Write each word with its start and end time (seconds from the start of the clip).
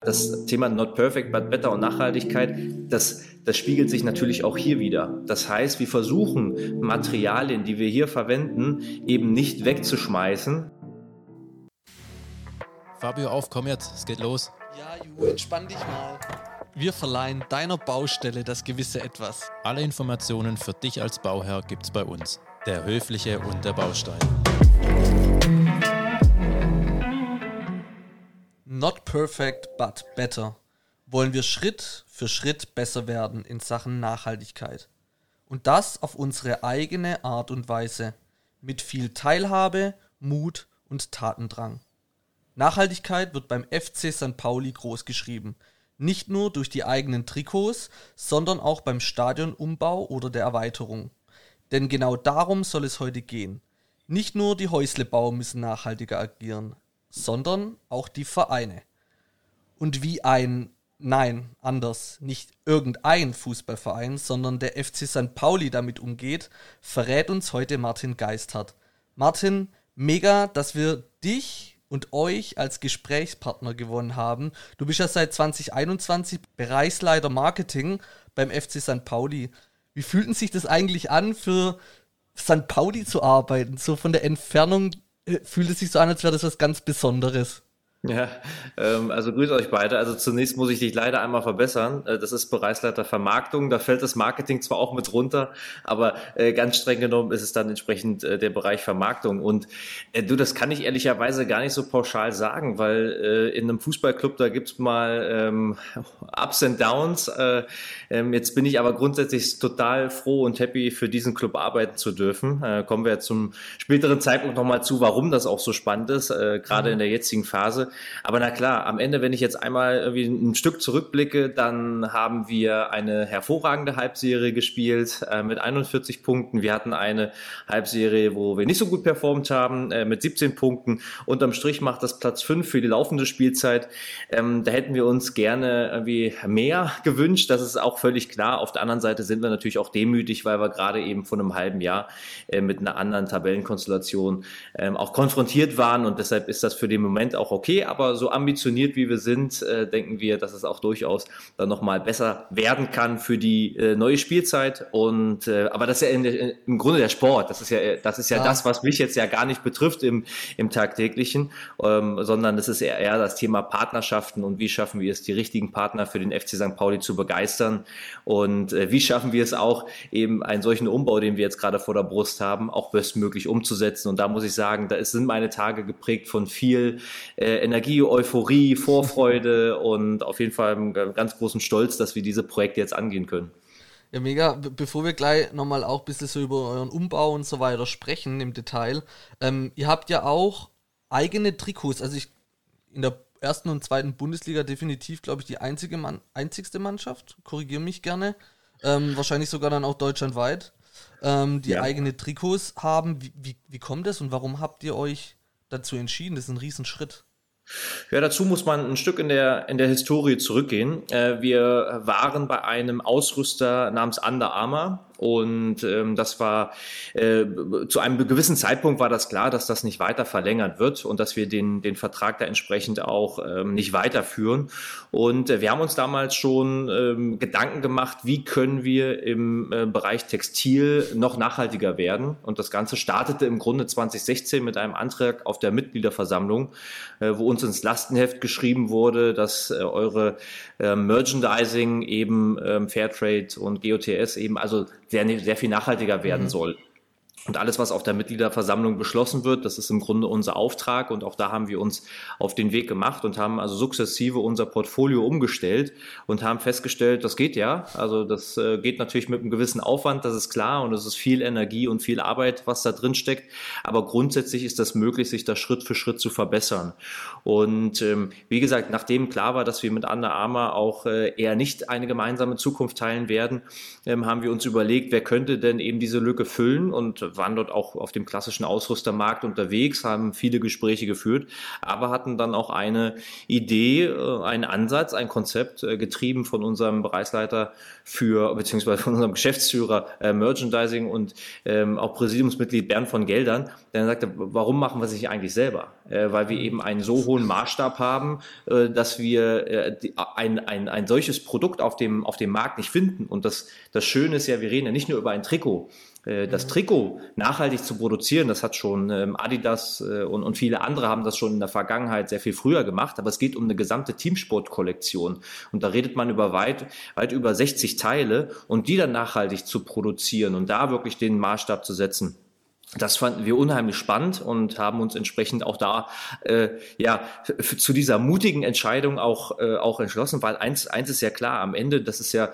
Das 0.00 0.46
Thema 0.46 0.68
Not 0.68 0.94
Perfect, 0.94 1.32
but 1.32 1.50
Better 1.50 1.72
und 1.72 1.80
Nachhaltigkeit, 1.80 2.56
das, 2.88 3.24
das 3.44 3.56
spiegelt 3.56 3.90
sich 3.90 4.04
natürlich 4.04 4.44
auch 4.44 4.56
hier 4.56 4.78
wieder. 4.78 5.22
Das 5.26 5.48
heißt, 5.48 5.80
wir 5.80 5.88
versuchen 5.88 6.78
Materialien, 6.80 7.64
die 7.64 7.78
wir 7.78 7.88
hier 7.88 8.06
verwenden, 8.06 8.80
eben 9.06 9.32
nicht 9.32 9.64
wegzuschmeißen. 9.64 10.70
Fabio, 13.00 13.28
auf, 13.28 13.50
komm 13.50 13.66
jetzt, 13.66 13.92
es 13.94 14.06
geht 14.06 14.20
los. 14.20 14.52
Ja, 14.78 15.04
Ju, 15.04 15.26
entspann 15.26 15.66
dich 15.66 15.78
mal. 15.78 16.18
Wir 16.76 16.92
verleihen 16.92 17.44
deiner 17.48 17.76
Baustelle 17.76 18.44
das 18.44 18.62
gewisse 18.62 19.02
Etwas. 19.02 19.50
Alle 19.64 19.82
Informationen 19.82 20.56
für 20.56 20.74
dich 20.74 21.02
als 21.02 21.18
Bauherr 21.18 21.62
gibt's 21.62 21.90
bei 21.90 22.04
uns. 22.04 22.38
Der 22.66 22.84
Höfliche 22.84 23.40
und 23.40 23.64
der 23.64 23.72
Baustein. 23.72 24.18
Not 28.70 29.06
perfect, 29.06 29.78
but 29.78 30.04
better. 30.14 30.54
Wollen 31.06 31.32
wir 31.32 31.42
Schritt 31.42 32.04
für 32.06 32.28
Schritt 32.28 32.74
besser 32.74 33.06
werden 33.06 33.46
in 33.46 33.60
Sachen 33.60 33.98
Nachhaltigkeit. 33.98 34.90
Und 35.46 35.66
das 35.66 36.02
auf 36.02 36.14
unsere 36.14 36.62
eigene 36.62 37.24
Art 37.24 37.50
und 37.50 37.70
Weise. 37.70 38.12
Mit 38.60 38.82
viel 38.82 39.14
Teilhabe, 39.14 39.94
Mut 40.20 40.68
und 40.90 41.12
Tatendrang. 41.12 41.80
Nachhaltigkeit 42.56 43.32
wird 43.32 43.48
beim 43.48 43.64
FC 43.70 44.12
St. 44.12 44.36
Pauli 44.36 44.72
großgeschrieben. 44.72 45.56
Nicht 45.96 46.28
nur 46.28 46.52
durch 46.52 46.68
die 46.68 46.84
eigenen 46.84 47.24
Trikots, 47.24 47.88
sondern 48.16 48.60
auch 48.60 48.82
beim 48.82 49.00
Stadionumbau 49.00 50.04
oder 50.08 50.28
der 50.28 50.42
Erweiterung. 50.42 51.10
Denn 51.70 51.88
genau 51.88 52.16
darum 52.16 52.64
soll 52.64 52.84
es 52.84 53.00
heute 53.00 53.22
gehen. 53.22 53.62
Nicht 54.08 54.34
nur 54.34 54.58
die 54.58 54.68
Häuslebauer 54.68 55.32
müssen 55.32 55.62
nachhaltiger 55.62 56.18
agieren, 56.18 56.76
sondern 57.24 57.76
auch 57.88 58.08
die 58.08 58.24
Vereine. 58.24 58.82
Und 59.78 60.02
wie 60.02 60.24
ein, 60.24 60.70
nein, 60.98 61.50
anders, 61.60 62.18
nicht 62.20 62.50
irgendein 62.64 63.34
Fußballverein, 63.34 64.18
sondern 64.18 64.58
der 64.58 64.82
FC 64.82 65.06
St. 65.06 65.34
Pauli 65.34 65.70
damit 65.70 66.00
umgeht, 66.00 66.50
verrät 66.80 67.30
uns 67.30 67.52
heute 67.52 67.78
Martin 67.78 68.16
Geisthardt. 68.16 68.74
Martin, 69.14 69.68
mega, 69.94 70.46
dass 70.48 70.74
wir 70.74 71.04
dich 71.22 71.78
und 71.88 72.12
euch 72.12 72.58
als 72.58 72.80
Gesprächspartner 72.80 73.74
gewonnen 73.74 74.16
haben. 74.16 74.52
Du 74.76 74.86
bist 74.86 75.00
ja 75.00 75.08
seit 75.08 75.32
2021 75.32 76.40
Bereichsleiter 76.56 77.30
Marketing 77.30 78.00
beim 78.34 78.50
FC 78.50 78.80
St. 78.80 79.04
Pauli. 79.04 79.50
Wie 79.94 80.02
fühlt 80.02 80.36
sich 80.36 80.50
das 80.50 80.66
eigentlich 80.66 81.10
an, 81.10 81.34
für 81.34 81.78
St. 82.36 82.68
Pauli 82.68 83.04
zu 83.04 83.22
arbeiten? 83.22 83.78
So 83.78 83.96
von 83.96 84.12
der 84.12 84.24
Entfernung 84.24 84.90
fühlt 85.44 85.70
es 85.70 85.80
sich 85.80 85.90
so 85.90 85.98
an, 85.98 86.08
als 86.08 86.22
wäre 86.22 86.32
das 86.32 86.44
was 86.44 86.58
ganz 86.58 86.80
Besonderes. 86.80 87.62
Ja, 88.08 88.28
ähm, 88.76 89.10
also 89.10 89.32
grüß 89.32 89.50
euch 89.50 89.70
beide. 89.70 89.98
Also 89.98 90.14
zunächst 90.14 90.56
muss 90.56 90.70
ich 90.70 90.78
dich 90.78 90.94
leider 90.94 91.20
einmal 91.20 91.42
verbessern. 91.42 92.06
Äh, 92.06 92.18
das 92.18 92.30
ist 92.30 92.48
Bereichsleiter 92.48 93.04
Vermarktung. 93.04 93.70
Da 93.70 93.80
fällt 93.80 94.02
das 94.02 94.14
Marketing 94.14 94.62
zwar 94.62 94.78
auch 94.78 94.94
mit 94.94 95.12
runter, 95.12 95.52
aber 95.82 96.14
äh, 96.36 96.52
ganz 96.52 96.76
streng 96.76 97.00
genommen 97.00 97.32
ist 97.32 97.42
es 97.42 97.52
dann 97.52 97.68
entsprechend 97.68 98.22
äh, 98.22 98.38
der 98.38 98.50
Bereich 98.50 98.82
Vermarktung. 98.82 99.42
Und 99.42 99.66
äh, 100.12 100.22
du, 100.22 100.36
das 100.36 100.54
kann 100.54 100.70
ich 100.70 100.84
ehrlicherweise 100.84 101.44
gar 101.44 101.58
nicht 101.58 101.72
so 101.72 101.88
pauschal 101.88 102.30
sagen, 102.30 102.78
weil 102.78 103.18
äh, 103.20 103.58
in 103.58 103.68
einem 103.68 103.80
Fußballclub, 103.80 104.36
da 104.36 104.48
gibt's 104.48 104.78
mal 104.78 105.28
ähm, 105.28 105.76
Ups 106.40 106.62
and 106.62 106.80
Downs. 106.80 107.26
Äh, 107.26 107.64
ähm, 108.10 108.32
jetzt 108.32 108.54
bin 108.54 108.64
ich 108.64 108.78
aber 108.78 108.92
grundsätzlich 108.92 109.58
total 109.58 110.10
froh 110.10 110.44
und 110.44 110.60
happy, 110.60 110.92
für 110.92 111.08
diesen 111.08 111.34
Club 111.34 111.56
arbeiten 111.56 111.96
zu 111.96 112.12
dürfen. 112.12 112.62
Kommen 112.86 113.04
wir 113.04 113.18
zum 113.18 113.52
späteren 113.78 114.20
Zeitpunkt 114.20 114.56
nochmal 114.56 114.82
zu, 114.82 115.00
warum 115.00 115.30
das 115.30 115.46
auch 115.46 115.58
so 115.58 115.72
spannend 115.72 116.10
ist, 116.10 116.28
gerade 116.28 116.88
mhm. 116.88 116.92
in 116.94 116.98
der 116.98 117.08
jetzigen 117.08 117.44
Phase. 117.44 117.87
Aber 118.22 118.40
na 118.40 118.50
klar, 118.50 118.86
am 118.86 118.98
Ende, 118.98 119.20
wenn 119.20 119.32
ich 119.32 119.40
jetzt 119.40 119.62
einmal 119.62 119.98
irgendwie 119.98 120.26
ein 120.26 120.54
Stück 120.54 120.80
zurückblicke, 120.80 121.48
dann 121.48 122.12
haben 122.12 122.48
wir 122.48 122.90
eine 122.90 123.26
hervorragende 123.26 123.96
Halbserie 123.96 124.52
gespielt 124.52 125.24
äh, 125.30 125.42
mit 125.42 125.58
41 125.58 126.22
Punkten. 126.22 126.62
Wir 126.62 126.72
hatten 126.72 126.92
eine 126.92 127.32
Halbserie, 127.68 128.34
wo 128.34 128.56
wir 128.58 128.66
nicht 128.66 128.78
so 128.78 128.86
gut 128.86 129.02
performt 129.02 129.50
haben, 129.50 129.90
äh, 129.92 130.04
mit 130.04 130.22
17 130.22 130.54
Punkten. 130.54 131.00
Unterm 131.26 131.52
Strich 131.52 131.80
macht 131.80 132.02
das 132.02 132.18
Platz 132.18 132.42
5 132.42 132.68
für 132.68 132.80
die 132.80 132.88
laufende 132.88 133.26
Spielzeit. 133.26 133.88
Ähm, 134.30 134.64
da 134.64 134.72
hätten 134.72 134.94
wir 134.94 135.06
uns 135.06 135.34
gerne 135.34 135.90
irgendwie 135.92 136.34
mehr 136.46 136.92
gewünscht. 137.04 137.50
Das 137.50 137.62
ist 137.62 137.76
auch 137.76 137.98
völlig 137.98 138.28
klar. 138.28 138.60
Auf 138.60 138.72
der 138.72 138.82
anderen 138.82 139.00
Seite 139.00 139.22
sind 139.22 139.42
wir 139.42 139.50
natürlich 139.50 139.78
auch 139.78 139.90
demütig, 139.90 140.44
weil 140.44 140.60
wir 140.60 140.68
gerade 140.68 141.00
eben 141.02 141.24
vor 141.24 141.38
einem 141.38 141.54
halben 141.54 141.80
Jahr 141.80 142.08
äh, 142.48 142.60
mit 142.60 142.78
einer 142.78 142.96
anderen 142.96 143.26
Tabellenkonstellation 143.26 144.44
ähm, 144.76 144.96
auch 144.96 145.12
konfrontiert 145.12 145.76
waren. 145.78 146.06
Und 146.06 146.18
deshalb 146.18 146.48
ist 146.48 146.62
das 146.62 146.74
für 146.74 146.88
den 146.88 147.00
Moment 147.00 147.36
auch 147.36 147.50
okay 147.50 147.77
aber 147.86 148.16
so 148.16 148.30
ambitioniert 148.30 148.96
wie 148.96 149.08
wir 149.08 149.18
sind, 149.18 149.62
äh, 149.62 149.88
denken 149.88 150.20
wir, 150.20 150.38
dass 150.38 150.52
es 150.52 150.64
auch 150.64 150.80
durchaus 150.80 151.26
dann 151.56 151.68
nochmal 151.68 152.00
besser 152.00 152.46
werden 152.50 152.90
kann 152.90 153.18
für 153.18 153.38
die 153.38 153.76
äh, 153.76 153.96
neue 153.96 154.18
Spielzeit. 154.18 154.86
Und 154.92 155.48
äh, 155.48 155.68
aber 155.68 155.86
das 155.86 156.02
ist 156.02 156.08
ja 156.08 156.14
in, 156.14 156.24
in, 156.24 156.52
im 156.66 156.78
Grunde 156.78 156.98
der 156.98 157.08
Sport. 157.08 157.50
Das 157.50 157.60
ist 157.60 157.70
ja, 157.70 157.96
das 157.96 158.18
ist 158.18 158.30
ja, 158.30 158.38
ja, 158.38 158.44
das, 158.44 158.64
was 158.64 158.82
mich 158.82 158.98
jetzt 158.98 159.16
ja 159.16 159.26
gar 159.26 159.44
nicht 159.44 159.62
betrifft 159.62 160.02
im, 160.02 160.24
im 160.56 160.70
tagtäglichen, 160.70 161.50
ähm, 161.82 162.22
sondern 162.22 162.56
das 162.56 162.68
ist 162.68 162.80
eher, 162.80 162.98
eher 162.98 163.18
das 163.18 163.36
Thema 163.36 163.62
Partnerschaften 163.62 164.44
und 164.44 164.58
wie 164.58 164.68
schaffen 164.68 165.00
wir 165.00 165.12
es, 165.12 165.22
die 165.22 165.32
richtigen 165.32 165.72
Partner 165.72 166.06
für 166.06 166.18
den 166.18 166.32
FC 166.32 166.50
St. 166.50 166.76
Pauli 166.76 166.98
zu 166.98 167.16
begeistern 167.16 167.84
und 168.24 168.72
äh, 168.72 168.90
wie 168.90 169.00
schaffen 169.00 169.32
wir 169.32 169.42
es 169.42 169.54
auch, 169.54 169.86
eben 170.10 170.42
einen 170.42 170.62
solchen 170.62 170.88
Umbau, 170.88 171.20
den 171.20 171.36
wir 171.36 171.42
jetzt 171.44 171.58
gerade 171.58 171.78
vor 171.78 171.94
der 171.94 172.02
Brust 172.02 172.40
haben, 172.40 172.70
auch 172.70 172.90
bestmöglich 172.90 173.48
umzusetzen. 173.48 174.08
Und 174.08 174.18
da 174.18 174.28
muss 174.28 174.44
ich 174.44 174.54
sagen, 174.54 174.88
da 174.88 175.02
sind 175.04 175.26
meine 175.26 175.48
Tage 175.48 175.84
geprägt 175.84 176.28
von 176.28 176.46
viel 176.46 176.98
äh, 177.36 177.64
Energie, 177.68 178.02
Euphorie, 178.02 178.76
Vorfreude 178.76 179.78
und 179.80 180.22
auf 180.22 180.40
jeden 180.40 180.52
Fall 180.52 180.74
einen 180.74 180.92
ganz 180.92 181.36
großen 181.38 181.60
Stolz, 181.60 181.96
dass 181.96 182.14
wir 182.14 182.22
diese 182.22 182.42
Projekte 182.42 182.80
jetzt 182.80 182.94
angehen 182.94 183.26
können. 183.26 183.50
Ja, 184.10 184.20
mega. 184.20 184.54
Bevor 184.54 185.04
wir 185.04 185.12
gleich 185.12 185.52
nochmal 185.52 185.84
auch 185.84 186.00
ein 186.00 186.04
bisschen 186.06 186.28
so 186.28 186.40
über 186.40 186.70
euren 186.70 186.88
Umbau 186.88 187.32
und 187.32 187.44
so 187.44 187.60
weiter 187.60 187.86
sprechen 187.86 188.40
im 188.40 188.54
Detail, 188.54 189.02
ähm, 189.40 189.72
ihr 189.74 189.86
habt 189.86 190.08
ja 190.08 190.22
auch 190.22 190.70
eigene 191.10 191.56
Trikots. 191.56 192.00
Also 192.00 192.16
ich 192.16 192.28
in 192.92 193.02
der 193.02 193.18
ersten 193.40 193.68
und 193.68 193.84
zweiten 193.84 194.14
Bundesliga 194.14 194.62
definitiv, 194.62 195.22
glaube 195.22 195.42
ich, 195.42 195.46
die 195.46 195.58
einzige 195.58 195.96
Mann, 195.98 196.20
einzigste 196.34 196.78
Mannschaft. 196.78 197.36
Korrigiere 197.44 197.80
mich 197.80 198.02
gerne. 198.02 198.34
Ähm, 198.82 199.16
wahrscheinlich 199.16 199.50
sogar 199.50 199.70
dann 199.70 199.84
auch 199.84 199.94
deutschlandweit, 199.94 200.72
ähm, 201.22 201.62
die 201.62 201.70
ja. 201.70 201.82
eigene 201.82 202.16
Trikots 202.16 202.74
haben. 202.76 203.20
Wie, 203.20 203.32
wie, 203.36 203.56
wie 203.68 203.78
kommt 203.78 204.06
das 204.06 204.20
und 204.20 204.32
warum 204.32 204.60
habt 204.60 204.84
ihr 204.84 204.96
euch 204.96 205.36
dazu 205.68 205.96
entschieden? 205.96 206.36
Das 206.36 206.44
ist 206.44 206.50
ein 206.50 206.56
Riesenschritt. 206.56 207.24
Ja, 208.10 208.20
dazu 208.20 208.44
muss 208.44 208.64
man 208.64 208.90
ein 208.90 208.96
Stück 208.96 209.18
in 209.18 209.28
der, 209.28 209.68
in 209.68 209.78
der 209.78 209.88
Historie 209.88 210.38
zurückgehen. 210.38 211.08
Äh, 211.10 211.42
wir 211.42 212.00
waren 212.04 212.48
bei 212.48 212.64
einem 212.64 213.00
Ausrüster 213.00 213.90
namens 213.90 214.18
Under 214.18 214.52
Armour 214.52 215.07
und 215.18 215.82
ähm, 215.82 216.14
das 216.14 216.38
war 216.38 216.70
äh, 217.14 217.44
zu 217.88 217.98
einem 217.98 218.28
gewissen 218.28 218.54
Zeitpunkt 218.54 219.00
war 219.00 219.08
das 219.08 219.28
klar, 219.28 219.50
dass 219.50 219.66
das 219.66 219.82
nicht 219.82 219.98
weiter 219.98 220.24
verlängert 220.24 220.78
wird 220.78 221.04
und 221.04 221.18
dass 221.18 221.34
wir 221.34 221.48
den, 221.48 221.82
den 221.82 221.96
Vertrag 221.96 222.38
da 222.38 222.44
entsprechend 222.44 223.02
auch 223.02 223.40
ähm, 223.44 223.74
nicht 223.74 223.92
weiterführen. 223.92 224.70
Und 225.10 225.50
äh, 225.50 225.60
wir 225.60 225.72
haben 225.72 225.80
uns 225.80 225.96
damals 225.96 226.36
schon 226.36 226.88
ähm, 226.88 227.40
Gedanken 227.40 227.82
gemacht, 227.82 228.18
wie 228.22 228.44
können 228.44 228.84
wir 228.84 229.20
im 229.24 229.72
äh, 229.72 229.86
Bereich 229.86 230.26
Textil 230.26 231.04
noch 231.16 231.36
nachhaltiger 231.36 231.98
werden. 231.98 232.36
Und 232.42 232.60
das 232.60 232.70
Ganze 232.70 232.96
startete 232.96 233.44
im 233.44 233.58
Grunde 233.58 233.86
2016 233.86 234.62
mit 234.62 234.76
einem 234.76 234.94
Antrag 234.94 235.46
auf 235.46 235.58
der 235.58 235.72
Mitgliederversammlung, 235.72 236.68
äh, 237.18 237.32
wo 237.34 237.48
uns 237.48 237.64
ins 237.64 237.82
Lastenheft 237.82 238.40
geschrieben 238.40 238.88
wurde, 238.88 239.34
dass 239.34 239.72
äh, 239.72 239.82
eure 239.82 240.36
äh, 240.78 240.94
Merchandising 240.94 242.02
eben 242.02 242.56
ähm, 242.64 242.88
Fairtrade 242.88 243.48
und 243.58 243.82
GOTS 243.82 244.36
eben 244.36 244.56
also 244.56 244.86
sehr, 245.08 245.26
sehr 245.40 245.56
viel 245.56 245.68
nachhaltiger 245.68 246.22
werden 246.22 246.44
mhm. 246.44 246.50
soll. 246.50 246.78
Und 247.46 247.56
alles, 247.56 247.78
was 247.78 247.92
auf 247.92 248.02
der 248.02 248.12
Mitgliederversammlung 248.12 248.98
beschlossen 248.98 249.44
wird, 249.44 249.64
das 249.64 249.78
ist 249.78 249.90
im 249.90 250.00
Grunde 250.00 250.26
unser 250.26 250.56
Auftrag. 250.56 251.10
Und 251.10 251.24
auch 251.24 251.34
da 251.34 251.50
haben 251.50 251.68
wir 251.68 251.80
uns 251.80 252.02
auf 252.38 252.54
den 252.54 252.72
Weg 252.72 252.88
gemacht 252.88 253.24
und 253.24 253.38
haben 253.38 253.58
also 253.58 253.74
sukzessive 253.74 254.38
unser 254.38 254.66
Portfolio 254.66 255.24
umgestellt 255.24 255.92
und 256.26 256.42
haben 256.42 256.60
festgestellt, 256.60 257.24
das 257.24 257.36
geht 257.36 257.56
ja. 257.56 257.86
Also 257.94 258.24
das 258.24 258.58
äh, 258.58 258.78
geht 258.78 258.98
natürlich 258.98 259.30
mit 259.30 259.40
einem 259.40 259.50
gewissen 259.50 259.80
Aufwand, 259.80 260.24
das 260.26 260.34
ist 260.34 260.50
klar. 260.50 260.82
Und 260.82 260.92
es 260.92 261.06
ist 261.06 261.14
viel 261.14 261.40
Energie 261.40 261.88
und 261.88 262.02
viel 262.02 262.20
Arbeit, 262.20 262.62
was 262.66 262.82
da 262.82 262.92
drin 262.92 263.14
steckt. 263.14 263.50
Aber 263.82 264.04
grundsätzlich 264.04 264.64
ist 264.64 264.78
das 264.78 264.94
möglich, 264.94 265.30
sich 265.30 265.44
das 265.44 265.58
Schritt 265.58 265.84
für 265.84 265.94
Schritt 265.94 266.20
zu 266.20 266.28
verbessern. 266.28 266.92
Und 267.44 268.02
ähm, 268.02 268.30
wie 268.50 268.60
gesagt, 268.60 268.90
nachdem 268.90 269.30
klar 269.30 269.54
war, 269.54 269.64
dass 269.64 269.82
wir 269.82 269.90
mit 269.90 270.04
Under 270.04 270.32
Armour 270.32 270.74
auch 270.74 271.06
äh, 271.06 271.32
eher 271.40 271.56
nicht 271.56 271.88
eine 271.88 272.06
gemeinsame 272.06 272.56
Zukunft 272.56 272.98
teilen 272.98 273.30
werden, 273.30 273.62
ähm, 274.04 274.26
haben 274.26 274.42
wir 274.42 274.52
uns 274.52 274.66
überlegt, 274.66 275.12
wer 275.12 275.22
könnte 275.22 275.58
denn 275.58 275.78
eben 275.78 275.98
diese 275.98 276.18
Lücke 276.18 276.44
füllen 276.44 276.92
und 276.92 277.22
waren 277.36 277.56
dort 277.56 277.70
auch 277.70 277.96
auf 277.96 278.12
dem 278.12 278.24
klassischen 278.24 278.64
Ausrüstermarkt 278.64 279.44
unterwegs, 279.44 280.04
haben 280.04 280.32
viele 280.32 280.60
Gespräche 280.60 281.06
geführt, 281.06 281.48
aber 281.80 282.10
hatten 282.10 282.38
dann 282.38 282.54
auch 282.54 282.70
eine 282.70 283.16
Idee, 283.46 284.04
äh, 284.04 284.42
einen 284.42 284.64
Ansatz, 284.64 285.14
ein 285.14 285.28
Konzept, 285.28 285.82
äh, 285.82 285.96
getrieben 285.96 286.44
von 286.44 286.62
unserem 286.62 287.02
Bereichsleiter 287.02 287.72
für, 288.04 288.54
beziehungsweise 288.54 289.02
von 289.02 289.14
unserem 289.14 289.32
Geschäftsführer 289.32 290.06
äh, 290.20 290.32
Merchandising 290.32 291.08
und 291.08 291.34
ähm, 291.64 291.98
auch 291.98 292.14
Präsidiumsmitglied 292.14 292.88
Bernd 292.88 293.08
von 293.08 293.26
Geldern, 293.26 293.70
der 293.92 294.06
sagte, 294.06 294.32
warum 294.36 294.78
machen 294.78 295.00
wir 295.00 295.06
es 295.06 295.12
nicht 295.12 295.28
eigentlich 295.28 295.54
selber? 295.54 295.92
Äh, 296.08 296.32
weil 296.32 296.48
wir 296.48 296.58
eben 296.58 296.80
einen 296.80 297.00
so 297.00 297.26
hohen 297.26 297.46
Maßstab 297.46 297.98
haben, 297.98 298.40
äh, 298.66 298.88
dass 298.88 299.18
wir 299.18 299.66
äh, 299.66 299.96
ein, 300.36 300.58
ein, 300.58 300.88
ein 300.88 301.06
solches 301.06 301.42
Produkt 301.44 301.80
auf 301.80 301.96
dem, 301.96 302.24
auf 302.24 302.36
dem 302.36 302.50
Markt 302.50 302.78
nicht 302.78 302.90
finden. 302.90 303.26
Und 303.26 303.44
das, 303.44 303.68
das 303.92 304.04
Schöne 304.04 304.36
ist 304.36 304.46
ja, 304.46 304.60
wir 304.60 304.70
reden 304.70 304.86
ja 304.86 304.92
nicht 304.92 305.08
nur 305.08 305.18
über 305.18 305.30
ein 305.30 305.42
Trikot, 305.42 305.90
das 306.24 306.66
Trikot 306.66 307.20
nachhaltig 307.36 307.84
zu 307.84 307.96
produzieren, 307.96 308.48
das 308.48 308.62
hat 308.62 308.76
schon 308.76 309.10
ähm, 309.10 309.36
Adidas 309.36 310.00
äh, 310.00 310.24
und, 310.24 310.42
und 310.42 310.58
viele 310.58 310.80
andere 310.80 311.08
haben 311.08 311.24
das 311.24 311.36
schon 311.36 311.52
in 311.54 311.60
der 311.60 311.68
Vergangenheit 311.68 312.28
sehr 312.28 312.40
viel 312.40 312.52
früher 312.52 312.84
gemacht, 312.84 313.18
aber 313.18 313.28
es 313.28 313.38
geht 313.38 313.56
um 313.56 313.64
eine 313.64 313.76
gesamte 313.76 314.14
Teamsportkollektion. 314.14 315.40
Und 315.72 315.82
da 315.82 315.88
redet 315.88 316.16
man 316.16 316.28
über 316.28 316.52
weit, 316.52 316.86
weit 317.14 317.32
über 317.32 317.54
60 317.54 317.96
Teile 317.96 318.50
und 318.66 318.88
die 318.88 318.96
dann 318.96 319.12
nachhaltig 319.12 319.66
zu 319.66 319.84
produzieren 319.84 320.54
und 320.54 320.68
da 320.68 320.90
wirklich 320.90 321.16
den 321.16 321.38
Maßstab 321.38 321.84
zu 321.84 321.94
setzen 321.94 322.36
das 322.96 323.18
fanden 323.18 323.44
wir 323.44 323.58
unheimlich 323.58 323.96
spannend 323.96 324.40
und 324.40 324.78
haben 324.78 325.00
uns 325.02 325.14
entsprechend 325.14 325.64
auch 325.64 325.76
da 325.76 326.08
äh, 326.42 326.70
ja 326.96 327.20
zu 327.76 327.92
dieser 327.92 328.18
mutigen 328.18 328.62
Entscheidung 328.62 329.18
auch 329.18 329.58
äh, 329.58 329.76
auch 329.76 330.00
entschlossen, 330.00 330.40
weil 330.40 330.56
eins 330.56 330.86
eins 330.86 331.10
ist 331.10 331.20
ja 331.20 331.28
klar, 331.28 331.60
am 331.60 331.74
Ende, 331.74 332.00
das 332.00 332.20
ist 332.20 332.32
ja 332.32 332.50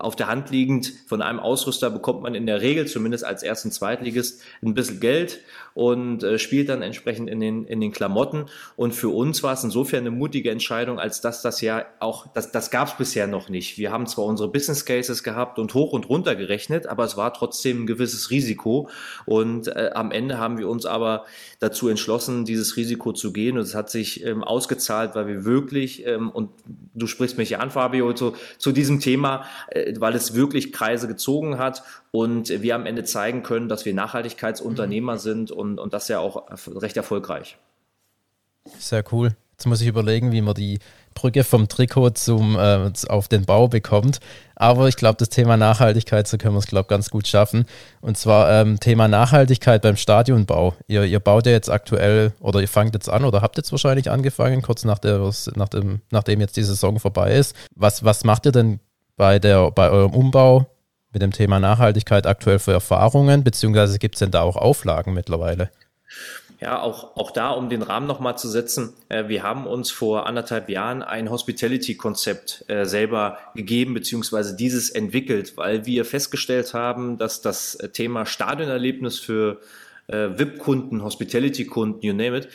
auf 0.00 0.16
der 0.16 0.26
Hand 0.26 0.50
liegend, 0.50 0.92
von 1.06 1.22
einem 1.22 1.38
Ausrüster 1.38 1.90
bekommt 1.90 2.22
man 2.22 2.34
in 2.34 2.46
der 2.46 2.60
Regel 2.60 2.88
zumindest 2.88 3.24
als 3.24 3.44
ersten 3.44 3.70
Zweitligist 3.70 4.42
ein 4.62 4.74
bisschen 4.74 4.98
Geld 4.98 5.40
und 5.74 6.24
äh, 6.24 6.40
spielt 6.40 6.68
dann 6.68 6.82
entsprechend 6.82 7.30
in 7.30 7.38
den 7.38 7.64
in 7.64 7.80
den 7.80 7.92
Klamotten 7.92 8.46
und 8.74 8.96
für 8.96 9.10
uns 9.10 9.44
war 9.44 9.52
es 9.52 9.62
insofern 9.62 10.00
eine 10.00 10.10
mutige 10.10 10.50
Entscheidung, 10.50 10.98
als 10.98 11.20
dass 11.20 11.40
das 11.40 11.60
ja 11.60 11.84
auch 12.00 12.26
das 12.34 12.50
das 12.50 12.72
gab 12.72 12.88
es 12.88 12.94
bisher 12.94 13.28
noch 13.28 13.48
nicht. 13.48 13.78
Wir 13.78 13.92
haben 13.92 14.08
zwar 14.08 14.24
unsere 14.24 14.48
Business 14.50 14.84
Cases 14.84 15.22
gehabt 15.22 15.60
und 15.60 15.72
hoch 15.74 15.92
und 15.92 16.08
runter 16.08 16.34
gerechnet, 16.34 16.88
aber 16.88 17.04
es 17.04 17.16
war 17.16 17.32
trotzdem 17.32 17.84
ein 17.84 17.86
gewisses 17.86 18.30
Risiko 18.30 18.88
und 19.24 19.51
und 19.52 19.68
äh, 19.68 19.90
am 19.94 20.10
Ende 20.10 20.38
haben 20.38 20.58
wir 20.58 20.68
uns 20.68 20.86
aber 20.86 21.24
dazu 21.60 21.88
entschlossen, 21.88 22.44
dieses 22.44 22.76
Risiko 22.76 23.12
zu 23.12 23.32
gehen. 23.32 23.56
Und 23.56 23.64
es 23.64 23.74
hat 23.74 23.90
sich 23.90 24.24
ähm, 24.24 24.42
ausgezahlt, 24.42 25.14
weil 25.14 25.26
wir 25.26 25.44
wirklich, 25.44 26.06
ähm, 26.06 26.30
und 26.30 26.50
du 26.94 27.06
sprichst 27.06 27.38
mich 27.38 27.50
ja 27.50 27.58
an, 27.58 27.70
Fabio, 27.70 28.12
zu, 28.14 28.34
zu 28.58 28.72
diesem 28.72 29.00
Thema, 29.00 29.44
äh, 29.68 29.94
weil 29.98 30.14
es 30.14 30.34
wirklich 30.34 30.72
Kreise 30.72 31.06
gezogen 31.06 31.58
hat 31.58 31.82
und 32.10 32.48
wir 32.48 32.74
am 32.74 32.86
Ende 32.86 33.04
zeigen 33.04 33.42
können, 33.42 33.68
dass 33.68 33.84
wir 33.84 33.94
Nachhaltigkeitsunternehmer 33.94 35.14
mhm. 35.14 35.18
sind 35.18 35.50
und, 35.50 35.78
und 35.78 35.92
das 35.92 36.08
ja 36.08 36.18
auch 36.18 36.48
recht 36.68 36.96
erfolgreich. 36.96 37.58
Sehr 38.78 39.04
cool. 39.12 39.36
Jetzt 39.52 39.66
muss 39.66 39.80
ich 39.80 39.88
überlegen, 39.88 40.32
wie 40.32 40.40
man 40.40 40.54
die 40.54 40.78
Brücke 41.14 41.44
vom 41.44 41.68
Trikot 41.68 42.10
zum, 42.10 42.56
äh, 42.56 42.90
auf 43.08 43.28
den 43.28 43.44
Bau 43.44 43.68
bekommt. 43.68 44.18
Aber 44.62 44.86
ich 44.86 44.94
glaube, 44.94 45.16
das 45.16 45.28
Thema 45.28 45.56
Nachhaltigkeit, 45.56 46.28
so 46.28 46.38
können 46.38 46.54
wir 46.54 46.60
es, 46.60 46.68
glaube 46.68 46.82
ich, 46.82 46.88
ganz 46.88 47.10
gut 47.10 47.26
schaffen. 47.26 47.64
Und 48.00 48.16
zwar 48.16 48.48
ähm, 48.48 48.78
Thema 48.78 49.08
Nachhaltigkeit 49.08 49.82
beim 49.82 49.96
Stadionbau. 49.96 50.76
Ihr, 50.86 51.02
ihr 51.02 51.18
baut 51.18 51.46
ja 51.46 51.52
jetzt 51.52 51.68
aktuell 51.68 52.32
oder 52.38 52.60
ihr 52.60 52.68
fangt 52.68 52.94
jetzt 52.94 53.08
an 53.08 53.24
oder 53.24 53.42
habt 53.42 53.56
jetzt 53.56 53.72
wahrscheinlich 53.72 54.08
angefangen, 54.08 54.62
kurz 54.62 54.84
nach 54.84 55.00
der, 55.00 55.32
nach 55.56 55.68
dem, 55.68 56.00
nachdem 56.12 56.40
jetzt 56.40 56.56
die 56.56 56.62
Saison 56.62 57.00
vorbei 57.00 57.32
ist. 57.32 57.56
Was, 57.74 58.04
was 58.04 58.22
macht 58.22 58.46
ihr 58.46 58.52
denn 58.52 58.78
bei, 59.16 59.40
der, 59.40 59.72
bei 59.72 59.90
eurem 59.90 60.14
Umbau 60.14 60.66
mit 61.10 61.22
dem 61.22 61.32
Thema 61.32 61.58
Nachhaltigkeit 61.58 62.28
aktuell 62.28 62.60
für 62.60 62.72
Erfahrungen? 62.72 63.42
Beziehungsweise 63.42 63.98
gibt 63.98 64.14
es 64.14 64.20
denn 64.20 64.30
da 64.30 64.42
auch 64.42 64.54
Auflagen 64.54 65.12
mittlerweile? 65.12 65.70
Ja, 66.62 66.80
auch, 66.80 67.16
auch 67.16 67.32
da, 67.32 67.50
um 67.50 67.68
den 67.68 67.82
Rahmen 67.82 68.06
nochmal 68.06 68.38
zu 68.38 68.48
setzen, 68.48 68.92
äh, 69.08 69.26
wir 69.26 69.42
haben 69.42 69.66
uns 69.66 69.90
vor 69.90 70.26
anderthalb 70.28 70.68
Jahren 70.68 71.02
ein 71.02 71.28
Hospitality-Konzept 71.28 72.66
äh, 72.68 72.84
selber 72.84 73.38
gegeben, 73.56 73.94
beziehungsweise 73.94 74.54
dieses 74.54 74.88
entwickelt, 74.88 75.56
weil 75.56 75.86
wir 75.86 76.04
festgestellt 76.04 76.72
haben, 76.72 77.18
dass 77.18 77.40
das 77.40 77.76
Thema 77.92 78.26
Stadionerlebnis 78.26 79.18
für 79.18 79.58
äh, 80.06 80.28
VIP-Kunden, 80.38 81.02
Hospitality-Kunden, 81.02 82.06
you 82.06 82.12
name 82.12 82.38
it, 82.38 82.48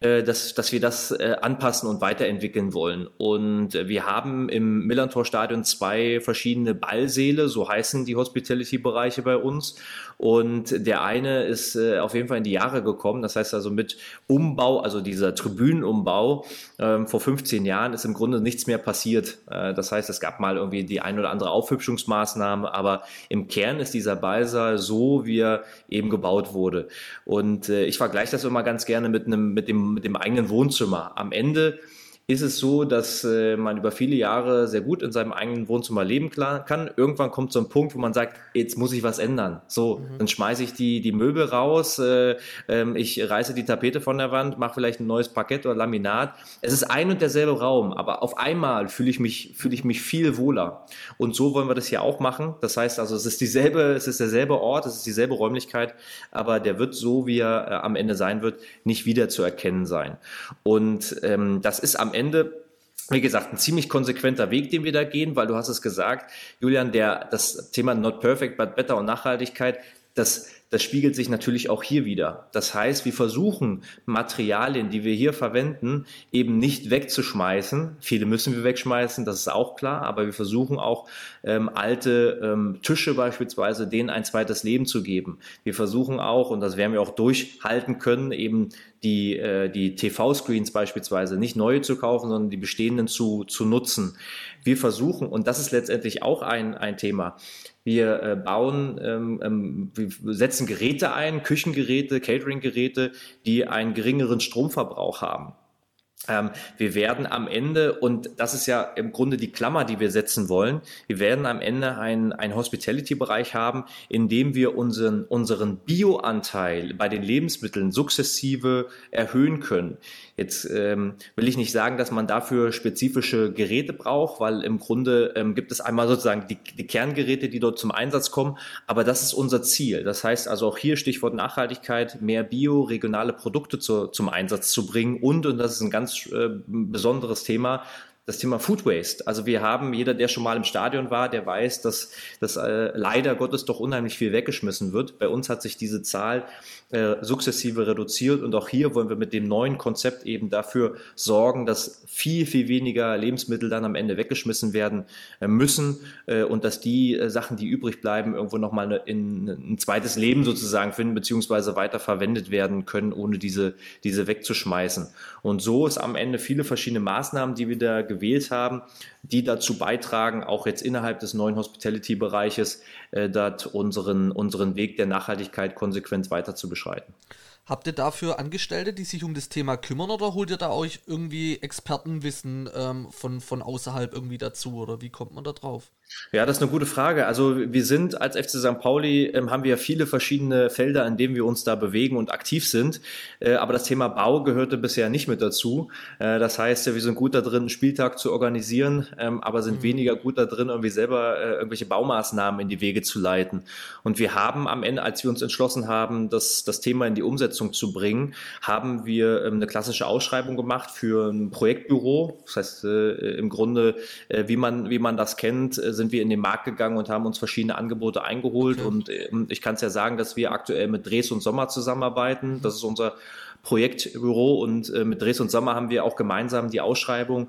äh, 0.00 0.22
dass, 0.22 0.54
dass 0.54 0.72
wir 0.72 0.80
das 0.80 1.10
äh, 1.12 1.36
anpassen 1.40 1.88
und 1.88 2.00
weiterentwickeln 2.00 2.74
wollen. 2.74 3.06
Und 3.16 3.74
äh, 3.74 3.88
wir 3.88 4.06
haben 4.06 4.48
im 4.48 4.86
Millantor-Stadion 4.86 5.64
zwei 5.64 6.20
verschiedene 6.20 6.74
Ballsäle, 6.74 7.48
so 7.48 7.68
heißen 7.68 8.04
die 8.04 8.16
Hospitality-Bereiche 8.16 9.22
bei 9.22 9.36
uns. 9.36 9.76
Und 10.18 10.86
der 10.86 11.02
eine 11.02 11.44
ist 11.44 11.76
äh, 11.76 11.98
auf 11.98 12.14
jeden 12.14 12.28
Fall 12.28 12.38
in 12.38 12.44
die 12.44 12.52
Jahre 12.52 12.82
gekommen. 12.82 13.22
Das 13.22 13.36
heißt 13.36 13.54
also 13.54 13.70
mit 13.70 13.96
Umbau, 14.26 14.80
also 14.80 15.00
dieser 15.00 15.34
Tribünenumbau 15.34 16.44
ähm, 16.78 17.06
vor 17.06 17.20
15 17.20 17.64
Jahren 17.64 17.92
ist 17.92 18.04
im 18.04 18.14
Grunde 18.14 18.40
nichts 18.40 18.66
mehr 18.66 18.78
passiert. 18.78 19.38
Äh, 19.50 19.74
das 19.74 19.92
heißt, 19.92 20.08
es 20.10 20.20
gab 20.20 20.40
mal 20.40 20.56
irgendwie 20.56 20.84
die 20.84 21.00
ein 21.00 21.18
oder 21.18 21.30
andere 21.30 21.50
Aufhübschungsmaßnahme, 21.50 22.72
aber 22.72 23.02
im 23.28 23.48
Kern 23.48 23.80
ist 23.80 23.94
dieser 23.94 24.16
Ballsaal 24.16 24.78
so, 24.78 25.26
wie 25.26 25.40
er 25.40 25.64
eben 25.88 26.10
gebaut 26.10 26.54
wurde. 26.54 26.88
Und 27.24 27.68
äh, 27.68 27.84
ich 27.84 27.98
vergleiche 27.98 28.32
das 28.32 28.44
immer 28.44 28.62
ganz 28.62 28.86
gerne 28.86 29.08
mit 29.08 29.26
einem, 29.26 29.54
mit 29.54 29.68
dem, 29.68 29.94
mit 29.94 30.04
dem 30.04 30.16
eigenen 30.16 30.48
Wohnzimmer. 30.48 31.12
Am 31.16 31.32
Ende 31.32 31.80
ist 32.26 32.40
es 32.40 32.56
so, 32.56 32.84
dass 32.84 33.22
äh, 33.22 33.54
man 33.58 33.76
über 33.76 33.92
viele 33.92 34.16
Jahre 34.16 34.66
sehr 34.66 34.80
gut 34.80 35.02
in 35.02 35.12
seinem 35.12 35.32
eigenen 35.32 35.68
Wohnzimmer 35.68 36.04
leben 36.04 36.30
kann. 36.30 36.90
Irgendwann 36.96 37.30
kommt 37.30 37.52
so 37.52 37.58
ein 37.58 37.68
Punkt, 37.68 37.94
wo 37.94 37.98
man 37.98 38.14
sagt, 38.14 38.38
jetzt 38.54 38.78
muss 38.78 38.94
ich 38.94 39.02
was 39.02 39.18
ändern. 39.18 39.60
So, 39.66 39.98
mhm. 39.98 40.18
dann 40.18 40.28
schmeiße 40.28 40.62
ich 40.62 40.72
die, 40.72 41.02
die 41.02 41.12
Möbel 41.12 41.44
raus, 41.44 41.98
äh, 41.98 42.36
äh, 42.66 42.86
ich 42.94 43.28
reiße 43.28 43.52
die 43.52 43.66
Tapete 43.66 44.00
von 44.00 44.16
der 44.16 44.30
Wand, 44.32 44.58
mache 44.58 44.72
vielleicht 44.72 45.00
ein 45.00 45.06
neues 45.06 45.28
Parkett 45.28 45.66
oder 45.66 45.74
Laminat. 45.74 46.32
Es 46.62 46.72
ist 46.72 46.84
ein 46.84 47.10
und 47.10 47.20
derselbe 47.20 47.60
Raum, 47.60 47.92
aber 47.92 48.22
auf 48.22 48.38
einmal 48.38 48.88
fühle 48.88 49.10
ich 49.10 49.20
mich, 49.20 49.52
fühle 49.54 49.74
ich 49.74 49.84
mich 49.84 50.00
viel 50.00 50.38
wohler. 50.38 50.86
Und 51.18 51.36
so 51.36 51.52
wollen 51.52 51.68
wir 51.68 51.74
das 51.74 51.88
hier 51.88 52.00
auch 52.00 52.20
machen. 52.20 52.54
Das 52.62 52.78
heißt 52.78 53.00
also, 53.00 53.16
es 53.16 53.26
ist 53.26 53.42
dieselbe, 53.42 53.92
es 53.92 54.06
ist 54.06 54.18
derselbe 54.18 54.58
Ort, 54.62 54.86
es 54.86 54.94
ist 54.96 55.04
dieselbe 55.04 55.34
Räumlichkeit, 55.34 55.94
aber 56.30 56.58
der 56.58 56.78
wird 56.78 56.94
so, 56.94 57.26
wie 57.26 57.40
er 57.40 57.66
äh, 57.68 57.74
am 57.74 57.96
Ende 57.96 58.14
sein 58.14 58.40
wird, 58.40 58.60
nicht 58.84 59.04
wieder 59.04 59.28
zu 59.28 59.42
erkennen 59.42 59.84
sein. 59.84 60.16
Und 60.62 61.16
ähm, 61.22 61.60
das 61.60 61.80
ist 61.80 61.96
am 61.96 62.13
Ende. 62.14 62.64
Wie 63.10 63.20
gesagt, 63.20 63.52
ein 63.52 63.58
ziemlich 63.58 63.90
konsequenter 63.90 64.50
Weg, 64.50 64.70
den 64.70 64.82
wir 64.84 64.92
da 64.92 65.04
gehen, 65.04 65.36
weil 65.36 65.46
du 65.46 65.56
hast 65.56 65.68
es 65.68 65.82
gesagt, 65.82 66.30
Julian, 66.60 66.90
der, 66.90 67.26
das 67.30 67.70
Thema 67.70 67.94
Not 67.94 68.20
Perfect, 68.20 68.56
but 68.56 68.76
Better 68.76 68.96
und 68.96 69.04
Nachhaltigkeit, 69.04 69.78
das 70.14 70.48
das 70.74 70.82
spiegelt 70.82 71.14
sich 71.14 71.28
natürlich 71.28 71.70
auch 71.70 71.84
hier 71.84 72.04
wieder. 72.04 72.48
Das 72.50 72.74
heißt, 72.74 73.04
wir 73.04 73.12
versuchen 73.12 73.84
Materialien, 74.06 74.90
die 74.90 75.04
wir 75.04 75.14
hier 75.14 75.32
verwenden, 75.32 76.04
eben 76.32 76.58
nicht 76.58 76.90
wegzuschmeißen. 76.90 77.96
Viele 78.00 78.26
müssen 78.26 78.56
wir 78.56 78.64
wegschmeißen, 78.64 79.24
das 79.24 79.36
ist 79.36 79.46
auch 79.46 79.76
klar, 79.76 80.02
aber 80.02 80.26
wir 80.26 80.32
versuchen 80.32 80.80
auch 80.80 81.08
ähm, 81.44 81.70
alte 81.72 82.40
ähm, 82.42 82.80
Tische 82.82 83.14
beispielsweise 83.14 83.86
denen 83.86 84.10
ein 84.10 84.24
zweites 84.24 84.64
Leben 84.64 84.84
zu 84.84 85.04
geben. 85.04 85.38
Wir 85.62 85.74
versuchen 85.74 86.18
auch, 86.18 86.50
und 86.50 86.58
das 86.58 86.76
werden 86.76 86.92
wir 86.92 87.02
auch 87.02 87.14
durchhalten 87.14 88.00
können, 88.00 88.32
eben 88.32 88.70
die, 89.04 89.38
äh, 89.38 89.68
die 89.68 89.94
TV-Screens 89.94 90.72
beispielsweise 90.72 91.36
nicht 91.36 91.54
neue 91.54 91.82
zu 91.82 91.96
kaufen, 91.96 92.30
sondern 92.30 92.50
die 92.50 92.56
bestehenden 92.56 93.06
zu, 93.06 93.44
zu 93.44 93.64
nutzen. 93.64 94.16
Wir 94.64 94.76
versuchen, 94.76 95.28
und 95.28 95.46
das 95.46 95.60
ist 95.60 95.70
letztendlich 95.70 96.24
auch 96.24 96.42
ein, 96.42 96.74
ein 96.74 96.96
Thema, 96.96 97.36
wir 97.84 98.22
äh, 98.22 98.36
bauen, 98.36 98.98
ähm, 99.02 99.40
ähm, 99.42 99.90
wir 99.94 100.34
setzen 100.34 100.66
Geräte 100.66 101.12
ein, 101.12 101.42
Küchengeräte, 101.42 102.20
Catering-Geräte, 102.20 103.12
die 103.44 103.66
einen 103.66 103.94
geringeren 103.94 104.40
Stromverbrauch 104.40 105.20
haben. 105.20 105.52
Ähm, 106.28 106.50
wir 106.78 106.94
werden 106.94 107.26
am 107.26 107.48
Ende, 107.48 107.94
und 107.94 108.30
das 108.36 108.54
ist 108.54 108.66
ja 108.66 108.82
im 108.82 109.12
Grunde 109.12 109.36
die 109.36 109.52
Klammer, 109.52 109.84
die 109.84 110.00
wir 110.00 110.10
setzen 110.10 110.48
wollen, 110.48 110.80
wir 111.06 111.18
werden 111.18 111.46
am 111.46 111.60
Ende 111.60 111.98
einen, 111.98 112.32
Hospitality-Bereich 112.54 113.54
haben, 113.54 113.84
in 114.08 114.28
dem 114.28 114.54
wir 114.54 114.76
unseren, 114.76 115.24
unseren 115.24 115.78
Bio-Anteil 115.78 116.94
bei 116.94 117.08
den 117.08 117.22
Lebensmitteln 117.22 117.90
sukzessive 117.90 118.86
erhöhen 119.10 119.60
können. 119.60 119.98
Jetzt 120.36 120.68
ähm, 120.70 121.14
will 121.36 121.48
ich 121.48 121.56
nicht 121.56 121.72
sagen, 121.72 121.96
dass 121.96 122.10
man 122.10 122.26
dafür 122.26 122.72
spezifische 122.72 123.52
Geräte 123.52 123.92
braucht, 123.92 124.40
weil 124.40 124.62
im 124.62 124.78
Grunde 124.78 125.32
ähm, 125.36 125.54
gibt 125.54 125.70
es 125.72 125.80
einmal 125.80 126.08
sozusagen 126.08 126.46
die, 126.48 126.58
die 126.76 126.86
Kerngeräte, 126.86 127.48
die 127.48 127.60
dort 127.60 127.78
zum 127.78 127.90
Einsatz 127.90 128.30
kommen, 128.30 128.58
aber 128.86 129.04
das 129.04 129.22
ist 129.22 129.32
unser 129.32 129.62
Ziel. 129.62 130.04
Das 130.04 130.24
heißt 130.24 130.48
also 130.48 130.68
auch 130.68 130.78
hier 130.78 130.96
Stichwort 130.96 131.34
Nachhaltigkeit, 131.34 132.20
mehr 132.20 132.42
Bio, 132.42 132.82
regionale 132.82 133.32
Produkte 133.32 133.78
zu, 133.78 134.08
zum 134.08 134.28
Einsatz 134.28 134.70
zu 134.70 134.86
bringen 134.86 135.18
und, 135.22 135.46
und 135.46 135.58
das 135.58 135.74
ist 135.74 135.80
ein 135.80 135.90
ganz 135.90 136.13
äh, 136.32 136.50
besonderes 136.66 137.44
Thema, 137.44 137.84
das 138.26 138.38
Thema 138.38 138.58
Food 138.58 138.86
Waste. 138.86 139.26
Also 139.26 139.44
wir 139.44 139.60
haben, 139.60 139.92
jeder, 139.92 140.14
der 140.14 140.28
schon 140.28 140.42
mal 140.42 140.56
im 140.56 140.64
Stadion 140.64 141.10
war, 141.10 141.28
der 141.28 141.44
weiß, 141.44 141.82
dass, 141.82 142.10
dass 142.40 142.56
äh, 142.56 142.90
leider 142.94 143.34
Gottes 143.34 143.66
doch 143.66 143.80
unheimlich 143.80 144.16
viel 144.16 144.32
weggeschmissen 144.32 144.94
wird. 144.94 145.18
Bei 145.18 145.28
uns 145.28 145.50
hat 145.50 145.60
sich 145.60 145.76
diese 145.76 146.02
Zahl 146.02 146.44
äh, 146.90 147.16
sukzessive 147.20 147.86
reduziert 147.86 148.42
und 148.42 148.54
auch 148.54 148.68
hier 148.68 148.94
wollen 148.94 149.10
wir 149.10 149.16
mit 149.16 149.34
dem 149.34 149.46
neuen 149.46 149.76
Konzept 149.76 150.24
eben 150.24 150.48
dafür 150.48 150.96
sorgen, 151.14 151.66
dass 151.66 152.02
viel, 152.06 152.46
viel 152.46 152.68
weniger 152.68 153.16
Lebensmittel 153.16 153.68
dann 153.68 153.84
am 153.84 153.94
Ende 153.94 154.16
weggeschmissen 154.16 154.72
werden 154.72 155.04
äh, 155.40 155.46
müssen 155.46 155.98
äh, 156.26 156.44
und 156.44 156.64
dass 156.64 156.80
die 156.80 157.18
äh, 157.18 157.28
Sachen, 157.28 157.58
die 157.58 157.66
übrig 157.66 158.00
bleiben, 158.00 158.34
irgendwo 158.34 158.56
nochmal 158.56 158.86
eine, 158.86 158.96
in, 159.04 159.48
ein 159.48 159.78
zweites 159.78 160.16
Leben 160.16 160.44
sozusagen 160.44 160.92
finden, 160.92 161.14
beziehungsweise 161.14 161.76
weiter 161.76 161.98
verwendet 161.98 162.50
werden 162.50 162.86
können, 162.86 163.12
ohne 163.12 163.38
diese, 163.38 163.74
diese 164.02 164.26
wegzuschmeißen. 164.26 165.08
Und 165.42 165.60
so 165.60 165.86
ist 165.86 165.98
am 165.98 166.16
Ende 166.16 166.38
viele 166.38 166.64
verschiedene 166.64 167.00
Maßnahmen, 167.00 167.54
die 167.54 167.68
wir 167.68 167.76
da 167.76 168.02
gewählt 168.14 168.50
haben, 168.50 168.82
die 169.22 169.44
dazu 169.44 169.78
beitragen, 169.78 170.44
auch 170.44 170.66
jetzt 170.66 170.82
innerhalb 170.82 171.20
des 171.20 171.34
neuen 171.34 171.56
Hospitality-Bereiches, 171.56 172.82
äh, 173.10 173.28
dort 173.28 173.66
unseren, 173.66 174.30
unseren 174.30 174.76
Weg 174.76 174.96
der 174.96 175.06
Nachhaltigkeit 175.06 175.74
konsequent 175.74 176.30
weiter 176.30 176.54
zu 176.54 176.68
beschreiten. 176.68 177.12
Habt 177.66 177.86
ihr 177.86 177.94
dafür 177.94 178.38
Angestellte, 178.38 178.92
die 178.92 179.04
sich 179.04 179.24
um 179.24 179.32
das 179.32 179.48
Thema 179.48 179.78
kümmern 179.78 180.10
oder 180.10 180.34
holt 180.34 180.50
ihr 180.50 180.58
da 180.58 180.70
euch 180.70 181.00
irgendwie 181.06 181.62
Expertenwissen 181.62 182.68
ähm, 182.74 183.08
von, 183.10 183.40
von 183.40 183.62
außerhalb 183.62 184.12
irgendwie 184.12 184.36
dazu 184.36 184.76
oder 184.76 185.00
wie 185.00 185.08
kommt 185.08 185.32
man 185.32 185.44
da 185.44 185.52
drauf? 185.52 185.90
Ja, 186.32 186.44
das 186.46 186.56
ist 186.56 186.62
eine 186.62 186.70
gute 186.70 186.86
Frage. 186.86 187.26
Also 187.26 187.56
wir 187.72 187.84
sind 187.84 188.20
als 188.20 188.36
FC 188.36 188.58
St. 188.58 188.78
Pauli, 188.80 189.26
ähm, 189.26 189.50
haben 189.50 189.64
wir 189.64 189.78
viele 189.78 190.06
verschiedene 190.06 190.68
Felder, 190.68 191.06
in 191.06 191.16
denen 191.16 191.34
wir 191.34 191.44
uns 191.44 191.64
da 191.64 191.76
bewegen 191.76 192.16
und 192.16 192.32
aktiv 192.32 192.68
sind. 192.68 193.00
Äh, 193.40 193.54
aber 193.54 193.72
das 193.72 193.84
Thema 193.84 194.08
Bau 194.08 194.42
gehörte 194.42 194.76
bisher 194.76 195.08
nicht 195.08 195.28
mit 195.28 195.40
dazu. 195.40 195.90
Äh, 196.18 196.38
das 196.38 196.58
heißt, 196.58 196.92
wir 196.92 197.00
sind 197.00 197.14
gut 197.14 197.34
da 197.34 197.40
drin, 197.40 197.62
einen 197.62 197.68
Spieltag 197.68 198.18
zu 198.18 198.32
organisieren, 198.32 199.06
ähm, 199.18 199.42
aber 199.42 199.62
sind 199.62 199.78
mhm. 199.78 199.82
weniger 199.82 200.16
gut 200.16 200.36
da 200.36 200.44
drin, 200.44 200.68
irgendwie 200.68 200.90
selber 200.90 201.38
äh, 201.38 201.52
irgendwelche 201.54 201.86
Baumaßnahmen 201.86 202.60
in 202.60 202.68
die 202.68 202.80
Wege 202.80 203.02
zu 203.02 203.20
leiten. 203.20 203.62
Und 204.02 204.18
wir 204.18 204.34
haben 204.34 204.68
am 204.68 204.82
Ende, 204.82 205.02
als 205.02 205.22
wir 205.22 205.30
uns 205.30 205.40
entschlossen 205.40 205.88
haben, 205.88 206.28
das, 206.28 206.64
das 206.64 206.80
Thema 206.80 207.06
in 207.06 207.14
die 207.14 207.22
Umsetzung 207.22 207.72
zu 207.72 207.92
bringen, 207.92 208.34
haben 208.60 209.06
wir 209.06 209.44
ähm, 209.44 209.54
eine 209.54 209.66
klassische 209.66 210.06
Ausschreibung 210.06 210.56
gemacht 210.56 210.90
für 210.90 211.30
ein 211.30 211.50
Projektbüro. 211.50 212.42
Das 212.44 212.56
heißt, 212.56 212.84
äh, 212.84 213.36
im 213.36 213.48
Grunde, 213.48 213.96
äh, 214.28 214.44
wie 214.48 214.56
man, 214.56 214.90
wie 214.90 214.98
man 214.98 215.16
das 215.16 215.36
kennt, 215.36 215.78
äh, 215.78 215.93
sind 215.94 216.12
wir 216.12 216.22
in 216.22 216.30
den 216.30 216.40
Markt 216.40 216.64
gegangen 216.64 216.96
und 216.96 217.08
haben 217.08 217.26
uns 217.26 217.38
verschiedene 217.38 217.76
Angebote 217.76 218.22
eingeholt. 218.22 218.78
Okay. 218.78 218.86
Und 218.86 219.08
ähm, 219.08 219.46
ich 219.48 219.60
kann 219.60 219.74
es 219.74 219.80
ja 219.80 219.90
sagen, 219.90 220.16
dass 220.16 220.36
wir 220.36 220.52
aktuell 220.52 220.88
mit 220.88 221.06
Dres 221.06 221.30
und 221.30 221.42
Sommer 221.42 221.68
zusammenarbeiten. 221.68 222.60
Das 222.62 222.74
ist 222.74 222.84
unser 222.84 223.14
Projektbüro 223.62 224.60
und 224.62 224.92
äh, 224.92 225.04
mit 225.04 225.22
Dres 225.22 225.40
und 225.40 225.50
Sommer 225.50 225.74
haben 225.74 225.90
wir 225.90 226.04
auch 226.04 226.16
gemeinsam 226.16 226.70
die 226.70 226.80
Ausschreibung 226.80 227.48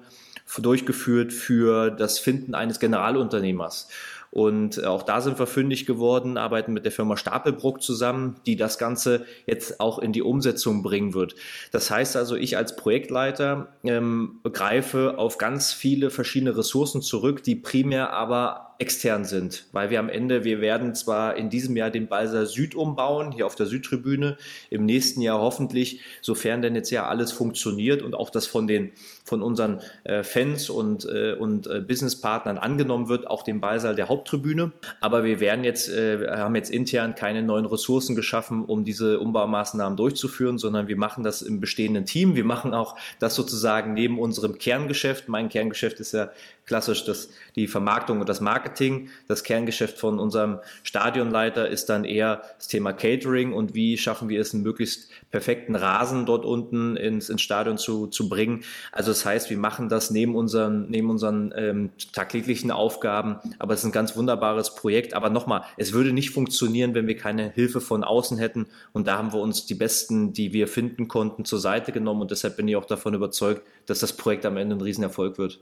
durchgeführt 0.59 1.33
für 1.33 1.89
das 1.89 2.19
Finden 2.19 2.55
eines 2.55 2.79
Generalunternehmers. 2.79 3.89
Und 4.35 4.79
äh, 4.79 4.83
auch 4.83 5.03
da 5.03 5.21
sind 5.21 5.39
wir 5.39 5.47
fündig 5.47 5.85
geworden, 5.85 6.37
arbeiten 6.37 6.73
mit 6.73 6.83
der 6.83 6.91
Firma 6.91 7.15
Stapelbruck 7.15 7.81
zusammen, 7.81 8.35
die 8.45 8.57
das 8.57 8.77
Ganze 8.77 9.25
jetzt 9.45 9.79
auch 9.79 9.97
in 9.97 10.11
die 10.11 10.21
Umsetzung 10.21 10.83
bringen 10.83 11.13
wird. 11.13 11.35
Das 11.71 11.89
heißt 11.89 12.17
also, 12.17 12.35
ich 12.35 12.57
als 12.57 12.75
Projektleiter 12.75 13.69
ähm, 13.85 14.41
greife 14.43 15.17
auf 15.19 15.37
ganz 15.37 15.71
viele 15.71 16.09
verschiedene 16.09 16.57
Ressourcen 16.57 17.01
zurück, 17.01 17.43
die 17.43 17.55
primär 17.55 18.11
aber 18.11 18.74
extern 18.77 19.25
sind, 19.25 19.65
weil 19.71 19.89
wir 19.89 19.99
am 19.99 20.09
Ende, 20.09 20.43
wir 20.43 20.61
werden 20.61 20.95
zwar 20.95 21.35
in 21.35 21.49
diesem 21.49 21.77
Jahr 21.77 21.91
den 21.91 22.07
Balser 22.07 22.45
Süd 22.45 22.75
umbauen, 22.75 23.31
hier 23.31 23.45
auf 23.45 23.55
der 23.55 23.65
Südtribüne, 23.65 24.37
im 24.69 24.85
nächsten 24.85 25.21
Jahr 25.21 25.39
hoffentlich, 25.39 26.01
sofern 26.21 26.61
denn 26.61 26.75
jetzt 26.75 26.89
ja 26.89 27.07
alles 27.07 27.31
funktioniert 27.31 28.01
und 28.01 28.15
auch 28.15 28.29
das 28.29 28.47
von 28.47 28.67
den 28.67 28.91
von 29.25 29.41
unseren 29.41 29.81
äh, 30.03 30.23
Fans 30.23 30.69
und, 30.69 31.05
äh, 31.05 31.33
und 31.33 31.65
äh, 31.65 31.81
Businesspartnern 31.81 32.59
angenommen 32.59 33.09
wird, 33.09 33.25
auch 33.25 33.41
den 33.41 33.59
Ballsaal 33.59 33.95
der 33.95 34.07
Haupttribüne. 34.07 34.71
Aber 35.01 35.23
wir 35.23 35.39
werden 35.39 35.65
jetzt, 35.65 35.89
äh, 35.89 36.27
haben 36.29 36.55
jetzt 36.55 36.69
intern 36.69 37.15
keine 37.15 37.41
neuen 37.41 37.65
Ressourcen 37.65 38.15
geschaffen, 38.15 38.63
um 38.63 38.85
diese 38.85 39.19
Umbaumaßnahmen 39.19 39.97
durchzuführen, 39.97 40.59
sondern 40.59 40.87
wir 40.87 40.95
machen 40.95 41.23
das 41.23 41.41
im 41.41 41.59
bestehenden 41.59 42.05
Team. 42.05 42.35
Wir 42.35 42.45
machen 42.45 42.75
auch 42.75 42.95
das 43.19 43.33
sozusagen 43.33 43.93
neben 43.93 44.19
unserem 44.19 44.59
Kerngeschäft. 44.59 45.27
Mein 45.27 45.49
Kerngeschäft 45.49 45.99
ist 45.99 46.13
ja 46.13 46.29
klassisch 46.65 47.05
das, 47.05 47.29
die 47.55 47.67
Vermarktung 47.67 48.19
und 48.19 48.29
das 48.29 48.41
Marketing. 48.41 49.09
Das 49.27 49.43
Kerngeschäft 49.43 49.99
von 49.99 50.19
unserem 50.19 50.59
Stadionleiter 50.83 51.69
ist 51.69 51.89
dann 51.89 52.05
eher 52.05 52.41
das 52.57 52.67
Thema 52.67 52.93
Catering 52.93 53.53
und 53.53 53.75
wie 53.75 53.97
schaffen 53.97 54.29
wir 54.29 54.41
es, 54.41 54.53
einen 54.53 54.63
möglichst 54.63 55.09
perfekten 55.31 55.75
Rasen 55.75 56.25
dort 56.25 56.45
unten 56.45 56.97
ins, 56.97 57.29
ins 57.29 57.41
Stadion 57.41 57.77
zu, 57.77 58.07
zu 58.07 58.29
bringen. 58.29 58.63
Also 58.91 59.11
das 59.11 59.25
heißt, 59.25 59.49
wir 59.49 59.57
machen 59.57 59.89
das 59.89 60.09
neben 60.09 60.35
unseren, 60.35 60.89
neben 60.89 61.09
unseren 61.09 61.53
ähm, 61.55 61.89
tagtäglichen 62.13 62.71
Aufgaben, 62.71 63.37
aber 63.59 63.73
es 63.73 63.81
ist 63.81 63.85
ein 63.85 63.91
ganz 63.91 64.15
wunderbares 64.15 64.75
Projekt. 64.75 65.13
Aber 65.13 65.29
nochmal, 65.29 65.63
es 65.77 65.93
würde 65.93 66.13
nicht 66.13 66.31
funktionieren, 66.31 66.95
wenn 66.95 67.07
wir 67.07 67.17
keine 67.17 67.51
Hilfe 67.51 67.81
von 67.81 68.03
außen 68.03 68.37
hätten. 68.37 68.67
Und 68.91 69.07
da 69.07 69.17
haben 69.17 69.33
wir 69.33 69.39
uns 69.39 69.65
die 69.65 69.75
Besten, 69.75 70.33
die 70.33 70.53
wir 70.53 70.67
finden 70.67 71.07
konnten, 71.07 71.45
zur 71.45 71.59
Seite 71.59 71.91
genommen. 71.91 72.21
Und 72.21 72.31
deshalb 72.31 72.57
bin 72.57 72.67
ich 72.67 72.75
auch 72.75 72.85
davon 72.85 73.13
überzeugt, 73.13 73.61
dass 73.85 73.99
das 73.99 74.13
Projekt 74.13 74.45
am 74.45 74.57
Ende 74.57 74.75
ein 74.75 74.81
Riesenerfolg 74.81 75.37
wird. 75.37 75.59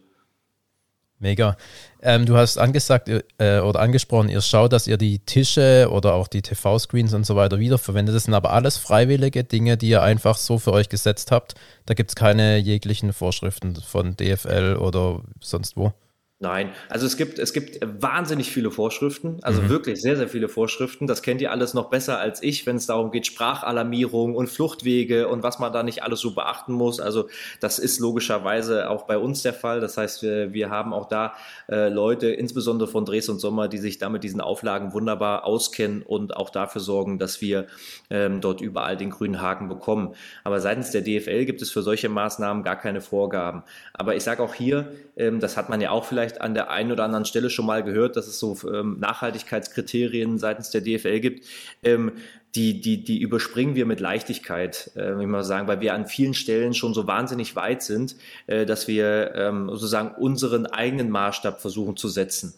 Mega. 1.20 1.56
Ähm, 2.02 2.26
du 2.26 2.36
hast 2.36 2.58
angesagt 2.58 3.08
äh, 3.10 3.60
oder 3.60 3.80
angesprochen, 3.80 4.28
ihr 4.28 4.42
schaut, 4.42 4.74
dass 4.74 4.88
ihr 4.88 4.98
die 4.98 5.20
Tische 5.20 5.88
oder 5.90 6.16
auch 6.16 6.28
die 6.28 6.42
TV-Screens 6.42 7.14
und 7.14 7.26
so 7.26 7.36
weiter 7.38 7.60
wiederverwendet. 7.60 8.14
Das 8.14 8.26
sind 8.26 8.34
aber 8.34 8.52
alles 8.52 8.78
freiwillige 8.78 9.46
Dinge, 9.46 9.78
die 9.78 9.90
ihr 9.90 10.02
einfach 10.02 10.36
so 10.36 10.60
für 10.60 10.74
euch 10.74 10.90
gesetzt 10.90 11.32
habt. 11.32 11.56
Da 11.86 11.94
gibt 11.94 12.12
es 12.12 12.16
keine 12.16 12.58
jeglichen 12.58 13.14
Vorschriften 13.14 13.76
von 13.76 14.18
DFL 14.18 14.78
oder 14.78 15.22
sonst 15.40 15.78
wo. 15.78 15.94
Nein, 16.44 16.74
also 16.90 17.06
es 17.06 17.16
gibt, 17.16 17.40
es 17.40 17.54
gibt 17.54 17.80
wahnsinnig 17.82 18.52
viele 18.52 18.70
Vorschriften, 18.70 19.38
also 19.44 19.62
mhm. 19.62 19.70
wirklich 19.70 20.02
sehr, 20.02 20.18
sehr 20.18 20.28
viele 20.28 20.50
Vorschriften. 20.50 21.08
Das 21.08 21.22
kennt 21.22 21.40
ihr 21.40 21.52
alles 21.52 21.74
noch 21.74 21.90
besser 21.90 22.20
als 22.20 22.44
ich, 22.44 22.66
wenn 22.66 22.76
es 22.76 22.86
darum 22.86 23.12
geht, 23.12 23.26
Sprachalarmierung 23.26 24.36
und 24.36 24.48
Fluchtwege 24.48 25.30
und 25.30 25.42
was 25.42 25.60
man 25.60 25.72
da 25.72 25.84
nicht 25.84 26.04
alles 26.04 26.20
so 26.20 26.36
beachten 26.36 26.74
muss. 26.74 27.00
Also 27.00 27.30
das 27.62 27.80
ist 27.80 28.02
logischerweise 28.02 28.90
auch 28.90 29.04
bei 29.04 29.18
uns 29.18 29.42
der 29.42 29.54
Fall. 29.54 29.80
Das 29.80 29.96
heißt, 29.96 30.22
wir, 30.22 30.52
wir 30.52 30.70
haben 30.70 30.92
auch 30.92 31.08
da 31.08 31.34
äh, 31.70 31.88
Leute, 31.88 32.28
insbesondere 32.28 32.90
von 32.90 33.06
Dres 33.06 33.30
und 33.30 33.40
Sommer, 33.40 33.70
die 33.70 33.78
sich 33.78 33.98
da 33.98 34.10
mit 34.10 34.26
diesen 34.26 34.42
Auflagen 34.42 34.92
wunderbar 34.92 35.46
auskennen 35.46 36.02
und 36.02 36.36
auch 36.36 36.50
dafür 36.50 36.82
sorgen, 36.82 37.20
dass 37.20 37.40
wir 37.40 37.68
ähm, 38.10 38.42
dort 38.42 38.60
überall 38.60 38.98
den 38.98 39.12
grünen 39.12 39.42
Haken 39.42 39.70
bekommen. 39.70 40.14
Aber 40.44 40.60
seitens 40.60 40.92
der 40.92 41.04
DFL 41.04 41.46
gibt 41.46 41.62
es 41.62 41.72
für 41.72 41.84
solche 41.84 42.10
Maßnahmen 42.10 42.64
gar 42.64 42.76
keine 42.76 43.00
Vorgaben. 43.00 43.64
Aber 43.94 44.18
ich 44.18 44.24
sage 44.26 44.44
auch 44.44 44.54
hier, 44.54 44.92
ähm, 45.16 45.40
das 45.40 45.56
hat 45.56 45.70
man 45.70 45.80
ja 45.80 45.92
auch 45.92 46.04
vielleicht 46.04 46.33
vielleicht 46.34 46.42
an 46.42 46.54
der 46.54 46.70
einen 46.70 46.92
oder 46.92 47.04
anderen 47.04 47.26
Stelle 47.26 47.50
schon 47.50 47.66
mal 47.66 47.84
gehört, 47.84 48.16
dass 48.16 48.28
es 48.28 48.40
so 48.40 48.58
ähm, 48.72 49.00
Nachhaltigkeitskriterien 49.00 50.38
seitens 50.38 50.70
der 50.70 50.82
DFL 50.82 51.20
gibt. 51.20 51.46
Ähm, 51.84 52.14
die, 52.56 52.82
die, 52.82 53.04
die 53.04 53.20
überspringen 53.20 53.76
wir 53.76 53.86
mit 53.86 54.00
Leichtigkeit, 54.00 54.92
äh, 54.96 55.20
ich 55.20 55.28
mal 55.28 55.44
sagen, 55.44 55.68
weil 55.68 55.82
wir 55.82 55.94
an 55.94 56.06
vielen 56.06 56.34
Stellen 56.34 56.74
schon 56.74 56.94
so 56.94 57.08
wahnsinnig 57.08 57.56
weit 57.56 57.82
sind, 57.82 58.16
äh, 58.48 58.66
dass 58.66 58.88
wir 58.88 59.34
ähm, 59.36 59.70
sozusagen 59.70 60.14
unseren 60.16 60.68
eigenen 60.68 61.10
Maßstab 61.10 61.60
versuchen 61.60 61.98
zu 61.98 62.10
setzen. 62.10 62.54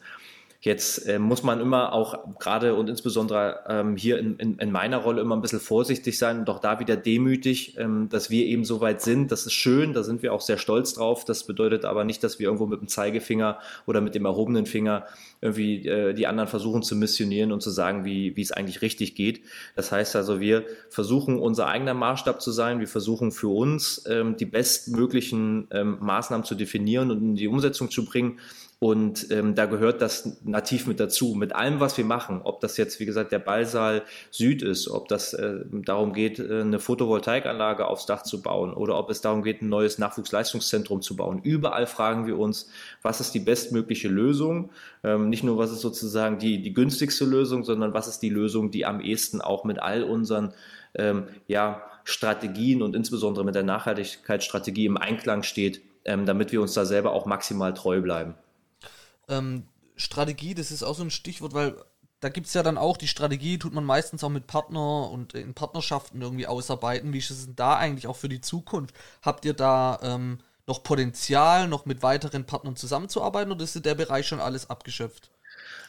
Jetzt 0.66 1.08
äh, 1.08 1.20
muss 1.20 1.44
man 1.44 1.60
immer 1.60 1.94
auch 1.94 2.40
gerade 2.40 2.74
und 2.74 2.90
insbesondere 2.90 3.60
ähm, 3.70 3.96
hier 3.98 4.18
in, 4.18 4.36
in, 4.38 4.58
in, 4.58 4.72
meiner 4.72 4.98
Rolle 4.98 5.22
immer 5.22 5.36
ein 5.36 5.42
bisschen 5.44 5.60
vorsichtig 5.60 6.18
sein 6.18 6.40
und 6.40 6.50
auch 6.50 6.58
da 6.58 6.80
wieder 6.80 6.98
demütig, 6.98 7.78
ähm, 7.78 8.10
dass 8.10 8.32
wir 8.32 8.48
eben 8.48 8.66
so 8.66 8.82
weit 8.82 9.04
sind. 9.04 9.32
Das 9.32 9.46
ist 9.46 9.54
schön, 9.54 9.94
da 9.94 10.02
sind 10.02 10.24
wir 10.24 10.34
auch 10.34 10.42
sehr 10.42 10.58
stolz 10.58 10.96
drauf. 10.96 11.24
Das 11.24 11.44
bedeutet 11.44 11.86
aber 11.86 12.04
nicht, 12.04 12.24
dass 12.24 12.40
wir 12.40 12.48
irgendwo 12.48 12.66
mit 12.66 12.82
dem 12.82 12.88
Zeigefinger 12.88 13.60
oder 13.86 14.02
mit 14.02 14.16
dem 14.16 14.26
erhobenen 14.26 14.66
Finger 14.66 15.06
irgendwie 15.40 15.88
äh, 15.88 16.16
die 16.16 16.26
anderen 16.26 16.50
versuchen 16.50 16.82
zu 16.82 16.96
missionieren 16.96 17.52
und 17.52 17.62
zu 17.62 17.70
sagen, 17.70 18.04
wie, 18.04 18.36
wie 18.36 18.42
es 18.42 18.52
eigentlich 18.52 18.82
richtig 18.82 19.14
geht. 19.14 19.42
Das 19.76 19.92
heißt 19.92 20.16
also, 20.16 20.40
wir 20.40 20.66
versuchen 20.90 21.38
unser 21.38 21.68
eigener 21.68 21.94
Maßstab 21.94 22.42
zu 22.42 22.52
sein. 22.52 22.80
Wir 22.80 22.88
versuchen 22.88 23.32
für 23.32 23.50
uns 23.50 24.04
ähm, 24.10 24.36
die 24.36 24.46
bestmöglichen 24.46 25.68
ähm, 25.70 26.00
Maßnahmen 26.02 26.44
zu 26.44 26.56
definieren 26.56 27.12
und 27.12 27.22
in 27.22 27.36
die 27.36 27.48
Umsetzung 27.48 27.92
zu 27.92 28.04
bringen. 28.04 28.40
Und 28.86 29.32
ähm, 29.32 29.56
da 29.56 29.66
gehört 29.66 30.00
das 30.04 30.38
nativ 30.44 30.86
mit 30.86 31.00
dazu, 31.00 31.34
mit 31.34 31.56
allem, 31.56 31.80
was 31.80 31.98
wir 31.98 32.06
machen. 32.06 32.42
Ob 32.44 32.60
das 32.60 32.78
jetzt, 32.78 33.00
wie 33.00 33.08
gesagt, 33.08 33.32
der 33.32 33.40
Ballsaal 33.40 34.04
Süd 34.30 34.62
ist, 34.62 34.88
ob 34.88 35.08
das 35.08 35.34
äh, 35.34 35.62
darum 35.72 36.14
geht, 36.14 36.38
äh, 36.38 36.62
eine 36.62 36.78
Photovoltaikanlage 36.78 37.88
aufs 37.88 38.06
Dach 38.06 38.22
zu 38.22 38.44
bauen 38.44 38.76
oder 38.76 39.00
ob 39.00 39.10
es 39.10 39.22
darum 39.22 39.42
geht, 39.42 39.64
ein 39.64 39.70
neues 39.70 39.98
Nachwuchsleistungszentrum 39.98 41.02
zu 41.02 41.16
bauen. 41.16 41.42
Überall 41.42 41.88
fragen 41.88 42.28
wir 42.28 42.38
uns, 42.38 42.70
was 43.02 43.22
ist 43.22 43.32
die 43.32 43.40
bestmögliche 43.40 44.08
Lösung? 44.08 44.70
Ähm, 45.04 45.30
nicht 45.30 45.44
nur, 45.44 45.58
was 45.58 45.72
ist 45.72 45.82
sozusagen 45.82 46.38
die, 46.38 46.62
die 46.62 46.76
günstigste 46.76 47.26
Lösung, 47.26 47.64
sondern 47.64 47.96
was 47.96 48.08
ist 48.08 48.20
die 48.20 48.30
Lösung, 48.30 48.70
die 48.70 48.86
am 48.86 49.02
ehesten 49.02 49.42
auch 49.42 49.64
mit 49.64 49.82
all 49.82 50.04
unseren 50.04 50.54
ähm, 50.94 51.24
ja, 51.48 51.82
Strategien 52.04 52.84
und 52.84 52.96
insbesondere 52.96 53.46
mit 53.46 53.56
der 53.56 53.64
Nachhaltigkeitsstrategie 53.64 54.86
im 54.86 54.98
Einklang 54.98 55.42
steht, 55.42 55.82
ähm, 56.06 56.28
damit 56.28 56.52
wir 56.52 56.62
uns 56.62 56.76
da 56.76 56.86
selber 56.86 57.14
auch 57.14 57.26
maximal 57.26 57.74
treu 57.74 58.00
bleiben. 58.00 58.36
Ähm, 59.30 59.68
Strategie, 59.96 60.54
das 60.54 60.72
ist 60.72 60.84
auch 60.84 60.96
so 60.96 61.04
ein 61.04 61.12
Stichwort, 61.12 61.54
weil 61.54 61.76
da 62.20 62.30
gibt 62.30 62.48
es 62.48 62.54
ja 62.54 62.64
dann 62.64 62.78
auch 62.78 62.98
die 62.98 63.08
Strategie, 63.08 63.60
tut 63.60 63.74
man 63.74 63.84
meistens 63.84 64.24
auch 64.24 64.30
mit 64.30 64.48
Partner 64.48 65.10
und 65.12 65.34
in 65.34 65.54
Partnerschaften 65.54 66.22
irgendwie 66.22 66.48
ausarbeiten. 66.48 67.14
Wie 67.14 67.20
ist 67.20 67.30
es 67.30 67.46
denn 67.46 67.56
da 67.56 67.76
eigentlich 67.78 68.08
auch 68.08 68.16
für 68.16 68.30
die 68.30 68.42
Zukunft? 68.42 68.96
Habt 69.22 69.46
ihr 69.46 69.54
da 69.54 70.00
ähm, 70.02 70.40
noch 70.68 70.84
Potenzial, 70.84 71.68
noch 71.68 71.86
mit 71.86 72.02
weiteren 72.02 72.46
Partnern 72.46 72.76
zusammenzuarbeiten 72.76 73.52
oder 73.52 73.64
ist 73.64 73.86
der 73.86 73.96
Bereich 73.96 74.28
schon 74.28 74.40
alles 74.40 74.70
abgeschöpft? 74.70 75.30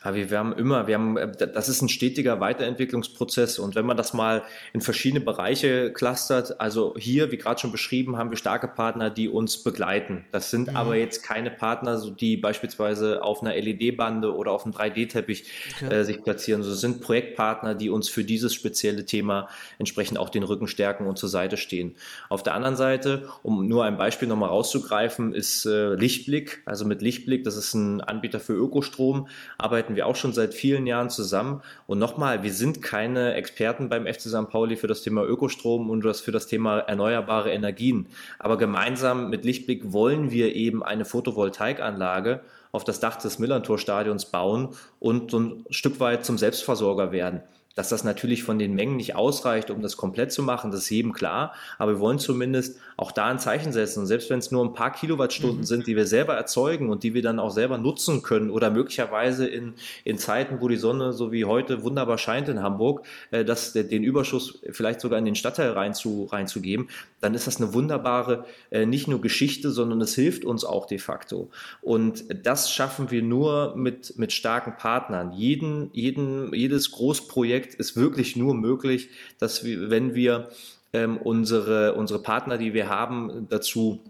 Ja, 0.07 0.15
wir, 0.15 0.31
wir 0.31 0.39
haben 0.39 0.53
immer, 0.53 0.87
wir 0.87 0.95
haben, 0.95 1.17
äh, 1.17 1.49
das 1.53 1.69
ist 1.69 1.83
ein 1.83 1.89
stetiger 1.89 2.39
Weiterentwicklungsprozess 2.39 3.59
und 3.59 3.75
wenn 3.75 3.85
man 3.85 3.97
das 3.97 4.15
mal 4.15 4.45
in 4.73 4.81
verschiedene 4.81 5.21
Bereiche 5.21 5.93
clustert, 5.93 6.61
also 6.61 6.95
hier, 6.97 7.33
wie 7.33 7.37
gerade 7.37 7.59
schon 7.59 7.73
beschrieben, 7.73 8.17
haben 8.17 8.31
wir 8.31 8.37
starke 8.37 8.69
Partner, 8.69 9.11
die 9.11 9.29
uns 9.29 9.65
begleiten. 9.65 10.25
Das 10.31 10.53
sind 10.53 10.71
mhm. 10.71 10.77
aber 10.77 10.95
jetzt 10.95 11.25
keine 11.25 11.51
Partner, 11.51 12.01
die 12.21 12.37
beispielsweise 12.37 13.25
auf 13.25 13.43
einer 13.43 13.57
LED-Bande 13.57 14.33
oder 14.33 14.53
auf 14.53 14.65
einem 14.65 14.75
3D-Teppich 14.75 15.45
okay. 15.83 15.93
äh, 15.93 16.05
sich 16.05 16.23
platzieren. 16.23 16.63
Das 16.63 16.81
sind 16.81 17.01
Projektpartner, 17.01 17.75
die 17.75 17.91
uns 17.91 18.09
für 18.09 18.23
dieses 18.23 18.55
spezielle 18.55 19.07
Thema 19.07 19.49
entsprechend 19.81 20.19
auch 20.19 20.29
den 20.29 20.45
Rücken 20.45 20.69
stärken 20.69 21.09
und 21.09 21.19
zur 21.19 21.31
Seite 21.31 21.57
stehen. 21.57 21.97
Auf 22.29 22.45
der 22.45 22.55
anderen 22.55 22.77
Seite, 22.77 23.29
um 23.43 23.67
nur 23.67 23.85
ein 23.85 23.97
Beispiel 23.97 24.29
nochmal 24.29 24.51
rauszugreifen, 24.51 25.35
ist 25.35 25.67
äh, 25.67 25.95
Lichtblick. 25.95 26.63
Also 26.65 26.85
mit 26.85 27.03
Lichtblick, 27.03 27.43
das 27.43 27.57
ist 27.57 27.75
ein 27.75 28.01
Anbieter 28.01 28.39
für 28.39 28.53
Ökostrom, 28.53 29.27
arbeiten 29.59 29.96
wir 29.97 30.07
auch 30.07 30.17
schon 30.17 30.33
seit 30.33 30.55
vielen 30.55 30.87
Jahren 30.87 31.11
zusammen. 31.11 31.63
Und 31.87 31.99
nochmal, 31.99 32.43
wir 32.43 32.53
sind 32.53 32.83
keine 32.83 33.35
Experten 33.35 33.89
beim 33.89 34.07
FC 34.07 34.23
St. 34.23 34.49
Pauli 34.49 34.77
für 34.77 34.87
das 34.87 35.03
Thema 35.03 35.25
Ökostrom 35.25 35.91
und 35.91 36.05
für 36.17 36.33
das 36.33 36.47
Thema 36.47 36.79
erneuerbare 36.81 37.51
Energien. 37.51 38.07
Aber 38.39 38.59
gemeinsam 38.59 39.31
mit 39.31 39.45
Lichtblick 39.45 39.93
wollen 39.93 40.31
wir 40.31 40.55
eben 40.55 40.83
eine 40.83 41.05
Photovoltaikanlage 41.05 42.41
auf 42.73 42.85
das 42.85 43.01
Dach 43.01 43.17
des 43.17 43.39
Millantor-Stadions 43.39 44.27
bauen 44.27 44.69
und 45.01 45.31
so 45.31 45.41
ein 45.41 45.65
Stück 45.71 45.99
weit 45.99 46.25
zum 46.25 46.39
Selbstversorger 46.39 47.11
werden. 47.11 47.41
Dass 47.77 47.89
das 47.91 48.03
natürlich 48.03 48.43
von 48.43 48.59
den 48.59 48.75
Mengen 48.75 48.97
nicht 48.97 49.15
ausreicht, 49.15 49.71
um 49.71 49.83
das 49.83 49.97
komplett 49.97 50.33
zu 50.33 50.43
machen, 50.43 50.73
das 50.73 50.81
ist 50.81 50.91
jedem 50.91 51.13
klar. 51.13 51.55
Aber 51.79 51.93
wir 51.93 52.01
wollen 52.01 52.19
zumindest 52.19 52.81
auch 52.97 53.13
da 53.13 53.27
ein 53.27 53.39
Zeichen 53.39 53.73
setzen. 53.73 54.01
Und 54.01 54.07
selbst 54.07 54.31
wenn 54.31 54.39
es 54.39 54.51
nur 54.51 54.65
ein 54.65 54.73
paar 54.73 54.93
Kilowattstunden 54.93 55.61
mhm. 55.61 55.65
sind, 55.65 55.87
die 55.87 55.95
wir 55.95 56.07
selber 56.07 56.35
erzeugen 56.35 56.89
und 56.89 57.03
die 57.03 57.15
wir 57.15 57.23
dann 57.23 57.39
auch 57.39 57.51
selber 57.51 57.79
nutzen 57.79 58.23
können 58.23 58.51
oder 58.51 58.71
möglicherweise 58.71 59.47
in, 59.47 59.75
in 60.05 60.19
Zeiten, 60.19 60.61
wo 60.61 60.69
die 60.69 60.77
Sonne 60.77 61.13
so 61.13 61.31
wie 61.33 61.45
heute 61.45 61.83
wunderbar 61.83 62.19
scheint 62.19 62.49
in 62.49 62.63
Hamburg, 62.63 63.05
äh, 63.31 63.45
das, 63.45 63.75
den 63.75 64.03
Überschuss 64.03 64.59
vielleicht 64.71 65.01
sogar 65.01 65.19
in 65.19 65.27
den 65.27 65.35
Stadtteil 65.35 65.71
rein 65.71 65.95
zu, 65.95 66.25
reinzugeben, 66.25 66.89
dann 67.21 67.35
ist 67.35 67.47
das 67.47 67.59
eine 67.59 67.75
wunderbare, 67.75 68.47
äh, 68.71 68.87
nicht 68.87 69.09
nur 69.09 69.21
Geschichte, 69.21 69.71
sondern 69.71 70.01
es 70.01 70.15
hilft 70.15 70.45
uns 70.45 70.65
auch 70.65 70.87
de 70.87 70.99
facto. 70.99 71.51
Und 71.83 72.25
das 72.47 72.73
schaffen 72.73 73.11
wir 73.11 73.23
nur 73.23 73.75
mit, 73.77 74.17
mit 74.17 74.33
starken 74.33 74.77
Partnern. 74.79 75.33
Jeden, 75.33 75.91
jeden, 75.93 76.55
jedes 76.55 76.91
Großprojekt 76.93 77.66
Projekt 77.67 77.75
ist 77.81 77.97
wirklich 77.97 78.37
nur 78.37 78.55
möglich, 78.55 79.09
dass 79.39 79.65
wir, 79.65 79.91
wenn 79.91 80.15
wir 80.15 80.49
ähm, 80.93 81.17
unsere, 81.19 81.95
unsere 81.95 82.23
Partner, 82.23 82.59
die 82.59 82.75
wir 82.75 82.89
haben, 82.89 83.47
dazu 83.51 84.01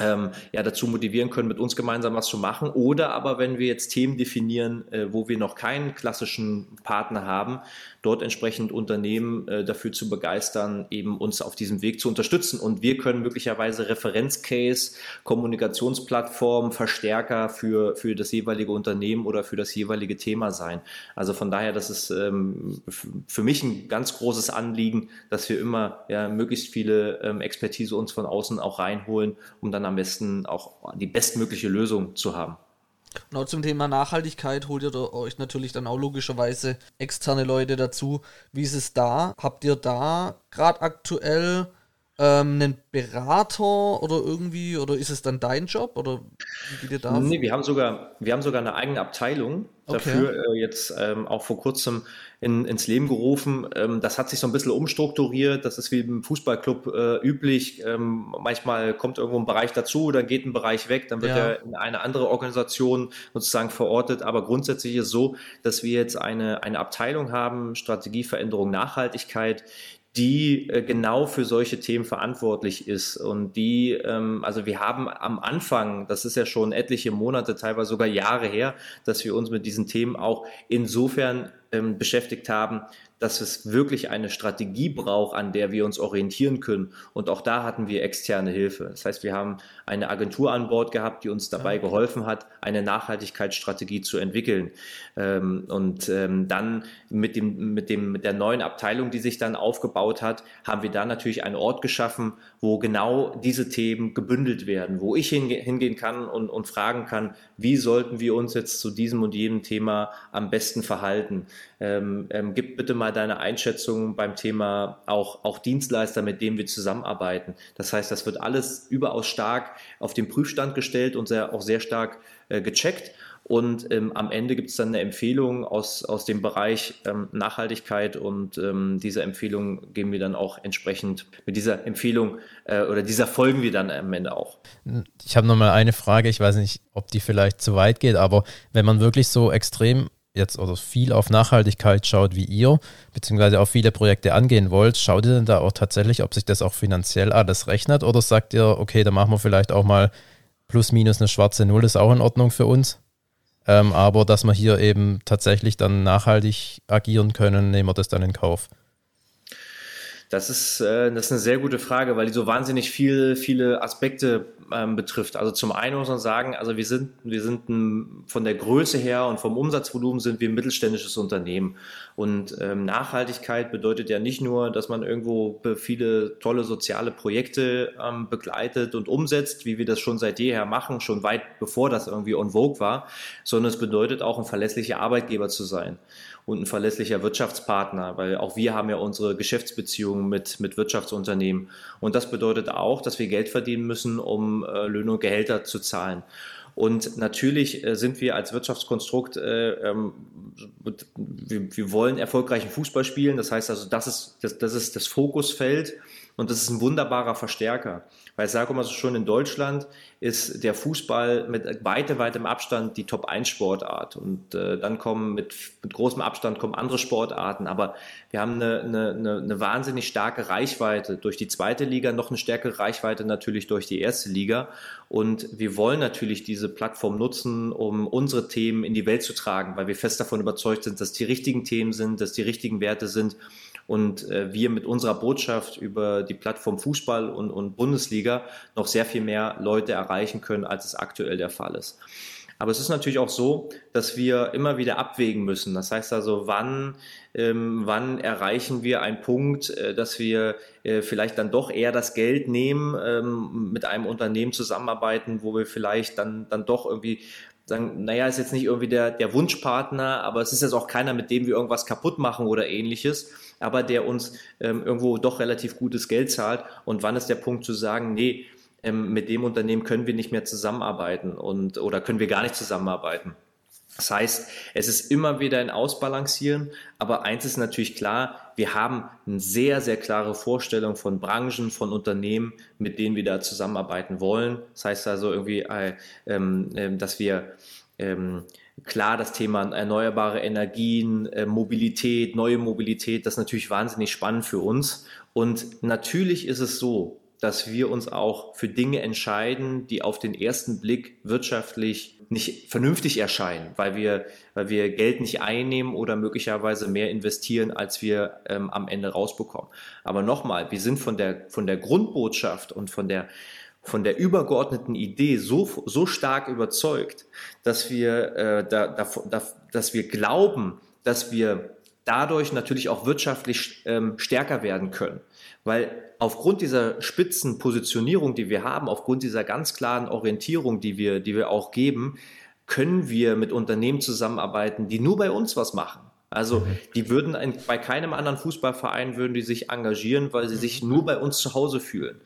ähm, 0.00 0.30
ja, 0.52 0.62
dazu 0.62 0.86
motivieren 0.86 1.30
können, 1.30 1.48
mit 1.48 1.58
uns 1.58 1.76
gemeinsam 1.76 2.14
was 2.14 2.26
zu 2.26 2.38
machen. 2.38 2.70
Oder 2.70 3.10
aber 3.10 3.38
wenn 3.38 3.58
wir 3.58 3.66
jetzt 3.66 3.88
Themen 3.88 4.16
definieren, 4.16 4.90
äh, 4.92 5.12
wo 5.12 5.28
wir 5.28 5.38
noch 5.38 5.54
keinen 5.54 5.94
klassischen 5.94 6.66
Partner 6.84 7.24
haben, 7.24 7.60
dort 8.02 8.22
entsprechend 8.22 8.72
Unternehmen 8.72 9.48
äh, 9.48 9.64
dafür 9.64 9.92
zu 9.92 10.08
begeistern, 10.08 10.86
eben 10.90 11.18
uns 11.18 11.42
auf 11.42 11.56
diesem 11.56 11.82
Weg 11.82 12.00
zu 12.00 12.08
unterstützen. 12.08 12.60
Und 12.60 12.82
wir 12.82 12.96
können 12.96 13.22
möglicherweise 13.22 13.88
Referenzcase, 13.88 14.92
Kommunikationsplattform, 15.24 16.72
Verstärker 16.72 17.48
für, 17.48 17.96
für 17.96 18.14
das 18.14 18.30
jeweilige 18.32 18.72
Unternehmen 18.72 19.26
oder 19.26 19.42
für 19.44 19.56
das 19.56 19.74
jeweilige 19.74 20.16
Thema 20.16 20.52
sein. 20.52 20.80
Also 21.16 21.34
von 21.34 21.50
daher, 21.50 21.72
das 21.72 21.90
ist 21.90 22.10
ähm, 22.10 22.82
für 23.26 23.42
mich 23.42 23.62
ein 23.62 23.88
ganz 23.88 24.16
großes 24.18 24.50
Anliegen, 24.50 25.08
dass 25.30 25.48
wir 25.48 25.58
immer 25.58 26.04
ja, 26.08 26.28
möglichst 26.28 26.72
viele 26.72 27.20
ähm, 27.22 27.40
Expertise 27.40 27.96
uns 27.96 28.12
von 28.12 28.26
außen 28.26 28.58
auch 28.58 28.78
reinholen, 28.78 29.36
um 29.60 29.72
dann 29.72 29.84
am 29.88 29.96
besten 29.96 30.46
auch 30.46 30.94
die 30.94 31.06
bestmögliche 31.06 31.68
Lösung 31.68 32.16
zu 32.16 32.36
haben. 32.36 32.56
Genau 33.30 33.44
zum 33.44 33.62
Thema 33.62 33.88
Nachhaltigkeit 33.88 34.68
holt 34.68 34.82
ihr 34.82 35.14
euch 35.14 35.38
natürlich 35.38 35.72
dann 35.72 35.86
auch 35.86 35.96
logischerweise 35.96 36.78
externe 36.98 37.44
Leute 37.44 37.76
dazu. 37.76 38.20
Wie 38.52 38.62
ist 38.62 38.74
es 38.74 38.92
da? 38.92 39.34
Habt 39.38 39.64
ihr 39.64 39.76
da 39.76 40.36
gerade 40.50 40.82
aktuell 40.82 41.68
ähm, 42.18 42.54
einen 42.54 42.78
Berater 42.90 44.02
oder 44.02 44.16
irgendwie, 44.16 44.76
oder 44.76 44.94
ist 44.94 45.10
es 45.10 45.22
dann 45.22 45.40
dein 45.40 45.66
Job? 45.66 45.96
Oder 45.96 46.20
wie 46.70 46.76
geht 46.82 46.90
ihr 46.90 46.98
da? 46.98 47.18
Nee, 47.18 47.40
wir 47.40 47.52
haben 47.52 47.62
sogar, 47.62 48.16
wir 48.20 48.32
haben 48.32 48.42
sogar 48.42 48.60
eine 48.60 48.74
eigene 48.74 49.00
Abteilung 49.00 49.66
dafür 49.88 50.30
okay. 50.30 50.56
äh, 50.56 50.60
jetzt 50.60 50.94
ähm, 50.98 51.26
auch 51.26 51.42
vor 51.42 51.58
kurzem 51.58 52.02
in, 52.40 52.64
ins 52.66 52.86
Leben 52.86 53.08
gerufen. 53.08 53.66
Ähm, 53.74 54.00
das 54.00 54.18
hat 54.18 54.30
sich 54.30 54.38
so 54.38 54.46
ein 54.46 54.52
bisschen 54.52 54.70
umstrukturiert. 54.70 55.64
Das 55.64 55.78
ist 55.78 55.90
wie 55.90 56.00
im 56.00 56.22
Fußballclub 56.22 56.86
äh, 56.86 57.16
üblich. 57.26 57.82
Ähm, 57.84 58.34
manchmal 58.38 58.94
kommt 58.94 59.18
irgendwo 59.18 59.38
ein 59.38 59.46
Bereich 59.46 59.72
dazu, 59.72 60.12
dann 60.12 60.26
geht 60.26 60.46
ein 60.46 60.52
Bereich 60.52 60.88
weg, 60.88 61.08
dann 61.08 61.20
wird 61.20 61.36
ja. 61.36 61.48
er 61.48 61.62
in 61.64 61.74
eine 61.74 62.00
andere 62.00 62.28
Organisation 62.28 63.10
sozusagen 63.34 63.70
verortet. 63.70 64.22
Aber 64.22 64.44
grundsätzlich 64.44 64.94
ist 64.96 65.06
es 65.06 65.10
so, 65.10 65.36
dass 65.62 65.82
wir 65.82 65.98
jetzt 65.98 66.16
eine, 66.16 66.62
eine 66.62 66.78
Abteilung 66.78 67.32
haben, 67.32 67.74
Strategieveränderung, 67.74 68.70
Nachhaltigkeit, 68.70 69.64
die 70.16 70.68
äh, 70.68 70.82
genau 70.82 71.26
für 71.26 71.44
solche 71.44 71.80
Themen 71.80 72.04
verantwortlich 72.04 72.88
ist. 72.88 73.16
Und 73.16 73.54
die, 73.54 73.92
ähm, 73.92 74.44
also 74.44 74.66
wir 74.66 74.80
haben 74.80 75.08
am 75.08 75.38
Anfang, 75.38 76.06
das 76.06 76.24
ist 76.24 76.36
ja 76.36 76.46
schon 76.46 76.72
etliche 76.72 77.10
Monate, 77.10 77.54
teilweise 77.54 77.90
sogar 77.90 78.08
Jahre 78.08 78.46
her, 78.46 78.74
dass 79.04 79.24
wir 79.24 79.34
uns 79.34 79.50
mit 79.50 79.66
diesen 79.66 79.86
Themen 79.86 80.16
auch 80.16 80.46
insofern 80.68 81.52
ähm, 81.72 81.98
beschäftigt 81.98 82.48
haben, 82.48 82.82
dass 83.18 83.40
es 83.40 83.72
wirklich 83.72 84.10
eine 84.10 84.30
Strategie 84.30 84.88
braucht, 84.88 85.36
an 85.36 85.52
der 85.52 85.72
wir 85.72 85.84
uns 85.84 85.98
orientieren 85.98 86.60
können. 86.60 86.92
Und 87.12 87.28
auch 87.28 87.40
da 87.40 87.64
hatten 87.64 87.88
wir 87.88 88.02
externe 88.02 88.50
Hilfe. 88.50 88.84
Das 88.84 89.04
heißt, 89.04 89.22
wir 89.24 89.32
haben 89.32 89.56
eine 89.86 90.08
Agentur 90.08 90.52
an 90.52 90.68
Bord 90.68 90.92
gehabt, 90.92 91.24
die 91.24 91.28
uns 91.28 91.50
dabei 91.50 91.78
geholfen 91.78 92.26
hat, 92.26 92.46
eine 92.60 92.82
Nachhaltigkeitsstrategie 92.82 94.02
zu 94.02 94.18
entwickeln. 94.18 94.70
Ähm, 95.16 95.64
und 95.68 96.08
ähm, 96.08 96.46
dann 96.46 96.84
mit, 97.10 97.34
dem, 97.34 97.74
mit, 97.74 97.90
dem, 97.90 98.12
mit 98.12 98.24
der 98.24 98.34
neuen 98.34 98.62
Abteilung, 98.62 99.10
die 99.10 99.18
sich 99.18 99.38
dann 99.38 99.56
aufgebaut 99.56 100.22
hat, 100.22 100.44
haben 100.64 100.82
wir 100.82 100.90
da 100.90 101.04
natürlich 101.04 101.42
einen 101.42 101.56
Ort 101.56 101.82
geschaffen, 101.82 102.34
wo 102.60 102.78
genau 102.78 103.34
diese 103.42 103.68
Themen 103.68 104.14
gebündelt 104.14 104.66
werden, 104.66 105.00
wo 105.00 105.16
ich 105.16 105.28
hingehen 105.30 105.96
kann 105.96 106.26
und, 106.26 106.50
und 106.50 106.68
fragen 106.68 107.06
kann, 107.06 107.34
wie 107.56 107.76
sollten 107.76 108.20
wir 108.20 108.34
uns 108.34 108.54
jetzt 108.54 108.80
zu 108.80 108.90
diesem 108.90 109.22
und 109.22 109.34
jenem 109.34 109.62
Thema 109.62 110.12
am 110.30 110.50
besten 110.50 110.82
verhalten. 110.82 111.46
Ähm, 111.80 112.26
ähm, 112.30 112.54
gib 112.54 112.76
bitte 112.76 112.94
mal 112.94 113.12
deine 113.12 113.38
Einschätzung 113.38 114.16
beim 114.16 114.36
Thema 114.36 115.02
auch, 115.06 115.44
auch 115.44 115.58
Dienstleister, 115.58 116.22
mit 116.22 116.40
denen 116.40 116.58
wir 116.58 116.66
zusammenarbeiten. 116.66 117.54
Das 117.76 117.92
heißt, 117.92 118.10
das 118.10 118.26
wird 118.26 118.40
alles 118.40 118.86
überaus 118.90 119.26
stark 119.26 119.76
auf 120.00 120.14
den 120.14 120.28
Prüfstand 120.28 120.74
gestellt 120.74 121.16
und 121.16 121.28
sehr, 121.28 121.52
auch 121.52 121.62
sehr 121.62 121.80
stark 121.80 122.18
äh, 122.48 122.60
gecheckt. 122.60 123.12
Und 123.48 123.90
ähm, 123.90 124.12
am 124.14 124.30
Ende 124.30 124.56
gibt 124.56 124.68
es 124.68 124.76
dann 124.76 124.88
eine 124.88 125.00
Empfehlung 125.00 125.64
aus, 125.64 126.04
aus 126.04 126.26
dem 126.26 126.42
Bereich 126.42 127.00
ähm, 127.06 127.28
Nachhaltigkeit 127.32 128.16
und 128.16 128.58
ähm, 128.58 128.98
diese 129.02 129.22
Empfehlung 129.22 129.94
geben 129.94 130.12
wir 130.12 130.18
dann 130.18 130.34
auch 130.34 130.62
entsprechend 130.62 131.24
mit 131.46 131.56
dieser 131.56 131.86
Empfehlung 131.86 132.38
äh, 132.64 132.82
oder 132.82 133.02
dieser 133.02 133.26
folgen 133.26 133.62
wir 133.62 133.72
dann 133.72 133.90
am 133.90 134.12
Ende 134.12 134.36
auch. 134.36 134.58
Ich 135.24 135.38
habe 135.38 135.46
nochmal 135.46 135.70
eine 135.70 135.94
Frage, 135.94 136.28
ich 136.28 136.40
weiß 136.40 136.56
nicht, 136.56 136.82
ob 136.92 137.10
die 137.10 137.20
vielleicht 137.20 137.62
zu 137.62 137.74
weit 137.74 138.00
geht, 138.00 138.16
aber 138.16 138.44
wenn 138.74 138.84
man 138.84 139.00
wirklich 139.00 139.28
so 139.28 139.50
extrem 139.50 140.10
jetzt 140.34 140.58
oder 140.58 140.76
viel 140.76 141.12
auf 141.12 141.30
Nachhaltigkeit 141.30 142.06
schaut 142.06 142.34
wie 142.34 142.44
ihr, 142.44 142.78
beziehungsweise 143.12 143.60
auch 143.60 143.66
viele 143.66 143.90
Projekte 143.90 144.34
angehen 144.34 144.70
wollt, 144.70 144.96
schaut 144.96 145.26
ihr 145.26 145.34
denn 145.34 145.46
da 145.46 145.58
auch 145.58 145.72
tatsächlich, 145.72 146.22
ob 146.22 146.34
sich 146.34 146.44
das 146.44 146.62
auch 146.62 146.74
finanziell 146.74 147.32
alles 147.32 147.66
rechnet 147.66 148.02
oder 148.02 148.22
sagt 148.22 148.54
ihr, 148.54 148.78
okay, 148.78 149.04
da 149.04 149.10
machen 149.10 149.30
wir 149.30 149.38
vielleicht 149.38 149.72
auch 149.72 149.84
mal 149.84 150.10
plus 150.68 150.92
minus 150.92 151.20
eine 151.20 151.28
schwarze 151.28 151.64
Null, 151.66 151.84
ist 151.84 151.96
auch 151.96 152.12
in 152.12 152.20
Ordnung 152.20 152.50
für 152.50 152.66
uns? 152.66 153.00
Ähm, 153.66 153.92
aber 153.92 154.24
dass 154.24 154.44
wir 154.44 154.52
hier 154.52 154.78
eben 154.78 155.20
tatsächlich 155.24 155.76
dann 155.76 156.02
nachhaltig 156.02 156.82
agieren 156.86 157.32
können, 157.32 157.70
nehmen 157.70 157.88
wir 157.88 157.94
das 157.94 158.08
dann 158.08 158.22
in 158.22 158.32
Kauf. 158.32 158.68
Das 160.28 160.50
ist, 160.50 160.80
äh, 160.80 161.10
das 161.10 161.26
ist 161.26 161.32
eine 161.32 161.40
sehr 161.40 161.58
gute 161.58 161.78
Frage, 161.78 162.16
weil 162.16 162.26
die 162.26 162.32
so 162.32 162.46
wahnsinnig 162.46 162.90
viel, 162.90 163.34
viele 163.34 163.82
Aspekte 163.82 164.44
ähm, 164.70 164.94
betrifft. 164.94 165.36
Also 165.36 165.52
zum 165.52 165.72
einen 165.72 165.96
muss 165.96 166.08
man 166.08 166.18
sagen, 166.18 166.54
also 166.54 166.76
wir 166.76 166.84
sind, 166.84 167.12
wir 167.24 167.40
sind 167.40 167.70
ein, 167.70 168.24
von 168.26 168.44
der 168.44 168.54
Größe 168.54 168.98
her 168.98 169.26
und 169.26 169.40
vom 169.40 169.56
Umsatzvolumen 169.56 170.20
sind 170.20 170.40
wir 170.40 170.50
ein 170.50 170.54
mittelständisches 170.54 171.16
Unternehmen. 171.16 171.76
Und 172.14 172.56
ähm, 172.60 172.84
Nachhaltigkeit 172.84 173.72
bedeutet 173.72 174.10
ja 174.10 174.18
nicht 174.18 174.42
nur, 174.42 174.70
dass 174.70 174.90
man 174.90 175.02
irgendwo 175.02 175.62
viele 175.76 176.38
tolle 176.40 176.64
soziale 176.64 177.10
Projekte 177.10 177.94
ähm, 177.98 178.28
begleitet 178.28 178.94
und 178.94 179.08
umsetzt, 179.08 179.64
wie 179.64 179.78
wir 179.78 179.86
das 179.86 179.98
schon 179.98 180.18
seit 180.18 180.38
jeher 180.40 180.66
machen, 180.66 181.00
schon 181.00 181.22
weit 181.22 181.58
bevor 181.58 181.88
das 181.88 182.06
irgendwie 182.06 182.34
on 182.34 182.50
vogue 182.50 182.80
war, 182.80 183.06
sondern 183.44 183.72
es 183.72 183.78
bedeutet 183.78 184.20
auch 184.20 184.38
ein 184.38 184.44
verlässlicher 184.44 185.00
Arbeitgeber 185.00 185.48
zu 185.48 185.64
sein 185.64 185.98
und 186.48 186.62
ein 186.62 186.66
verlässlicher 186.66 187.22
Wirtschaftspartner, 187.22 188.16
weil 188.16 188.38
auch 188.38 188.56
wir 188.56 188.72
haben 188.72 188.88
ja 188.88 188.96
unsere 188.96 189.36
Geschäftsbeziehungen 189.36 190.30
mit, 190.30 190.60
mit 190.60 190.78
Wirtschaftsunternehmen. 190.78 191.68
Und 192.00 192.14
das 192.14 192.30
bedeutet 192.30 192.70
auch, 192.70 193.02
dass 193.02 193.18
wir 193.18 193.28
Geld 193.28 193.50
verdienen 193.50 193.86
müssen, 193.86 194.18
um 194.18 194.64
äh, 194.64 194.86
Löhne 194.86 195.12
und 195.12 195.20
Gehälter 195.20 195.64
zu 195.64 195.78
zahlen. 195.78 196.22
Und 196.74 197.18
natürlich 197.18 197.84
äh, 197.84 197.96
sind 197.96 198.22
wir 198.22 198.34
als 198.34 198.54
Wirtschaftskonstrukt, 198.54 199.36
äh, 199.36 199.72
ähm, 199.72 200.12
wir, 201.18 201.76
wir, 201.76 201.92
wollen 201.92 202.16
erfolgreichen 202.16 202.70
Fußball 202.70 203.04
spielen. 203.04 203.36
Das 203.36 203.52
heißt 203.52 203.68
also, 203.68 203.86
das 203.86 204.06
ist 204.06 204.38
das, 204.40 204.56
das, 204.56 204.72
ist 204.72 204.96
das 204.96 205.06
Fokusfeld. 205.06 205.98
Und 206.38 206.52
das 206.52 206.62
ist 206.62 206.70
ein 206.70 206.80
wunderbarer 206.80 207.34
Verstärker. 207.34 208.04
Weil 208.36 208.46
ich 208.46 208.52
sage 208.52 208.72
immer 208.72 208.84
so 208.84 208.92
schon, 208.92 209.16
in 209.16 209.24
Deutschland 209.24 209.88
ist 210.20 210.62
der 210.62 210.72
Fußball 210.72 211.48
mit 211.48 211.84
weitem, 211.84 212.18
weitem 212.18 212.46
Abstand 212.46 212.96
die 212.96 213.02
Top-1-Sportart. 213.02 214.14
Und 214.14 214.54
äh, 214.54 214.78
dann 214.78 214.98
kommen 214.98 215.34
mit, 215.34 215.52
mit 215.82 215.92
großem 215.92 216.22
Abstand 216.22 216.60
kommen 216.60 216.76
andere 216.76 216.98
Sportarten. 216.98 217.66
Aber 217.66 217.96
wir 218.30 218.40
haben 218.40 218.52
eine, 218.52 218.82
eine, 218.82 219.38
eine 219.38 219.58
wahnsinnig 219.58 220.06
starke 220.06 220.48
Reichweite 220.48 221.16
durch 221.16 221.36
die 221.36 221.48
zweite 221.48 221.84
Liga, 221.84 222.12
noch 222.12 222.30
eine 222.30 222.38
stärkere 222.38 222.78
Reichweite 222.78 223.24
natürlich 223.24 223.66
durch 223.66 223.86
die 223.86 224.00
erste 224.00 224.28
Liga. 224.28 224.68
Und 225.08 225.58
wir 225.58 225.76
wollen 225.76 225.98
natürlich 225.98 226.44
diese 226.44 226.68
Plattform 226.68 227.18
nutzen, 227.18 227.72
um 227.72 228.06
unsere 228.06 228.46
Themen 228.46 228.84
in 228.84 228.94
die 228.94 229.06
Welt 229.06 229.24
zu 229.24 229.32
tragen, 229.32 229.76
weil 229.76 229.88
wir 229.88 229.96
fest 229.96 230.20
davon 230.20 230.40
überzeugt 230.40 230.84
sind, 230.84 231.00
dass 231.00 231.12
die 231.12 231.24
richtigen 231.24 231.64
Themen 231.64 231.92
sind, 231.92 232.20
dass 232.20 232.32
die 232.32 232.42
richtigen 232.42 232.80
Werte 232.80 233.08
sind 233.08 233.34
und 233.88 234.30
äh, 234.30 234.52
wir 234.52 234.68
mit 234.68 234.84
unserer 234.84 235.14
Botschaft 235.14 235.78
über 235.78 236.22
die 236.22 236.34
Plattform 236.34 236.78
Fußball 236.78 237.30
und, 237.30 237.50
und 237.50 237.74
Bundesliga 237.74 238.44
noch 238.76 238.86
sehr 238.86 239.06
viel 239.06 239.22
mehr 239.22 239.56
Leute 239.60 239.92
erreichen 239.92 240.42
können, 240.42 240.64
als 240.64 240.84
es 240.84 240.94
aktuell 240.94 241.38
der 241.38 241.48
Fall 241.48 241.74
ist. 241.74 241.98
Aber 242.58 242.70
es 242.70 242.80
ist 242.80 242.90
natürlich 242.90 243.18
auch 243.18 243.30
so, 243.30 243.70
dass 243.94 244.16
wir 244.16 244.52
immer 244.52 244.76
wieder 244.76 244.98
abwägen 244.98 245.44
müssen. 245.44 245.74
Das 245.74 245.90
heißt 245.90 246.12
also, 246.12 246.46
wann, 246.46 246.96
ähm, 247.32 247.82
wann 247.84 248.18
erreichen 248.18 248.82
wir 248.82 249.00
einen 249.00 249.22
Punkt, 249.22 249.70
äh, 249.70 249.94
dass 249.94 250.18
wir 250.18 250.56
äh, 250.82 251.00
vielleicht 251.00 251.38
dann 251.38 251.50
doch 251.50 251.70
eher 251.70 251.90
das 251.90 252.12
Geld 252.12 252.46
nehmen, 252.46 252.94
ähm, 253.02 253.72
mit 253.72 253.86
einem 253.86 254.04
Unternehmen 254.04 254.52
zusammenarbeiten, 254.52 255.42
wo 255.42 255.56
wir 255.56 255.64
vielleicht 255.64 256.18
dann, 256.18 256.46
dann 256.50 256.66
doch 256.66 256.84
irgendwie 256.84 257.20
sagen, 257.64 258.04
naja, 258.04 258.26
ist 258.26 258.38
jetzt 258.38 258.52
nicht 258.52 258.64
irgendwie 258.64 258.88
der, 258.88 259.12
der 259.12 259.32
Wunschpartner, 259.32 260.24
aber 260.24 260.42
es 260.42 260.52
ist 260.52 260.62
jetzt 260.62 260.72
auch 260.72 260.88
keiner, 260.88 261.14
mit 261.14 261.30
dem 261.30 261.46
wir 261.46 261.54
irgendwas 261.54 261.86
kaputt 261.86 262.18
machen 262.18 262.46
oder 262.46 262.66
ähnliches, 262.66 263.30
aber 263.60 263.82
der 263.82 264.06
uns 264.06 264.34
ähm, 264.60 264.82
irgendwo 264.84 265.18
doch 265.18 265.40
relativ 265.40 265.78
gutes 265.78 266.08
Geld 266.08 266.30
zahlt. 266.30 266.64
Und 266.84 267.02
wann 267.02 267.16
ist 267.16 267.26
der 267.26 267.34
Punkt 267.36 267.64
zu 267.64 267.72
sagen, 267.72 268.14
nee, 268.14 268.46
ähm, 268.82 269.12
mit 269.12 269.28
dem 269.28 269.44
Unternehmen 269.44 269.84
können 269.84 270.06
wir 270.06 270.14
nicht 270.14 270.32
mehr 270.32 270.44
zusammenarbeiten 270.44 271.32
und 271.32 271.78
oder 271.78 272.00
können 272.00 272.20
wir 272.20 272.28
gar 272.28 272.42
nicht 272.42 272.54
zusammenarbeiten. 272.54 273.34
Das 273.96 274.12
heißt, 274.12 274.48
es 274.74 274.86
ist 274.86 275.10
immer 275.10 275.40
wieder 275.40 275.58
ein 275.58 275.70
Ausbalancieren, 275.70 276.70
aber 276.98 277.24
eins 277.24 277.44
ist 277.44 277.56
natürlich 277.56 277.96
klar, 277.96 278.52
wir 278.54 278.74
haben 278.74 279.08
eine 279.26 279.40
sehr, 279.40 279.80
sehr 279.80 279.96
klare 279.96 280.36
Vorstellung 280.36 280.94
von 280.94 281.18
Branchen, 281.18 281.72
von 281.72 281.92
Unternehmen, 281.92 282.52
mit 282.78 283.00
denen 283.00 283.16
wir 283.16 283.24
da 283.24 283.40
zusammenarbeiten 283.40 284.20
wollen. 284.20 284.62
Das 284.72 284.84
heißt 284.84 285.08
also 285.08 285.32
irgendwie, 285.32 285.62
äh, 285.62 285.94
ähm, 286.26 286.70
äh, 286.76 286.96
dass 286.96 287.18
wir 287.18 287.54
ähm, 287.98 288.44
klar 288.84 289.16
das 289.16 289.32
Thema 289.32 289.74
erneuerbare 289.74 290.40
Energien, 290.40 291.26
äh, 291.26 291.46
Mobilität, 291.46 292.36
neue 292.36 292.58
Mobilität, 292.58 293.26
das 293.26 293.34
ist 293.34 293.38
natürlich 293.38 293.70
wahnsinnig 293.70 294.10
spannend 294.10 294.44
für 294.44 294.58
uns. 294.58 295.06
Und 295.32 295.82
natürlich 295.82 296.46
ist 296.46 296.60
es 296.60 296.78
so, 296.78 297.20
dass 297.40 297.70
wir 297.70 297.90
uns 297.90 298.08
auch 298.08 298.56
für 298.56 298.68
Dinge 298.68 299.00
entscheiden, 299.00 299.86
die 299.86 300.02
auf 300.02 300.18
den 300.18 300.34
ersten 300.34 300.80
Blick 300.80 301.18
wirtschaftlich 301.22 302.18
nicht 302.30 302.70
vernünftig 302.70 303.18
erscheinen, 303.18 303.72
weil 303.76 303.96
wir, 303.96 304.26
weil 304.54 304.68
wir 304.68 304.90
Geld 304.90 305.20
nicht 305.20 305.40
einnehmen 305.40 305.94
oder 305.94 306.16
möglicherweise 306.16 306.88
mehr 306.88 307.10
investieren, 307.10 307.70
als 307.70 308.02
wir 308.02 308.40
ähm, 308.46 308.70
am 308.70 308.88
Ende 308.88 309.08
rausbekommen. 309.08 309.70
Aber 310.04 310.22
nochmal, 310.22 310.70
wir 310.70 310.80
sind 310.80 310.98
von 310.98 311.16
der, 311.16 311.46
von 311.48 311.66
der 311.66 311.78
Grundbotschaft 311.78 312.72
und 312.72 312.90
von 312.90 313.08
der, 313.08 313.28
von 313.88 314.04
der 314.04 314.18
übergeordneten 314.18 314.94
Idee 314.94 315.36
so, 315.36 315.68
so 315.86 316.06
stark 316.06 316.48
überzeugt, 316.48 317.26
dass 317.62 317.90
wir, 317.90 318.36
äh, 318.36 318.68
da, 318.68 318.86
da, 318.86 319.08
da, 319.30 319.42
dass 319.72 319.94
wir 319.94 320.06
glauben, 320.06 320.80
dass 321.02 321.32
wir 321.32 321.76
dadurch 322.04 322.52
natürlich 322.52 322.88
auch 322.88 323.04
wirtschaftlich 323.04 323.82
ähm, 323.84 324.18
stärker 324.18 324.62
werden 324.62 324.90
können. 324.90 325.20
Weil 325.64 325.90
aufgrund 326.18 326.60
dieser 326.62 327.00
Spitzenpositionierung, 327.02 328.34
die 328.34 328.48
wir 328.48 328.64
haben, 328.64 328.88
aufgrund 328.88 329.22
dieser 329.22 329.44
ganz 329.44 329.74
klaren 329.74 330.08
Orientierung, 330.08 330.80
die 330.80 330.96
wir, 330.96 331.20
die 331.20 331.34
wir 331.34 331.50
auch 331.50 331.70
geben, 331.70 332.18
können 332.66 333.08
wir 333.08 333.36
mit 333.36 333.52
Unternehmen 333.52 334.00
zusammenarbeiten, 334.00 334.88
die 334.88 335.00
nur 335.00 335.16
bei 335.16 335.30
uns 335.30 335.56
was 335.56 335.74
machen. 335.74 336.00
Also 336.30 336.60
mhm. 336.60 336.78
die 336.94 337.08
würden 337.08 337.34
ein, 337.34 337.54
bei 337.66 337.78
keinem 337.78 338.12
anderen 338.12 338.36
Fußballverein 338.36 339.16
würden 339.16 339.34
die 339.34 339.42
sich 339.42 339.70
engagieren, 339.70 340.32
weil 340.32 340.48
sie 340.48 340.56
sich 340.56 340.82
nur 340.82 341.04
bei 341.04 341.16
uns 341.18 341.38
zu 341.38 341.54
Hause 341.54 341.80
fühlen. 341.80 342.20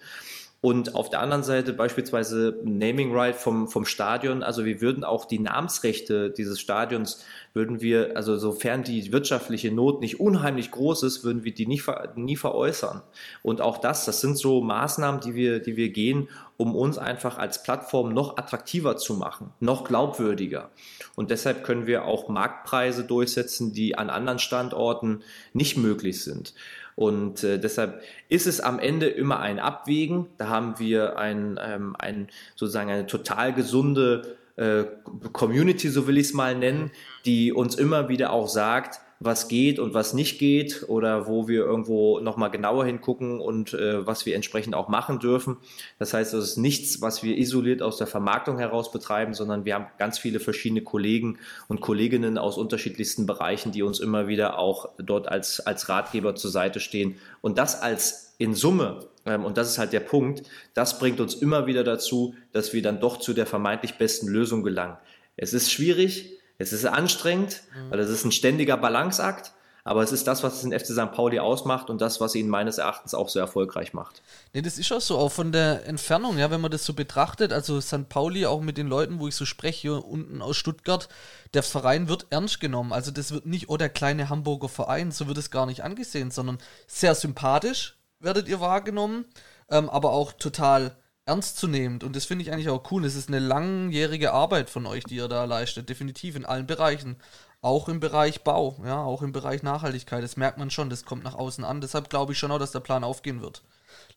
Und 0.63 0.95
auf 0.95 1.11
der 1.11 1.19
anderen 1.19 1.43
Seite 1.43 1.73
beispielsweise 1.73 2.57
Naming 2.63 3.13
Right 3.13 3.35
vom, 3.35 3.67
vom 3.67 3.85
Stadion. 3.85 4.45
Also 4.45 4.65
wir 4.65 4.81
würden 4.81 5.03
auch 5.03 5.25
die 5.25 5.41
Namensrechte 5.41 6.31
dieses 6.31 6.61
Stadions, 6.61 7.25
würden 7.53 7.81
wir, 7.81 8.17
also 8.17 8.37
sofern 8.39 8.85
die 8.85 9.11
wirtschaftliche 9.13 9.73
Not 9.73 10.01
nicht 10.01 10.21
unheimlich 10.21 10.71
groß 10.71 11.03
ist, 11.03 11.25
würden 11.25 11.43
wir 11.43 11.53
die 11.53 11.67
nie, 11.67 11.83
nie 12.15 12.37
veräußern. 12.37 13.03
Und 13.43 13.61
auch 13.61 13.79
das, 13.79 14.05
das 14.05 14.21
sind 14.21 14.39
so 14.39 14.61
Maßnahmen, 14.61 15.21
die 15.21 15.35
wir, 15.35 15.59
die 15.59 15.77
wir 15.77 15.89
gehen, 15.89 16.29
um 16.57 16.77
uns 16.77 16.97
einfach 16.97 17.39
als 17.39 17.65
Plattform 17.65 18.15
noch 18.15 18.37
attraktiver 18.37 18.97
zu 18.97 19.15
machen, 19.15 19.51
noch 19.59 19.83
glaubwürdiger. 19.83 20.71
Und 21.17 21.33
deshalb 21.33 21.65
können 21.65 21.89
wir 21.89 22.05
auch 22.05 22.29
Marktpreise 22.29 23.03
durchsetzen, 23.03 23.73
die 23.73 23.99
an 23.99 24.11
anderen 24.11 24.39
Standorten 24.39 25.25
nicht 25.55 25.77
möglich 25.77 26.23
sind. 26.23 26.55
Und 26.95 27.43
äh, 27.45 27.59
deshalb 27.59 28.03
ist 28.29 28.47
es 28.47 28.61
am 28.61 28.79
Ende 28.79 29.07
immer 29.07 29.41
ein 29.41 29.59
Abwägen. 29.59 30.27
Da 30.39 30.49
haben 30.49 30.79
wir 30.79 31.19
ein, 31.19 31.59
ähm, 31.63 31.97
ein 31.99 32.29
sozusagen 32.55 32.91
eine 32.91 33.07
total 33.07 33.53
gesunde 33.53 34.37
äh, 34.57 34.85
Community, 35.33 35.89
so 35.89 36.07
will 36.07 36.19
ich 36.19 36.29
es 36.29 36.35
mal 36.35 36.55
nennen, 36.55 36.91
die 37.25 37.53
uns 37.53 37.75
immer 37.75 38.09
wieder 38.09 38.33
auch 38.33 38.49
sagt, 38.49 39.01
was 39.25 39.49
geht 39.49 39.79
und 39.79 39.95
was 39.95 40.15
nicht 40.15 40.39
geht 40.39 40.85
oder 40.89 41.27
wo 41.27 41.49
wir 41.49 41.65
irgendwo 41.65 42.21
nochmal 42.21 42.51
genauer 42.51 42.85
hingucken 42.85 43.41
und 43.41 43.75
äh, 43.75 44.07
was 44.07 44.27
wir 44.27 44.35
entsprechend 44.35 44.75
auch 44.75 44.89
machen 44.89 45.19
dürfen. 45.19 45.59
Das 45.99 46.15
heißt, 46.15 46.35
es 46.35 46.45
ist 46.45 46.57
nichts, 46.57 47.01
was 47.01 47.23
wir 47.23 47.37
isoliert 47.37 47.83
aus 47.83 47.99
der 47.99 48.07
Vermarktung 48.07 48.59
heraus 48.59 48.91
betreiben, 48.91 49.35
sondern 49.35 49.65
wir 49.65 49.75
haben 49.75 49.87
ganz 49.99 50.19
viele 50.19 50.41
verschiedene 50.41 50.83
Kollegen 50.83 51.39
und 51.69 51.81
Kolleginnen 51.81 52.39
aus 52.39 52.59
unterschiedlichsten 52.59 53.27
Bereichen, 53.27 53.73
die 53.73 53.83
uns 53.83 54.01
immer 54.01 54.29
wieder 54.29 54.59
auch 54.59 54.91
dort 54.99 55.29
als, 55.29 55.61
als 55.61 55.89
Ratgeber 55.89 56.35
zur 56.35 56.51
Seite 56.51 56.81
stehen. 56.81 57.17
Und 57.41 57.59
das 57.59 57.81
als 57.81 58.35
in 58.39 58.55
Summe 58.55 59.07
ähm, 59.25 59.45
und 59.45 59.57
das 59.57 59.69
ist 59.69 59.79
halt 59.79 59.93
der 59.93 60.01
Punkt, 60.01 60.43
das 60.75 60.99
bringt 60.99 61.21
uns 61.21 61.35
immer 61.35 61.67
wieder 61.67 61.85
dazu, 61.85 62.35
dass 62.53 62.73
wir 62.73 62.83
dann 62.83 63.01
doch 63.01 63.19
zu 63.19 63.35
der 63.35 63.47
vermeintlich 63.47 63.95
besten 63.95 64.29
Lösung 64.29 64.63
gelangen. 64.63 64.97
Es 65.37 65.53
ist 65.55 65.71
schwierig, 65.71 66.39
es 66.63 66.73
ist 66.73 66.87
anstrengend, 66.87 67.63
mhm. 67.75 67.91
weil 67.91 68.01
es 68.01 68.11
ist 68.11 68.25
ein 68.25 68.33
ständiger 68.33 68.77
Balanceakt. 68.77 69.53
Aber 69.85 70.03
es 70.03 70.13
ist 70.13 70.29
das, 70.29 70.45
was 70.45 70.61
den 70.61 70.71
FC 70.71 70.93
St. 70.93 71.11
Pauli 71.11 71.41
ausmacht 71.41 71.91
und 71.91 72.01
das, 72.01 72.21
was 72.21 72.37
ihn 72.37 72.49
meines 72.49 72.79
Erachtens 72.79 73.15
auch 73.15 73.29
so 73.29 73.41
erfolgreich 73.41 73.93
macht. 73.93 74.23
Nee, 74.53 74.63
das 74.63 74.79
ist 74.79 74.93
auch 74.93 75.01
so, 75.01 75.19
auch 75.19 75.33
von 75.33 75.51
der 75.51 75.87
Entfernung, 75.87 76.39
ja, 76.39 76.53
wenn 76.53 76.61
man 76.61 76.71
das 76.71 76.85
so 76.85 76.95
betrachtet, 76.95 77.53
also 77.53 77.81
St. 77.81 78.09
Pauli, 78.09 78.47
auch 78.47 78.61
mit 78.61 78.79
den 78.79 78.87
Leuten, 78.87 79.19
wo 79.19 79.27
ich 79.27 79.35
so 79.35 79.45
spreche, 79.45 79.81
hier 79.81 80.05
unten 80.05 80.41
aus 80.41 80.57
Stuttgart, 80.57 81.09
der 81.55 81.65
Verein 81.65 82.07
wird 82.07 82.27
ernst 82.31 82.61
genommen. 82.61 82.93
Also 82.93 83.11
das 83.11 83.33
wird 83.33 83.47
nicht, 83.47 83.69
oh, 83.71 83.77
der 83.77 83.89
kleine 83.89 84.29
Hamburger 84.29 84.69
Verein, 84.69 85.11
so 85.11 85.27
wird 85.27 85.39
es 85.39 85.51
gar 85.51 85.67
nicht 85.67 85.83
angesehen, 85.83 86.31
sondern 86.31 86.59
sehr 86.87 87.17
sympathisch 87.17 87.97
werdet 88.21 88.49
ihr 88.49 88.61
wahrgenommen, 88.61 89.25
ähm, 89.69 89.91
aber 89.91 90.13
auch 90.13 90.33
total 90.33 90.97
ernstzunehmend. 91.25 92.05
Und 92.05 92.17
das 92.17 92.25
finde 92.25 92.43
ich 92.43 92.53
eigentlich 92.53 92.69
auch 92.69 92.91
cool. 92.91 93.05
Es 93.05 93.15
ist 93.15 93.29
eine 93.29 93.39
langjährige 93.39 94.33
Arbeit 94.33 94.71
von 94.71 94.87
euch, 94.87 95.05
die 95.05 95.17
ihr 95.17 95.29
da 95.29 95.45
leistet, 95.45 95.89
definitiv 95.89 96.37
in 96.37 96.45
allen 96.45 96.67
Bereichen. 96.67 97.17
Auch 97.61 97.89
im 97.89 98.01
Bereich 98.01 98.43
Bau, 98.43 98.81
ja, 98.85 99.03
auch 99.03 99.23
im 99.23 99.31
Bereich 99.31 99.63
Nachhaltigkeit. 99.63 100.25
Das 100.25 100.37
merkt 100.37 100.59
man 100.59 100.71
schon, 100.71 100.91
das 100.91 101.05
kommt 101.05 101.23
nach 101.23 101.35
außen 101.35 101.65
an. 101.65 101.81
Deshalb 101.81 102.11
glaube 102.11 102.33
ich 102.33 102.39
schon 102.39 102.51
auch, 102.51 102.59
dass 102.59 102.73
der 102.73 102.81
Plan 102.81 103.05
aufgehen 103.05 103.41
wird. 103.41 103.63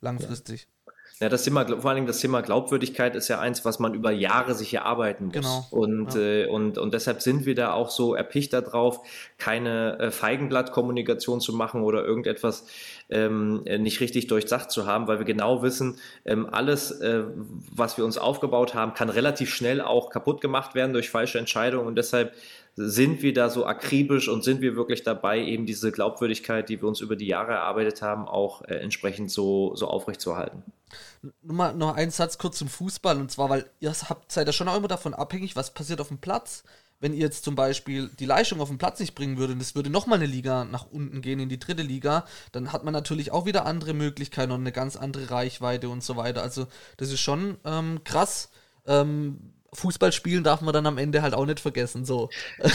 Langfristig. 0.02 0.62
Ja. 0.62 0.75
Ja, 1.22 1.30
das 1.30 1.44
Thema, 1.44 1.66
vor 1.66 1.90
allen 1.90 1.96
Dingen 1.96 2.08
das 2.08 2.20
Thema 2.20 2.42
Glaubwürdigkeit 2.42 3.16
ist 3.16 3.30
ja 3.30 3.40
eins, 3.40 3.64
was 3.64 3.80
man 3.80 3.94
über 3.94 4.12
Jahre 4.12 4.54
sich 4.54 4.74
erarbeiten 4.74 5.28
muss. 5.28 5.34
Genau. 5.34 5.68
Und, 5.72 6.14
ja. 6.14 6.22
äh, 6.22 6.48
und, 6.48 6.78
und 6.78 6.94
deshalb 6.94 7.22
sind 7.22 7.46
wir 7.46 7.56
da 7.56 7.72
auch 7.72 7.90
so 7.90 8.16
erpicht 8.16 8.52
darauf, 8.52 9.00
keine 9.38 9.98
äh, 10.00 10.12
Feigenblattkommunikation 10.12 11.40
zu 11.40 11.54
machen 11.54 11.84
oder 11.84 12.04
irgendetwas 12.04 12.68
ähm, 13.10 13.64
nicht 13.64 14.02
richtig 14.02 14.28
durchdacht 14.28 14.72
zu 14.72 14.88
haben, 14.88 15.08
weil 15.08 15.20
wir 15.20 15.26
genau 15.26 15.62
wissen, 15.62 16.00
ähm, 16.26 16.50
alles, 16.52 16.92
äh, 17.00 17.24
was 17.72 17.98
wir 17.98 18.04
uns 18.04 18.18
aufgebaut 18.18 18.74
haben, 18.74 18.94
kann 18.94 19.10
relativ 19.10 19.54
schnell 19.54 19.80
auch 19.80 20.10
kaputt 20.10 20.42
gemacht 20.42 20.76
werden 20.76 20.92
durch 20.92 21.10
falsche 21.10 21.40
Entscheidungen. 21.40 21.88
Und 21.88 21.96
deshalb 21.96 22.34
sind 22.76 23.22
wir 23.22 23.34
da 23.34 23.50
so 23.50 23.66
akribisch 23.66 24.28
und 24.28 24.44
sind 24.44 24.62
wir 24.62 24.76
wirklich 24.76 25.04
dabei, 25.04 25.40
eben 25.40 25.66
diese 25.66 25.92
Glaubwürdigkeit, 25.92 26.68
die 26.68 26.82
wir 26.82 26.90
uns 26.90 27.00
über 27.00 27.16
die 27.16 27.28
Jahre 27.28 27.54
erarbeitet 27.54 28.02
haben, 28.02 28.28
auch 28.28 28.64
äh, 28.64 28.76
entsprechend 28.76 29.32
so, 29.32 29.76
so 29.76 29.88
aufrechtzuerhalten. 29.88 30.62
Nur 31.42 31.56
mal 31.56 31.74
noch 31.74 31.96
ein 31.96 32.12
Satz 32.12 32.38
kurz 32.38 32.58
zum 32.58 32.68
Fußball 32.68 33.18
und 33.18 33.32
zwar, 33.32 33.50
weil 33.50 33.70
ihr 33.80 33.94
habt, 34.10 34.32
seid 34.32 34.48
ja 34.48 34.54
schon 34.54 34.68
auch 34.68 34.76
immer 34.76 34.90
davon 34.90 35.14
abhängig, 35.14 35.56
was 35.56 35.74
passiert 35.74 36.02
auf 36.02 36.10
dem 36.10 36.18
Platz. 36.18 36.64
Wenn 37.00 37.14
ihr 37.14 37.20
jetzt 37.20 37.44
zum 37.44 37.56
Beispiel 37.56 38.10
die 38.20 38.26
Leistung 38.26 38.62
auf 38.62 38.70
dem 38.70 38.78
Platz 38.78 39.00
nicht 39.00 39.16
bringen 39.16 39.38
würdet 39.38 39.56
und 39.56 39.62
es 39.62 39.76
würde 39.76 39.90
nochmal 39.90 40.18
eine 40.18 40.28
Liga 40.28 40.66
nach 40.66 40.88
unten 40.92 41.22
gehen, 41.22 41.40
in 41.40 41.50
die 41.50 41.60
dritte 41.60 41.84
Liga, 41.84 42.26
dann 42.52 42.72
hat 42.72 42.84
man 42.84 42.94
natürlich 42.94 43.32
auch 43.32 43.46
wieder 43.46 43.66
andere 43.66 43.94
Möglichkeiten 43.94 44.52
und 44.52 44.62
eine 44.62 44.72
ganz 44.72 44.96
andere 44.96 45.30
Reichweite 45.30 45.90
und 45.90 46.04
so 46.04 46.16
weiter. 46.16 46.42
Also 46.42 46.68
das 46.98 47.12
ist 47.12 47.20
schon 47.20 47.58
ähm, 47.66 48.02
krass. 48.04 48.50
Ähm, 48.86 49.55
Fußball 49.76 50.12
spielen 50.12 50.44
darf 50.44 50.62
man 50.62 50.74
dann 50.74 50.86
am 50.86 50.98
Ende 50.98 51.22
halt 51.22 51.34
auch 51.34 51.46
nicht 51.46 51.60
vergessen. 51.60 52.06
So. 52.06 52.30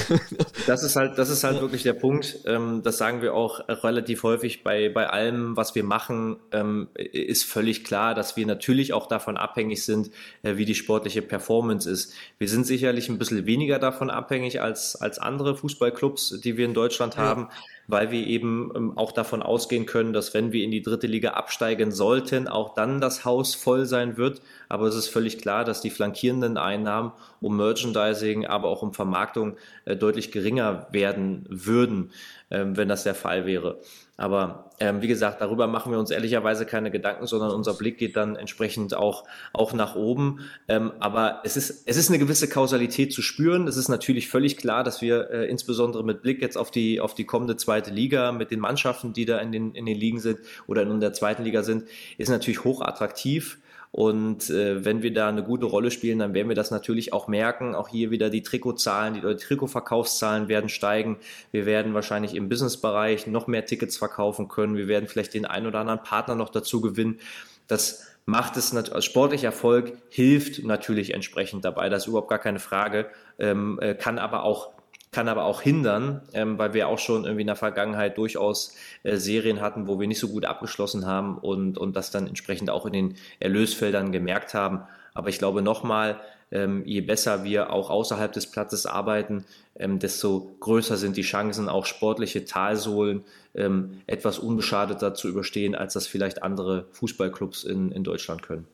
Das 0.67 0.83
ist 0.83 0.95
halt, 0.97 1.19
das 1.19 1.31
ist 1.31 1.43
halt 1.43 1.57
ja. 1.57 1.63
wirklich 1.63 1.83
der 1.83 1.95
Punkt. 1.95 2.41
Ähm, 2.45 2.83
das 2.85 2.99
sagen 2.99 3.23
wir 3.23 3.35
auch 3.35 3.61
relativ 3.69 4.23
häufig 4.23 4.63
bei, 4.63 4.89
bei 4.89 5.09
allem, 5.09 5.57
was 5.57 5.75
wir 5.75 5.85
machen, 5.85 6.37
ähm, 6.53 6.89
ist 6.95 7.45
völlig 7.45 7.83
klar, 7.85 8.15
dass 8.15 8.37
wir 8.37 8.47
natürlich 8.47 8.93
auch 8.93 9.07
davon 9.07 9.37
abhängig 9.37 9.85
sind, 9.85 10.11
äh, 10.43 10.57
wie 10.57 10.65
die 10.65 10.75
sportliche 10.75 11.23
Performance 11.23 11.91
ist. 11.91 12.15
Wir 12.39 12.49
sind 12.49 12.67
sicherlich 12.67 13.09
ein 13.09 13.19
bisschen 13.19 13.47
weniger 13.47 13.79
davon 13.79 14.11
abhängig 14.11 14.61
als, 14.61 14.97
als 14.97 15.19
andere 15.19 15.57
Fußballclubs, 15.57 16.41
die 16.41 16.57
wir 16.57 16.67
in 16.67 16.75
Deutschland 16.75 17.17
ja. 17.17 17.23
haben 17.23 17.49
weil 17.91 18.11
wir 18.11 18.27
eben 18.27 18.73
ähm, 18.75 18.99
auch 18.99 19.13
davon 19.13 19.43
ausgehen 19.43 19.87
können, 19.87 20.13
dass 20.13 20.35
wenn 20.35 20.53
wir 20.53 20.65
in 20.65 20.71
die 20.71 20.83
dritte 20.83 21.07
Liga 21.07 21.31
absteigen 21.31 21.93
sollten, 21.93 22.49
auch 22.49 22.75
dann 22.75 23.01
das 23.01 23.25
Haus 23.25 23.55
voll 23.55 23.87
sein 23.87 24.17
wird. 24.17 24.41
Aber 24.69 24.87
es 24.87 24.95
ist 24.95 25.09
völlig 25.09 25.39
klar, 25.39 25.65
dass 25.65 25.81
die 25.81 25.91
flankierenden 25.91 26.57
Einnahmen 26.57 27.13
um 27.41 27.57
Merchandising, 27.57 28.47
aber 28.47 28.69
auch 28.69 28.83
um 28.83 28.95
Vermarktung 28.95 29.57
äh, 29.85 29.97
deutlich 29.97 30.33
geringer 30.33 30.87
werden 30.93 31.47
würden, 31.49 32.13
ähm, 32.51 32.77
wenn 32.77 32.89
das 32.89 33.05
der 33.05 33.15
Fall 33.15 33.47
wäre. 33.47 33.81
Aber 34.21 34.71
ähm, 34.81 35.01
wie 35.01 35.09
gesagt, 35.09 35.41
darüber 35.41 35.67
machen 35.67 35.91
wir 35.93 35.99
uns 35.99 36.11
ehrlicherweise 36.11 36.67
keine 36.67 36.91
Gedanken, 36.91 37.27
sondern 37.27 37.53
unser 37.53 37.73
Blick 37.73 37.97
geht 37.97 38.17
dann 38.17 38.37
entsprechend 38.37 38.93
auch, 38.93 39.25
auch 39.55 39.73
nach 39.73 39.95
oben. 39.97 40.41
Ähm, 40.69 40.93
aber 41.01 41.41
es 41.43 41.57
ist, 41.57 41.89
es 41.89 41.97
ist 41.97 42.11
eine 42.11 42.19
gewisse 42.19 42.47
Kausalität 42.47 43.15
zu 43.15 43.23
spüren. 43.23 43.67
Es 43.67 43.79
ist 43.79 43.89
natürlich 43.89 44.29
völlig 44.29 44.59
klar, 44.59 44.85
dass 44.85 45.01
wir 45.01 45.31
äh, 45.31 45.47
insbesondere 45.47 46.05
mit 46.05 46.21
Blick 46.21 46.43
jetzt 46.43 46.59
auf 46.59 46.71
die, 46.71 47.01
auf 47.01 47.15
die 47.15 47.25
kommende 47.25 47.57
zweite 47.57 47.91
Liga, 47.91 48.31
mit 48.33 48.51
den 48.51 48.61
Mannschaften, 48.61 49.15
die 49.15 49.25
da 49.25 49.39
in 49.39 49.53
den, 49.53 49.75
in 49.75 49.87
den 49.87 49.97
Ligen 49.97 50.21
sind 50.21 50.41
oder 50.67 50.83
in 50.83 51.01
der 51.01 51.15
zweiten 51.15 51.43
Liga 51.43 51.63
sind, 51.63 51.85
ist 52.19 52.29
natürlich 52.29 52.63
hoch 52.63 52.83
attraktiv. 52.83 53.57
Und 53.93 54.51
äh, 54.51 54.85
wenn 54.85 55.03
wir 55.03 55.13
da 55.13 55.29
eine 55.29 55.43
gute 55.43 55.67
Rolle 55.67 55.91
spielen, 55.91 56.21
dann 56.21 56.33
werden 56.33 56.49
wir 56.49 56.55
das 56.55 56.71
natürlich 56.71 57.13
auch 57.13 57.27
merken. 57.27 57.75
Auch 57.75 57.89
hier 57.89 58.11
wieder 58.11 58.31
die 58.31 58.43
Trikotzahlen, 58.43 59.15
die, 59.15 59.21
die 59.21 59.37
Trikotverkaufszahlen 59.37 60.49
werden 60.49 60.69
steigen. 60.69 61.19
Wir 61.51 61.67
werden 61.67 61.93
wahrscheinlich 61.93 62.35
im 62.37 62.49
Businessbereich 62.49 63.27
noch 63.27 63.49
mehr 63.49 63.67
Tickets 63.67 63.97
verkaufen 63.97 64.49
können. 64.49 64.77
Wir 64.77 64.87
werden 64.87 65.09
vielleicht 65.09 65.35
den 65.35 65.45
einen 65.45 65.67
oder 65.67 65.81
anderen 65.81 66.03
Partner 66.03 66.37
noch 66.37 66.51
dazu 66.51 66.81
gewinnen. 66.81 67.19
Das 67.67 68.07
macht 68.27 68.57
es 68.57 68.75
als 68.75 69.05
sportlicher 69.05 69.47
Erfolg, 69.47 69.93
hilft 70.09 70.65
natürlich 70.65 71.15
entsprechend 71.15 71.65
dabei. 71.65 71.89
Das 71.89 72.05
ist 72.05 72.09
überhaupt 72.09 72.29
gar 72.29 72.39
keine 72.39 72.61
Frage, 72.61 73.11
ähm, 73.39 73.79
äh, 73.81 73.95
kann 73.95 74.19
aber 74.19 74.45
auch 74.45 74.71
kann 75.13 75.29
aber 75.29 75.45
auch 75.45 75.61
hindern, 75.61 76.23
ähm, 76.35 76.59
weil 76.59 76.73
wir 76.73 76.89
auch 76.89 76.99
schon 76.99 77.25
irgendwie 77.25 77.43
in 77.43 77.49
der 77.49 77.57
Vergangenheit 77.57 78.17
durchaus 78.17 78.77
äh, 79.03 79.17
Serien 79.17 79.61
hatten, 79.61 79.89
wo 79.89 79.99
wir 79.99 80.07
nicht 80.07 80.21
so 80.21 80.29
gut 80.29 80.45
abgeschlossen 80.45 81.07
haben 81.07 81.39
und, 81.39 81.79
und 81.79 81.97
das 81.97 82.11
dann 82.11 82.27
entsprechend 82.29 82.71
auch 82.71 82.87
in 82.87 82.93
den 82.93 83.15
Erlösfeldern 83.41 84.13
gemerkt 84.13 84.55
haben. 84.55 84.83
Aber 85.13 85.29
ich 85.29 85.39
glaube 85.39 85.63
nochmal, 85.63 86.21
ähm, 86.53 86.85
je 86.85 87.01
besser 87.01 87.45
wir 87.45 87.73
auch 87.73 87.91
außerhalb 87.91 88.33
des 88.33 88.51
Platzes 88.51 88.87
arbeiten, 88.87 89.45
ähm, 89.77 89.99
desto 89.99 90.57
größer 90.61 90.97
sind 90.97 91.17
die 91.17 91.23
Chancen, 91.23 91.69
auch 91.69 91.87
sportliche 91.87 92.45
Talsohlen 92.45 93.25
ähm, 93.55 94.03
etwas 94.07 94.39
unbeschadeter 94.39 95.15
zu 95.15 95.29
überstehen, 95.29 95.75
als 95.75 95.95
das 95.95 96.07
vielleicht 96.07 96.43
andere 96.43 96.87
Fußballclubs 96.93 97.65
in, 97.65 97.91
in 97.93 98.05
Deutschland 98.05 98.43
können. 98.43 98.67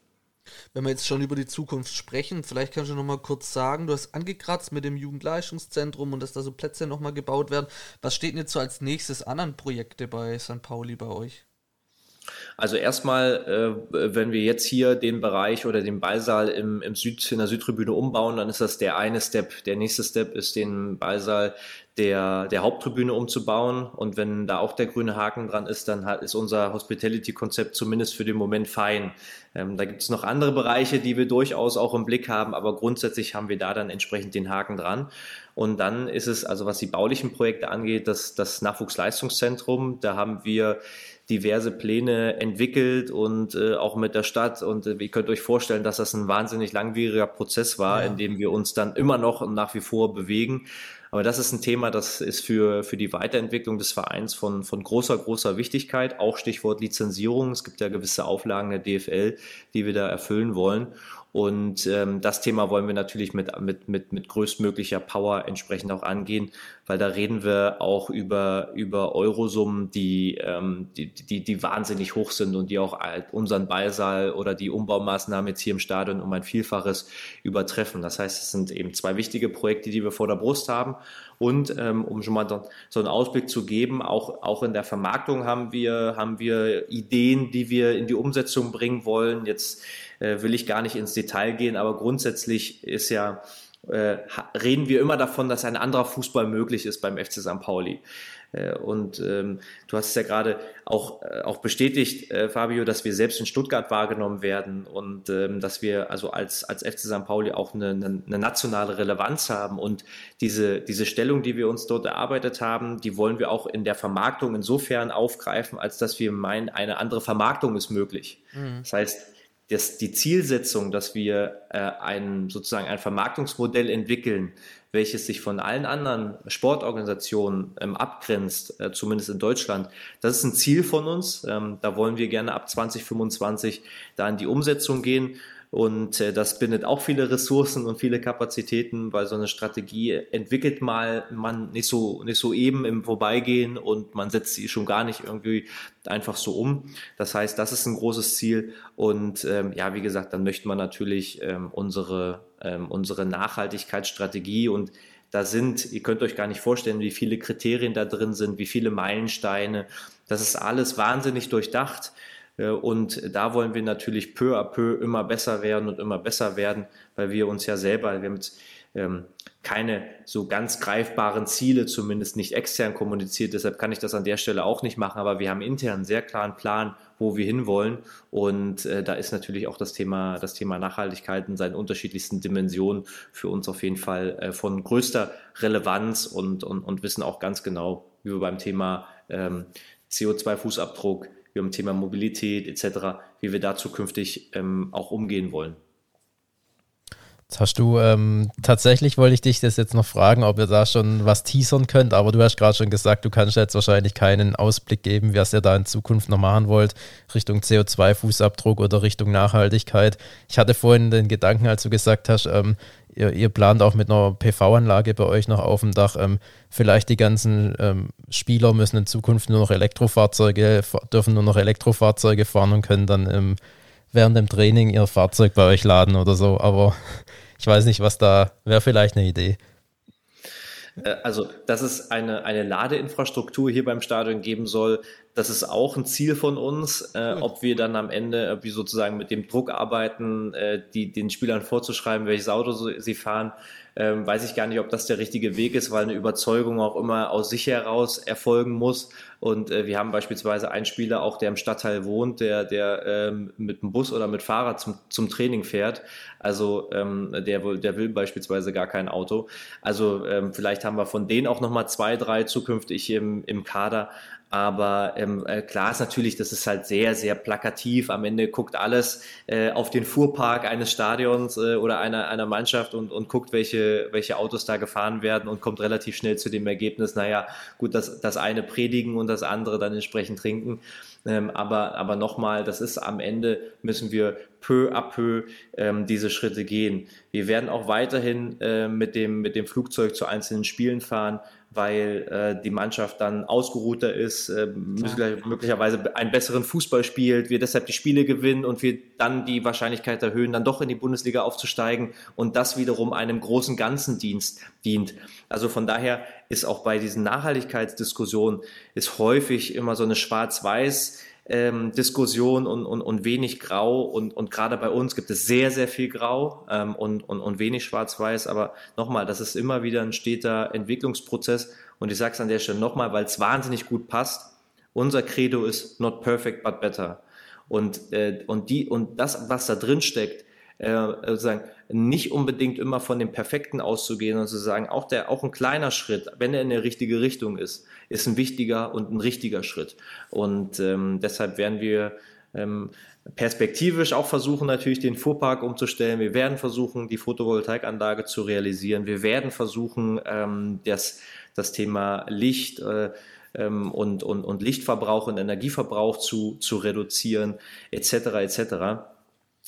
Wenn 0.75 0.85
wir 0.85 0.91
jetzt 0.91 1.07
schon 1.07 1.23
über 1.23 1.37
die 1.37 1.47
Zukunft 1.47 1.95
sprechen, 1.95 2.45
vielleicht 2.45 2.75
kannst 2.75 2.91
du 2.91 2.95
noch 2.95 3.05
mal 3.05 3.19
kurz 3.19 3.53
sagen, 3.53 3.87
du 3.87 3.93
hast 3.93 4.15
angekratzt 4.15 4.73
mit 4.73 4.85
dem 4.85 4.97
Jugendleistungszentrum 4.97 6.13
und 6.13 6.21
dass 6.21 6.33
da 6.33 6.43
so 6.43 6.53
Plätze 6.53 6.87
noch 6.87 7.01
mal 7.01 7.13
gebaut 7.13 7.51
werden. 7.51 7.67
Was 8.03 8.15
steht 8.15 8.33
denn 8.33 8.39
jetzt 8.39 8.53
so 8.53 8.61
als 8.61 8.81
nächstes 8.81 9.23
an 9.23 9.41
an 9.41 9.57
Projekte 9.57 10.09
bei 10.09 10.39
St. 10.39 10.63
Pauli 10.63 10.97
bei 10.97 11.07
euch? 11.07 11.46
Also 12.57 12.77
erstmal, 12.77 13.79
äh, 13.93 14.15
wenn 14.15 14.33
wir 14.33 14.43
jetzt 14.43 14.65
hier 14.65 14.95
den 14.95 15.21
Bereich 15.21 15.67
oder 15.67 15.83
den 15.83 16.01
Ballsaal 16.01 16.49
im, 16.49 16.83
im 16.83 16.95
Süd, 16.95 17.31
in 17.31 17.39
der 17.39 17.47
Südtribüne 17.47 17.93
umbauen, 17.93 18.37
dann 18.37 18.49
ist 18.49 18.61
das 18.61 18.79
der 18.79 18.97
eine 18.97 19.21
Step. 19.21 19.65
Der 19.65 19.77
nächste 19.77 20.03
Step 20.03 20.35
ist 20.35 20.57
den 20.57 20.99
Ballsaal 20.99 21.55
der, 21.99 22.47
der 22.49 22.63
Haupttribüne 22.63 23.13
umzubauen. 23.13 23.87
Und 23.87 24.17
wenn 24.17 24.47
da 24.47 24.59
auch 24.59 24.75
der 24.75 24.87
grüne 24.87 25.17
Haken 25.17 25.49
dran 25.49 25.67
ist, 25.67 25.89
dann 25.89 26.07
ist 26.21 26.35
unser 26.35 26.73
Hospitality-Konzept 26.73 27.75
zumindest 27.75 28.15
für 28.15 28.25
den 28.25 28.37
Moment 28.37 28.69
fein. 28.69 29.13
Ähm, 29.55 29.77
da 29.77 29.85
gibt 29.85 30.03
es 30.03 30.11
noch 30.11 30.23
andere 30.23 30.53
Bereiche, 30.53 30.99
die 30.99 31.17
wir 31.17 31.27
durchaus 31.27 31.77
auch 31.77 31.95
im 31.95 32.05
Blick 32.05 32.29
haben, 32.29 32.55
aber 32.55 32.77
grundsätzlich 32.77 33.35
haben 33.35 33.49
wir 33.49 33.59
da 33.59 33.73
dann 33.73 33.91
entsprechend 33.91 34.35
den 34.35 34.51
Haken 34.51 34.77
dran. 34.77 35.09
Und 35.57 35.79
dann 35.79 36.07
ist 36.07 36.27
es, 36.27 36.45
also 36.45 36.67
was 36.67 36.77
die 36.77 36.87
baulichen 36.87 37.33
Projekte 37.33 37.69
angeht, 37.69 38.09
das, 38.09 38.35
das 38.35 38.61
Nachwuchsleistungszentrum. 38.61 40.01
Da 40.03 40.15
haben 40.15 40.41
wir 40.45 40.81
diverse 41.31 41.71
Pläne 41.71 42.39
entwickelt 42.39 43.11
und 43.11 43.55
äh, 43.55 43.75
auch 43.75 43.97
mit 43.97 44.15
der 44.15 44.23
Stadt. 44.23 44.63
Und 44.63 44.87
äh, 44.87 44.93
ihr 44.93 45.09
könnt 45.09 45.31
euch 45.31 45.41
vorstellen, 45.41 45.83
dass 45.83 45.97
das 45.97 46.13
ein 46.13 46.29
wahnsinnig 46.29 46.75
langwieriger 46.75 47.27
Prozess 47.27 47.79
war, 47.79 48.03
ja. 48.03 48.07
in 48.07 48.19
dem 48.19 48.37
wir 48.37 48.53
uns 48.53 48.75
dann 48.75 48.97
immer 48.97 49.17
noch 49.17 49.41
und 49.41 49.55
nach 49.55 49.75
wie 49.75 49.81
vor 49.81 50.13
bewegen. 50.13 50.67
Aber 51.11 51.23
das 51.23 51.39
ist 51.39 51.53
ein 51.53 51.63
Thema, 51.63 51.91
das 51.91 52.21
ist 52.21 52.45
für, 52.45 52.85
für 52.85 52.99
die 52.99 53.15
Weiterentwicklung 53.15 53.79
des 53.79 53.93
Vereins 53.93 54.35
von, 54.35 54.63
von 54.63 54.83
großer, 54.83 55.17
großer 55.17 55.57
Wichtigkeit. 55.57 56.21
Auch 56.21 56.37
Stichwort 56.37 56.83
Lizenzierung. 56.83 57.53
Es 57.53 57.65
gibt 57.65 57.81
ja 57.81 57.89
gewisse 57.89 58.27
Auflagen 58.27 58.69
der 58.69 58.81
DFL, 58.81 59.39
die 59.73 59.87
wir 59.87 59.95
da 59.95 60.07
erfüllen 60.07 60.55
wollen. 60.55 60.89
Und 61.37 61.87
ähm, 61.87 62.23
das 62.23 62.41
Thema 62.41 62.71
wollen 62.71 62.87
wir 62.87 62.95
natürlich 62.95 63.35
mit, 63.35 63.61
mit, 63.61 63.91
mit, 63.91 64.11
mit 64.11 64.27
größtmöglicher 64.27 65.01
Power 65.01 65.47
entsprechend 65.47 65.93
auch 65.93 66.03
angehen, 66.03 66.51
weil 66.87 66.97
da 66.97 67.09
reden 67.09 67.45
wir 67.45 67.77
auch 67.81 68.09
über, 68.09 68.71
über 68.75 69.15
Eurosummen, 69.15 69.91
die, 69.91 70.37
ähm, 70.37 70.89
die, 70.97 71.13
die, 71.13 71.45
die 71.45 71.63
wahnsinnig 71.63 72.15
hoch 72.15 72.31
sind 72.31 72.57
und 72.57 72.71
die 72.71 72.79
auch 72.79 72.99
unseren 73.33 73.69
Ballsaal 73.69 74.33
oder 74.33 74.55
die 74.55 74.71
Umbaumaßnahmen 74.71 75.49
jetzt 75.49 75.61
hier 75.61 75.75
im 75.75 75.79
Stadion 75.79 76.23
um 76.23 76.33
ein 76.33 76.43
Vielfaches 76.43 77.11
übertreffen. 77.43 78.01
Das 78.01 78.19
heißt, 78.19 78.43
es 78.43 78.51
sind 78.51 78.71
eben 78.71 78.95
zwei 78.95 79.17
wichtige 79.17 79.51
Projekte, 79.51 79.91
die 79.91 80.03
wir 80.03 80.13
vor 80.13 80.29
der 80.29 80.37
Brust 80.37 80.71
haben. 80.71 80.97
Und 81.37 81.77
ähm, 81.79 82.07
um 82.07 82.23
schon 82.23 82.33
mal 82.33 82.49
so 82.89 82.99
einen 82.99 83.09
Ausblick 83.09 83.51
zu 83.51 83.67
geben, 83.67 84.01
auch, 84.01 84.43
auch 84.43 84.63
in 84.63 84.73
der 84.73 84.85
Vermarktung 84.85 85.45
haben 85.45 85.71
wir, 85.71 86.15
haben 86.17 86.39
wir 86.39 86.91
Ideen, 86.91 87.51
die 87.51 87.69
wir 87.69 87.95
in 87.99 88.07
die 88.07 88.15
Umsetzung 88.15 88.73
bringen 88.73 89.05
wollen. 89.05 89.45
Jetzt 89.45 89.83
äh, 90.21 90.43
will 90.43 90.55
ich 90.55 90.67
gar 90.67 90.83
nicht 90.83 90.97
ins 90.97 91.15
Detail 91.15 91.53
gehen, 91.53 91.77
aber 91.77 91.97
grundsätzlich 91.97 92.85
ist 92.85 93.09
ja, 93.11 93.43
äh, 93.89 94.19
reden 94.61 94.89
wir 94.89 95.01
immer 95.01 95.17
davon, 95.17 95.49
dass 95.49 95.65
ein 95.65 95.77
anderer 95.77 96.05
Fußball 96.05 96.47
möglich 96.47 96.87
ist 96.87 97.01
beim 97.01 97.17
FC 97.17 97.35
St. 97.35 97.61
Pauli. 97.61 98.01
Äh, 98.53 98.75
und 98.75 99.21
ähm, 99.21 99.61
du 99.89 99.97
hast 99.97 100.09
es 100.09 100.15
ja 100.15 100.23
gerade 100.23 100.59
auch, 100.85 101.23
äh, 101.23 101.43
auch 101.43 101.59
bestätigt, 101.59 102.31
äh, 102.31 102.49
Fabio, 102.49 102.85
dass 102.85 103.05
wir 103.05 103.15
selbst 103.15 103.41
in 103.41 103.47
Stuttgart 103.47 103.91
wahrgenommen 103.91 104.43
werden 104.43 104.87
und 104.87 105.29
ähm, 105.29 105.61
dass 105.61 105.83
wir 105.83 106.11
also 106.11 106.31
als, 106.31 106.65
als 106.65 106.83
FC 106.83 107.01
St. 107.01 107.27
Pauli 107.27 107.53
auch 107.53 107.75
eine, 107.75 107.91
eine, 107.91 108.23
eine 108.27 108.39
nationale 108.39 108.99
Relevanz 108.99 109.51
haben. 109.51 109.79
Und 109.79 110.05
diese, 110.41 110.81
diese 110.81 111.07
Stellung, 111.07 111.43
die 111.43 111.57
wir 111.57 111.69
uns 111.69 111.87
dort 111.87 112.07
erarbeitet 112.07 112.61
haben, 112.61 113.01
die 113.01 113.17
wollen 113.17 113.39
wir 113.39 113.51
auch 113.51 113.67
in 113.67 113.85
der 113.85 113.95
Vermarktung 113.95 114.55
insofern 114.55 115.11
aufgreifen, 115.11 115.79
als 115.79 115.99
dass 115.99 116.19
wir 116.19 116.33
meinen, 116.33 116.69
eine 116.69 116.99
andere 116.99 117.21
Vermarktung 117.21 117.77
ist 117.77 117.91
möglich. 117.91 118.43
Mhm. 118.53 118.79
Das 118.81 118.93
heißt, 118.93 119.36
dass 119.71 119.99
die 119.99 120.13
Zielsetzung, 120.13 120.93
dass 120.93 121.15
wir 121.15 121.63
äh, 121.71 121.79
ein 121.79 122.49
sozusagen 122.51 122.87
ein 122.87 122.99
Vermarktungsmodell 122.99 123.91
entwickeln, 123.91 124.53
welches 124.93 125.27
sich 125.27 125.41
von 125.41 125.59
allen 125.59 125.85
anderen 125.85 126.37
Sportorganisationen 126.47 127.73
ähm, 127.81 127.97
abgrenzt, 127.97 128.81
äh, 128.81 128.93
zumindest 128.93 129.29
in 129.31 129.39
Deutschland, 129.39 129.89
das 130.21 130.39
ist 130.39 130.45
ein 130.45 130.55
Ziel 130.55 130.85
von 130.85 131.07
uns. 131.07 131.45
Ähm, 131.49 131.79
da 131.83 131.97
wollen 131.97 132.17
wir 132.17 132.29
gerne 132.29 132.55
ab 132.55 132.69
2025 132.69 133.83
da 134.15 134.29
in 134.29 134.37
die 134.37 134.47
Umsetzung 134.47 135.03
gehen. 135.03 135.37
Und 135.71 136.21
äh, 136.21 136.33
das 136.33 136.59
bindet 136.59 136.85
auch 136.85 137.01
viele 137.01 137.31
Ressourcen 137.31 137.87
und 137.87 137.99
viele 137.99 138.21
Kapazitäten, 138.21 139.13
weil 139.13 139.27
so 139.27 139.35
eine 139.35 139.49
Strategie 139.49 140.13
entwickelt 140.13 140.81
mal 140.81 141.25
man 141.31 141.71
nicht 141.73 141.87
so, 141.87 142.23
nicht 142.25 142.39
so 142.39 142.53
eben 142.53 142.85
im 142.85 143.05
Vorbeigehen 143.05 143.77
und 143.77 144.15
man 144.15 144.31
setzt 144.31 144.55
sie 144.55 144.69
schon 144.69 144.87
gar 144.87 145.05
nicht 145.05 145.25
irgendwie 145.25 145.67
einfach 146.07 146.37
so 146.37 146.53
um. 146.53 146.85
Das 147.19 147.35
heißt, 147.35 147.59
das 147.59 147.73
ist 147.73 147.87
ein 147.87 147.97
großes 147.97 148.37
Ziel. 148.37 148.75
Und 148.95 149.45
ähm, 149.45 149.73
ja, 149.75 149.95
wie 149.95 150.03
gesagt, 150.03 150.33
dann 150.33 150.45
möchte 150.45 150.69
man 150.69 150.79
natürlich 150.79 151.43
ähm, 151.43 151.71
unsere, 151.73 152.45
ähm, 152.63 152.91
unsere 152.91 153.27
Nachhaltigkeitsstrategie 153.27 154.69
und 154.69 154.93
da 155.31 155.45
sind, 155.45 155.93
ihr 155.93 156.03
könnt 156.03 156.23
euch 156.23 156.37
gar 156.37 156.47
nicht 156.47 156.61
vorstellen, 156.61 157.01
wie 157.01 157.11
viele 157.11 157.39
Kriterien 157.39 157.95
da 157.95 158.05
drin 158.05 158.33
sind, 158.33 158.59
wie 158.59 158.67
viele 158.67 158.91
Meilensteine. 158.91 159.87
Das 160.29 160.41
ist 160.41 160.57
alles 160.57 160.97
wahnsinnig 160.97 161.49
durchdacht. 161.49 162.13
Äh, 162.57 162.69
und 162.69 163.35
da 163.35 163.55
wollen 163.55 163.75
wir 163.75 163.83
natürlich 163.83 164.35
peu 164.35 164.57
à 164.57 164.65
peu 164.65 164.95
immer 164.95 165.25
besser 165.25 165.63
werden 165.63 165.89
und 165.89 165.99
immer 165.99 166.19
besser 166.19 166.57
werden, 166.57 166.87
weil 167.15 167.31
wir 167.31 167.49
uns 167.49 167.67
ja 167.67 167.77
selber, 167.77 168.21
wir 168.21 168.29
haben 168.29 168.37
jetzt 168.37 168.59
ähm, 168.97 169.25
keine 169.63 170.07
so 170.25 170.47
ganz 170.47 170.81
greifbaren 170.81 171.47
Ziele, 171.47 171.87
zumindest 171.87 172.37
nicht 172.37 172.55
extern 172.55 172.95
kommuniziert. 172.95 173.53
Deshalb 173.53 173.79
kann 173.79 173.93
ich 173.93 173.99
das 173.99 174.15
an 174.15 174.25
der 174.25 174.37
Stelle 174.37 174.65
auch 174.65 174.83
nicht 174.83 174.97
machen. 174.97 175.19
Aber 175.19 175.39
wir 175.39 175.51
haben 175.51 175.61
intern 175.61 175.95
einen 175.95 176.05
sehr 176.05 176.23
klaren 176.23 176.57
Plan, 176.57 176.95
wo 177.19 177.37
wir 177.37 177.45
hinwollen. 177.45 177.99
Und 178.31 178.87
äh, 178.87 179.03
da 179.03 179.15
ist 179.15 179.33
natürlich 179.33 179.67
auch 179.67 179.77
das 179.77 179.93
Thema, 179.93 180.39
das 180.39 180.55
Thema 180.55 180.79
Nachhaltigkeit 180.79 181.49
in 181.49 181.57
seinen 181.57 181.75
unterschiedlichsten 181.75 182.41
Dimensionen 182.41 183.05
für 183.33 183.49
uns 183.49 183.69
auf 183.69 183.83
jeden 183.83 183.97
Fall 183.97 184.39
äh, 184.41 184.53
von 184.53 184.83
größter 184.83 185.33
Relevanz 185.57 186.27
und, 186.27 186.65
und, 186.65 186.83
und 186.83 187.03
wissen 187.03 187.23
auch 187.23 187.39
ganz 187.39 187.63
genau, 187.63 188.07
wie 188.23 188.31
wir 188.31 188.41
beim 188.41 188.59
Thema 188.59 189.09
ähm, 189.29 189.67
CO2-Fußabdruck 190.11 191.27
wir 191.57 191.63
haben 191.63 191.73
Thema 191.73 191.95
Mobilität 191.95 192.69
etc., 192.69 193.19
wie 193.41 193.51
wir 193.51 193.61
da 193.61 193.77
zukünftig 193.77 194.51
ähm, 194.53 194.91
auch 194.93 195.11
umgehen 195.11 195.53
wollen. 195.53 195.75
Jetzt 197.49 197.61
hast 197.61 197.79
du, 197.79 198.01
ähm, 198.01 198.51
tatsächlich 198.63 199.19
wollte 199.19 199.35
ich 199.35 199.41
dich 199.41 199.61
das 199.61 199.77
jetzt 199.77 199.95
noch 199.95 200.05
fragen, 200.05 200.43
ob 200.43 200.59
ihr 200.59 200.67
da 200.67 200.85
schon 200.85 201.25
was 201.27 201.45
teasern 201.45 201.87
könnt, 201.87 202.13
aber 202.13 202.33
du 202.33 202.43
hast 202.43 202.57
gerade 202.57 202.77
schon 202.77 202.91
gesagt, 202.91 203.25
du 203.25 203.31
kannst 203.31 203.55
jetzt 203.55 203.77
wahrscheinlich 203.77 204.15
keinen 204.15 204.57
Ausblick 204.57 205.05
geben, 205.05 205.33
was 205.33 205.53
ihr 205.53 205.61
da 205.61 205.77
in 205.77 205.87
Zukunft 205.87 206.29
noch 206.29 206.39
machen 206.39 206.67
wollt, 206.67 206.95
Richtung 207.33 207.61
CO2-Fußabdruck 207.61 208.79
oder 208.81 209.03
Richtung 209.03 209.31
Nachhaltigkeit. 209.31 210.19
Ich 210.49 210.59
hatte 210.59 210.75
vorhin 210.75 211.13
den 211.13 211.29
Gedanken, 211.29 211.69
als 211.69 211.85
du 211.85 211.91
gesagt 211.91 212.29
hast, 212.29 212.47
ähm, 212.47 212.75
ihr, 213.15 213.33
ihr, 213.33 213.49
plant 213.49 213.81
auch 213.81 213.95
mit 213.95 214.11
einer 214.11 214.35
PV-Anlage 214.35 215.15
bei 215.15 215.25
euch 215.25 215.47
noch 215.47 215.61
auf 215.61 215.83
dem 215.83 215.93
Dach, 215.93 216.17
ähm, 216.19 216.41
vielleicht 216.69 217.09
die 217.11 217.17
ganzen 217.17 217.77
ähm, 217.79 218.09
Spieler 218.29 218.75
müssen 218.75 218.97
in 218.97 219.07
Zukunft 219.07 219.51
nur 219.51 219.61
noch 219.61 219.71
Elektrofahrzeuge, 219.71 220.83
dürfen 221.13 221.35
nur 221.35 221.45
noch 221.45 221.57
Elektrofahrzeuge 221.57 222.45
fahren 222.45 222.73
und 222.73 222.83
können 222.83 223.07
dann 223.07 223.27
im 223.27 223.57
während 224.13 224.37
dem 224.37 224.49
Training 224.49 224.91
ihr 224.91 225.07
Fahrzeug 225.07 225.55
bei 225.55 225.67
euch 225.67 225.85
laden 225.85 226.17
oder 226.17 226.35
so, 226.35 226.59
aber 226.61 226.95
ich 227.59 227.67
weiß 227.67 227.85
nicht, 227.85 228.01
was 228.01 228.19
da 228.19 228.53
wäre 228.65 228.81
vielleicht 228.81 229.17
eine 229.17 229.27
Idee. 229.27 229.59
Äh, 231.03 231.17
also, 231.23 231.49
dass 231.67 231.83
es 231.83 232.11
eine, 232.11 232.45
eine 232.45 232.63
Ladeinfrastruktur 232.63 233.71
hier 233.71 233.85
beim 233.85 234.01
Stadion 234.01 234.41
geben 234.41 234.67
soll, 234.67 235.03
das 235.35 235.51
ist 235.51 235.65
auch 235.65 235.97
ein 235.97 236.07
Ziel 236.07 236.35
von 236.35 236.57
uns. 236.57 237.13
Äh, 237.15 237.37
ob 237.41 237.63
wir 237.63 237.77
dann 237.77 237.97
am 237.97 238.11
Ende, 238.11 238.59
wie 238.63 238.71
sozusagen 238.71 239.17
mit 239.17 239.31
dem 239.31 239.49
Druck 239.49 239.71
arbeiten, 239.71 240.55
äh, 240.55 240.83
die, 240.95 241.13
den 241.13 241.31
Spielern 241.31 241.63
vorzuschreiben, 241.63 242.27
welches 242.27 242.49
Auto 242.49 242.73
sie 242.73 243.15
fahren, 243.15 243.53
ähm, 243.97 244.27
weiß 244.27 244.45
ich 244.45 244.55
gar 244.55 244.67
nicht, 244.67 244.79
ob 244.79 244.91
das 244.91 245.07
der 245.07 245.19
richtige 245.19 245.57
Weg 245.57 245.75
ist, 245.75 245.91
weil 245.91 246.03
eine 246.03 246.13
Überzeugung 246.13 246.81
auch 246.81 246.97
immer 246.97 247.31
aus 247.31 247.49
sich 247.49 247.67
heraus 247.67 248.19
erfolgen 248.19 248.73
muss. 248.73 249.09
Und 249.41 249.71
äh, 249.71 249.87
wir 249.87 249.99
haben 249.99 250.13
beispielsweise 250.13 250.71
einen 250.71 250.85
Spieler 250.85 251.23
auch, 251.23 251.39
der 251.39 251.49
im 251.49 251.57
Stadtteil 251.57 252.05
wohnt, 252.05 252.41
der, 252.41 252.65
der 252.65 253.03
ähm, 253.07 253.53
mit 253.57 253.83
dem 253.83 253.93
Bus 253.93 254.13
oder 254.13 254.27
mit 254.27 254.43
Fahrrad 254.43 254.81
zum, 254.81 254.99
zum 255.09 255.29
Training 255.31 255.65
fährt. 255.65 256.03
Also 256.39 256.91
ähm, 256.93 257.35
der, 257.47 257.61
der 257.77 257.97
will 257.97 258.11
beispielsweise 258.11 258.73
gar 258.73 258.87
kein 258.87 259.09
Auto. 259.09 259.49
Also 259.81 260.27
ähm, 260.27 260.53
vielleicht 260.53 260.85
haben 260.85 260.97
wir 260.97 261.07
von 261.07 261.27
denen 261.27 261.47
auch 261.47 261.61
nochmal 261.61 261.89
zwei, 261.89 262.17
drei 262.17 262.45
zukünftig 262.45 263.11
im, 263.11 263.45
im 263.45 263.65
Kader. 263.65 264.11
Aber 264.49 265.15
ähm, 265.17 265.45
äh, 265.47 265.61
klar 265.61 265.91
ist 265.91 265.99
natürlich, 265.99 266.37
das 266.37 266.53
ist 266.53 266.69
halt 266.69 266.87
sehr, 266.87 267.17
sehr 267.17 267.35
plakativ. 267.35 268.11
Am 268.11 268.25
Ende 268.25 268.47
guckt 268.47 268.77
alles 268.77 269.25
äh, 269.49 269.73
auf 269.73 269.91
den 269.91 270.05
Fuhrpark 270.05 270.65
eines 270.65 270.93
Stadions 270.93 271.57
äh, 271.57 271.75
oder 271.75 271.99
einer, 271.99 272.29
einer 272.29 272.47
Mannschaft 272.47 272.95
und, 272.95 273.11
und 273.11 273.29
guckt, 273.29 273.53
welche, 273.53 274.09
welche 274.13 274.37
Autos 274.37 274.65
da 274.65 274.77
gefahren 274.77 275.21
werden 275.23 275.49
und 275.49 275.61
kommt 275.61 275.81
relativ 275.81 276.17
schnell 276.17 276.39
zu 276.39 276.49
dem 276.49 276.67
Ergebnis, 276.69 277.17
naja, 277.17 277.49
gut, 277.77 277.95
das, 277.95 278.21
das 278.21 278.37
eine 278.37 278.63
predigen 278.63 279.17
und 279.17 279.27
das 279.27 279.43
andere 279.43 279.81
dann 279.81 279.93
entsprechend 279.95 280.39
trinken. 280.39 280.81
Ähm, 281.27 281.51
aber 281.51 281.97
aber 281.97 282.15
nochmal, 282.15 282.63
das 282.63 282.81
ist 282.81 282.99
am 282.99 283.19
Ende, 283.19 283.73
müssen 283.83 284.13
wir 284.13 284.37
peu 284.61 284.93
à 284.93 285.03
peu 285.11 285.43
ähm, 285.77 286.07
diese 286.07 286.31
Schritte 286.31 286.65
gehen. 286.65 287.09
Wir 287.33 287.49
werden 287.49 287.69
auch 287.69 287.89
weiterhin 287.89 288.61
äh, 288.61 288.87
mit, 288.87 289.17
dem, 289.17 289.41
mit 289.41 289.57
dem 289.57 289.67
Flugzeug 289.67 290.15
zu 290.15 290.27
einzelnen 290.27 290.63
Spielen 290.63 291.01
fahren 291.01 291.41
weil 291.77 292.27
äh, 292.31 292.63
die 292.63 292.71
Mannschaft 292.71 293.21
dann 293.21 293.45
ausgeruhter 293.45 294.13
ist, 294.13 294.49
äh, 294.49 294.67
möglicherweise 294.67 296.17
einen 296.17 296.31
besseren 296.31 296.65
Fußball 296.65 297.05
spielt, 297.05 297.51
wir 297.51 297.59
deshalb 297.59 297.87
die 297.87 297.93
Spiele 297.93 298.25
gewinnen 298.25 298.65
und 298.65 298.83
wir 298.83 298.99
dann 299.19 299.47
die 299.47 299.65
Wahrscheinlichkeit 299.65 300.23
erhöhen, 300.23 300.53
dann 300.53 300.65
doch 300.65 300.81
in 300.81 300.89
die 300.89 300.95
Bundesliga 300.95 301.43
aufzusteigen 301.43 302.15
und 302.35 302.57
das 302.57 302.77
wiederum 302.77 303.13
einem 303.13 303.41
großen 303.41 303.77
ganzen 303.77 304.19
Dienst 304.19 304.61
dient. 304.85 305.15
Also 305.49 305.69
von 305.69 305.87
daher 305.87 306.25
ist 306.49 306.65
auch 306.65 306.83
bei 306.83 306.99
diesen 306.99 307.23
Nachhaltigkeitsdiskussionen 307.23 308.61
ist 308.95 309.19
häufig 309.19 309.75
immer 309.75 309.97
so 309.97 310.05
eine 310.05 310.15
Schwarz-Weiß 310.15 311.23
ähm, 311.49 311.93
Diskussion 311.93 312.67
und, 312.67 312.87
und, 312.87 313.01
und 313.01 313.25
wenig 313.25 313.61
Grau. 313.61 314.03
Und, 314.03 314.37
und 314.37 314.51
gerade 314.51 314.77
bei 314.77 314.89
uns 314.89 315.15
gibt 315.15 315.31
es 315.31 315.47
sehr, 315.47 315.71
sehr 315.71 315.89
viel 315.89 316.09
Grau 316.09 316.67
ähm, 316.71 316.95
und, 316.95 317.29
und, 317.29 317.41
und 317.41 317.59
wenig 317.59 317.85
Schwarz-Weiß. 317.85 318.47
Aber 318.47 318.75
nochmal, 318.97 319.27
das 319.27 319.41
ist 319.41 319.55
immer 319.55 319.83
wieder 319.83 320.03
ein 320.03 320.13
steter 320.13 320.75
Entwicklungsprozess. 320.75 321.73
Und 321.99 322.11
ich 322.13 322.19
sage 322.19 322.35
es 322.35 322.41
an 322.41 322.49
der 322.49 322.59
Stelle 322.59 322.79
nochmal, 322.79 323.13
weil 323.13 323.25
es 323.25 323.39
wahnsinnig 323.41 323.87
gut 323.87 324.09
passt. 324.09 324.55
Unser 324.93 325.23
Credo 325.23 325.65
ist 325.65 326.01
not 326.01 326.23
perfect, 326.23 326.63
but 326.65 326.81
better. 326.81 327.23
Und, 327.69 328.13
äh, 328.13 328.45
und, 328.47 328.71
die, 328.71 328.89
und 328.89 329.19
das, 329.19 329.49
was 329.49 329.67
da 329.67 329.75
drin 329.75 330.01
steckt, 330.01 330.45
äh, 330.79 330.93
sozusagen 331.27 331.63
nicht 331.89 332.33
unbedingt 332.33 332.79
immer 332.79 333.01
von 333.01 333.19
dem 333.19 333.33
Perfekten 333.33 333.81
auszugehen 333.81 334.39
und 334.39 334.49
zu 334.49 334.59
sagen, 334.59 334.89
auch, 334.89 335.07
der, 335.07 335.31
auch 335.31 335.45
ein 335.45 335.51
kleiner 335.51 335.91
Schritt, 335.91 336.27
wenn 336.39 336.55
er 336.55 336.63
in 336.63 336.71
der 336.71 336.83
richtige 336.83 337.21
Richtung 337.21 337.59
ist, 337.59 337.87
ist 338.09 338.27
ein 338.27 338.37
wichtiger 338.37 338.95
und 338.95 339.13
ein 339.13 339.21
richtiger 339.21 339.63
Schritt. 339.63 339.97
Und 340.31 340.81
ähm, 340.81 341.21
deshalb 341.23 341.59
werden 341.59 341.81
wir 341.81 342.17
ähm, 342.55 342.91
perspektivisch 343.35 344.13
auch 344.13 344.27
versuchen, 344.27 344.67
natürlich 344.67 345.01
den 345.01 345.17
Fuhrpark 345.17 345.63
umzustellen. 345.63 346.21
Wir 346.21 346.35
werden 346.35 346.59
versuchen, 346.59 347.09
die 347.09 347.17
Photovoltaikanlage 347.17 348.25
zu 348.25 348.43
realisieren. 348.43 349.07
Wir 349.07 349.23
werden 349.23 349.51
versuchen, 349.51 350.21
ähm, 350.25 350.81
das, 350.85 351.21
das 351.55 351.73
Thema 351.73 352.27
Licht 352.29 352.81
äh, 352.81 353.11
ähm, 353.55 353.91
und, 353.91 354.23
und, 354.23 354.45
und 354.45 354.63
Lichtverbrauch 354.63 355.27
und 355.27 355.39
Energieverbrauch 355.39 356.19
zu, 356.19 356.57
zu 356.61 356.77
reduzieren, 356.77 357.55
etc. 357.91 358.13
etc. 358.13 358.75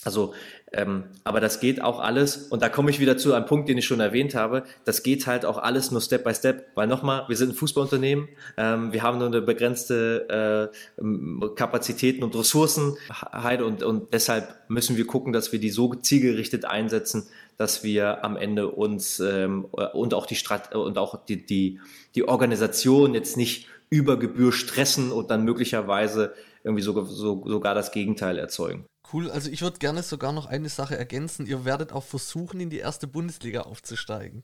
Also 0.05 0.35
ähm, 0.73 1.05
aber 1.25 1.41
das 1.41 1.61
geht 1.61 1.83
auch 1.83 2.01
alles, 2.01 2.49
und 2.49 2.63
da 2.63 2.69
komme 2.69 2.91
ich 2.91 3.01
wieder 3.01 3.17
zu 3.17 3.33
einem 3.33 3.47
Punkt, 3.47 3.69
den 3.69 3.79
ich 3.79 3.87
schon 3.87 4.01
erwähnt 4.01 4.35
habe, 4.35 4.65
das 4.85 5.03
geht 5.03 5.27
halt 5.27 5.45
auch 5.45 5.59
alles 5.59 5.91
nur 5.91 6.01
Step 6.01 6.25
by 6.25 6.35
Step, 6.35 6.67
weil 6.75 6.87
nochmal, 6.87 7.25
wir 7.29 7.37
sind 7.37 7.51
ein 7.51 7.55
Fußballunternehmen, 7.55 8.29
ähm, 8.57 8.93
wir 8.93 9.03
haben 9.03 9.19
nur 9.19 9.29
eine 9.29 9.41
begrenzte 9.41 10.71
äh, 10.99 11.49
Kapazitäten 11.55 12.23
und 12.23 12.37
Ressourcen 12.37 12.97
und, 13.63 13.83
und 13.83 14.13
deshalb 14.13 14.55
müssen 14.69 14.97
wir 14.97 15.07
gucken, 15.07 15.33
dass 15.33 15.53
wir 15.53 15.59
die 15.59 15.71
so 15.71 15.95
zielgerichtet 15.95 16.65
einsetzen, 16.65 17.29
dass 17.57 17.83
wir 17.83 18.25
am 18.25 18.37
Ende 18.37 18.69
uns 18.69 19.21
ähm, 19.21 19.65
und 19.65 20.15
auch 20.15 20.27
die 20.27 20.37
Strat 20.37 20.75
und 20.75 20.99
auch 20.99 21.25
die, 21.27 21.45
die, 21.45 21.81
die 22.15 22.29
Organisation 22.29 23.15
jetzt 23.15 23.37
nicht 23.37 23.67
über 23.91 24.19
Gebühr 24.19 24.53
stressen 24.53 25.13
und 25.13 25.31
dann 25.31 25.45
möglicherweise 25.45 26.35
irgendwie 26.63 26.83
sogar, 26.83 27.07
so, 27.07 27.43
sogar 27.47 27.75
das 27.75 27.91
Gegenteil 27.91 28.39
erzeugen. 28.39 28.85
Cool, 29.13 29.31
also 29.31 29.51
ich 29.51 29.63
würde 29.63 29.79
gerne 29.79 30.03
sogar 30.03 30.33
noch 30.33 30.47
eine 30.47 30.69
Sache 30.69 30.99
ergänzen. 30.99 31.47
Ihr 31.47 31.65
werdet 31.65 31.93
auch 31.93 32.05
versuchen, 32.05 32.61
in 32.61 32.71
die 32.71 32.79
erste 32.79 33.07
Bundesliga 33.07 33.63
aufzusteigen. 33.63 34.43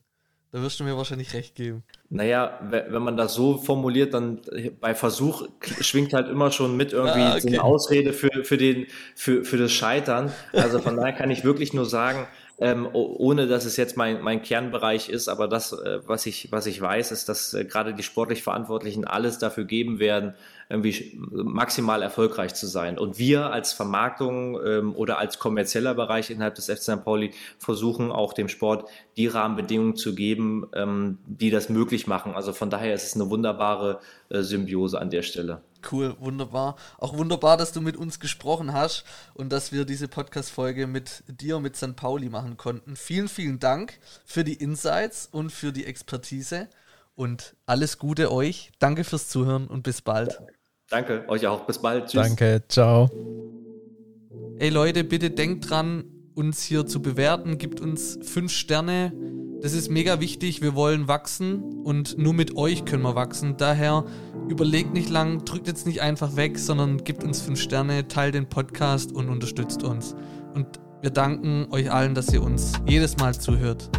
Da 0.54 0.62
wirst 0.62 0.78
du 0.78 0.84
mir 0.84 0.96
wahrscheinlich 0.96 1.34
recht 1.34 1.56
geben. 1.56 1.82
Naja, 2.10 2.60
wenn 2.70 3.02
man 3.02 3.16
das 3.16 3.34
so 3.34 3.58
formuliert, 3.58 4.14
dann 4.14 4.40
bei 4.80 4.94
Versuch 4.94 5.48
schwingt 5.80 6.12
halt 6.12 6.28
immer 6.28 6.52
schon 6.52 6.76
mit 6.76 6.92
irgendwie 6.92 7.22
ah, 7.22 7.32
okay. 7.32 7.40
so 7.40 7.48
eine 7.48 7.64
Ausrede 7.64 8.12
für, 8.12 8.44
für, 8.44 8.56
den, 8.56 8.86
für, 9.16 9.44
für 9.44 9.56
das 9.56 9.72
Scheitern. 9.72 10.32
Also 10.52 10.78
von 10.78 10.96
daher 10.96 11.12
kann 11.12 11.32
ich 11.32 11.42
wirklich 11.42 11.72
nur 11.72 11.86
sagen, 11.86 12.28
ähm, 12.58 12.88
ohne 12.92 13.48
dass 13.48 13.64
es 13.64 13.76
jetzt 13.76 13.96
mein, 13.96 14.22
mein 14.22 14.40
Kernbereich 14.42 15.08
ist, 15.08 15.28
aber 15.28 15.48
das, 15.48 15.72
äh, 15.72 16.00
was, 16.06 16.24
ich, 16.26 16.52
was 16.52 16.66
ich 16.66 16.80
weiß, 16.80 17.10
ist, 17.10 17.28
dass 17.28 17.52
äh, 17.52 17.64
gerade 17.64 17.94
die 17.94 18.04
sportlich 18.04 18.42
Verantwortlichen 18.42 19.04
alles 19.04 19.38
dafür 19.38 19.64
geben 19.64 19.98
werden, 19.98 20.34
irgendwie 20.68 21.18
maximal 21.30 22.00
erfolgreich 22.00 22.54
zu 22.54 22.66
sein. 22.66 22.98
Und 22.98 23.18
wir 23.18 23.52
als 23.52 23.72
Vermarktung 23.72 24.58
ähm, 24.64 24.94
oder 24.94 25.18
als 25.18 25.38
kommerzieller 25.38 25.94
Bereich 25.94 26.30
innerhalb 26.30 26.54
des 26.54 26.66
FC 26.66 26.82
St. 26.82 27.04
Pauli 27.04 27.32
versuchen 27.58 28.12
auch 28.12 28.32
dem 28.32 28.48
Sport 28.48 28.88
die 29.16 29.26
Rahmenbedingungen 29.26 29.96
zu 29.96 30.14
geben, 30.14 30.66
ähm, 30.74 31.18
die 31.26 31.50
das 31.50 31.68
möglich 31.68 32.06
machen. 32.06 32.34
Also 32.34 32.52
von 32.52 32.70
daher 32.70 32.94
ist 32.94 33.04
es 33.04 33.14
eine 33.14 33.28
wunderbare 33.30 33.98
äh, 34.28 34.42
Symbiose 34.42 35.00
an 35.00 35.10
der 35.10 35.22
Stelle. 35.22 35.60
Cool, 35.90 36.16
wunderbar. 36.18 36.76
Auch 36.98 37.16
wunderbar, 37.16 37.56
dass 37.56 37.72
du 37.72 37.80
mit 37.80 37.96
uns 37.96 38.20
gesprochen 38.20 38.72
hast 38.72 39.04
und 39.34 39.50
dass 39.50 39.72
wir 39.72 39.84
diese 39.84 40.08
Podcast-Folge 40.08 40.86
mit 40.86 41.24
dir, 41.26 41.60
mit 41.60 41.76
St. 41.76 41.96
Pauli 41.96 42.28
machen 42.28 42.56
konnten. 42.56 42.96
Vielen, 42.96 43.28
vielen 43.28 43.58
Dank 43.58 43.98
für 44.24 44.44
die 44.44 44.54
Insights 44.54 45.28
und 45.30 45.50
für 45.50 45.72
die 45.72 45.86
Expertise 45.86 46.68
und 47.14 47.54
alles 47.66 47.98
Gute 47.98 48.32
euch. 48.32 48.72
Danke 48.78 49.04
fürs 49.04 49.28
Zuhören 49.28 49.66
und 49.66 49.82
bis 49.82 50.02
bald. 50.02 50.40
Danke, 50.90 51.24
euch 51.28 51.46
auch. 51.46 51.66
Bis 51.66 51.78
bald. 51.78 52.06
Tschüss. 52.06 52.22
Danke, 52.22 52.62
ciao. 52.68 53.10
Ey 54.58 54.68
Leute, 54.68 55.02
bitte 55.04 55.30
denkt 55.30 55.68
dran, 55.68 56.04
uns 56.34 56.62
hier 56.62 56.86
zu 56.86 57.00
bewerten. 57.00 57.58
Gibt 57.58 57.80
uns 57.80 58.18
fünf 58.22 58.52
Sterne. 58.52 59.12
Das 59.62 59.72
ist 59.72 59.90
mega 59.90 60.20
wichtig. 60.20 60.60
Wir 60.62 60.74
wollen 60.74 61.08
wachsen 61.08 61.62
und 61.84 62.18
nur 62.18 62.34
mit 62.34 62.56
euch 62.56 62.84
können 62.84 63.02
wir 63.02 63.14
wachsen. 63.14 63.56
Daher 63.56 64.04
überlegt 64.48 64.92
nicht 64.92 65.08
lang, 65.08 65.44
drückt 65.44 65.66
jetzt 65.66 65.86
nicht 65.86 66.02
einfach 66.02 66.36
weg, 66.36 66.58
sondern 66.58 67.02
gibt 67.04 67.24
uns 67.24 67.40
fünf 67.40 67.60
Sterne, 67.60 68.08
teilt 68.08 68.34
den 68.34 68.48
Podcast 68.48 69.12
und 69.12 69.28
unterstützt 69.28 69.82
uns. 69.82 70.14
Und 70.54 70.66
wir 71.00 71.10
danken 71.10 71.66
euch 71.70 71.90
allen, 71.90 72.14
dass 72.14 72.32
ihr 72.32 72.42
uns 72.42 72.72
jedes 72.86 73.16
Mal 73.16 73.34
zuhört. 73.34 73.90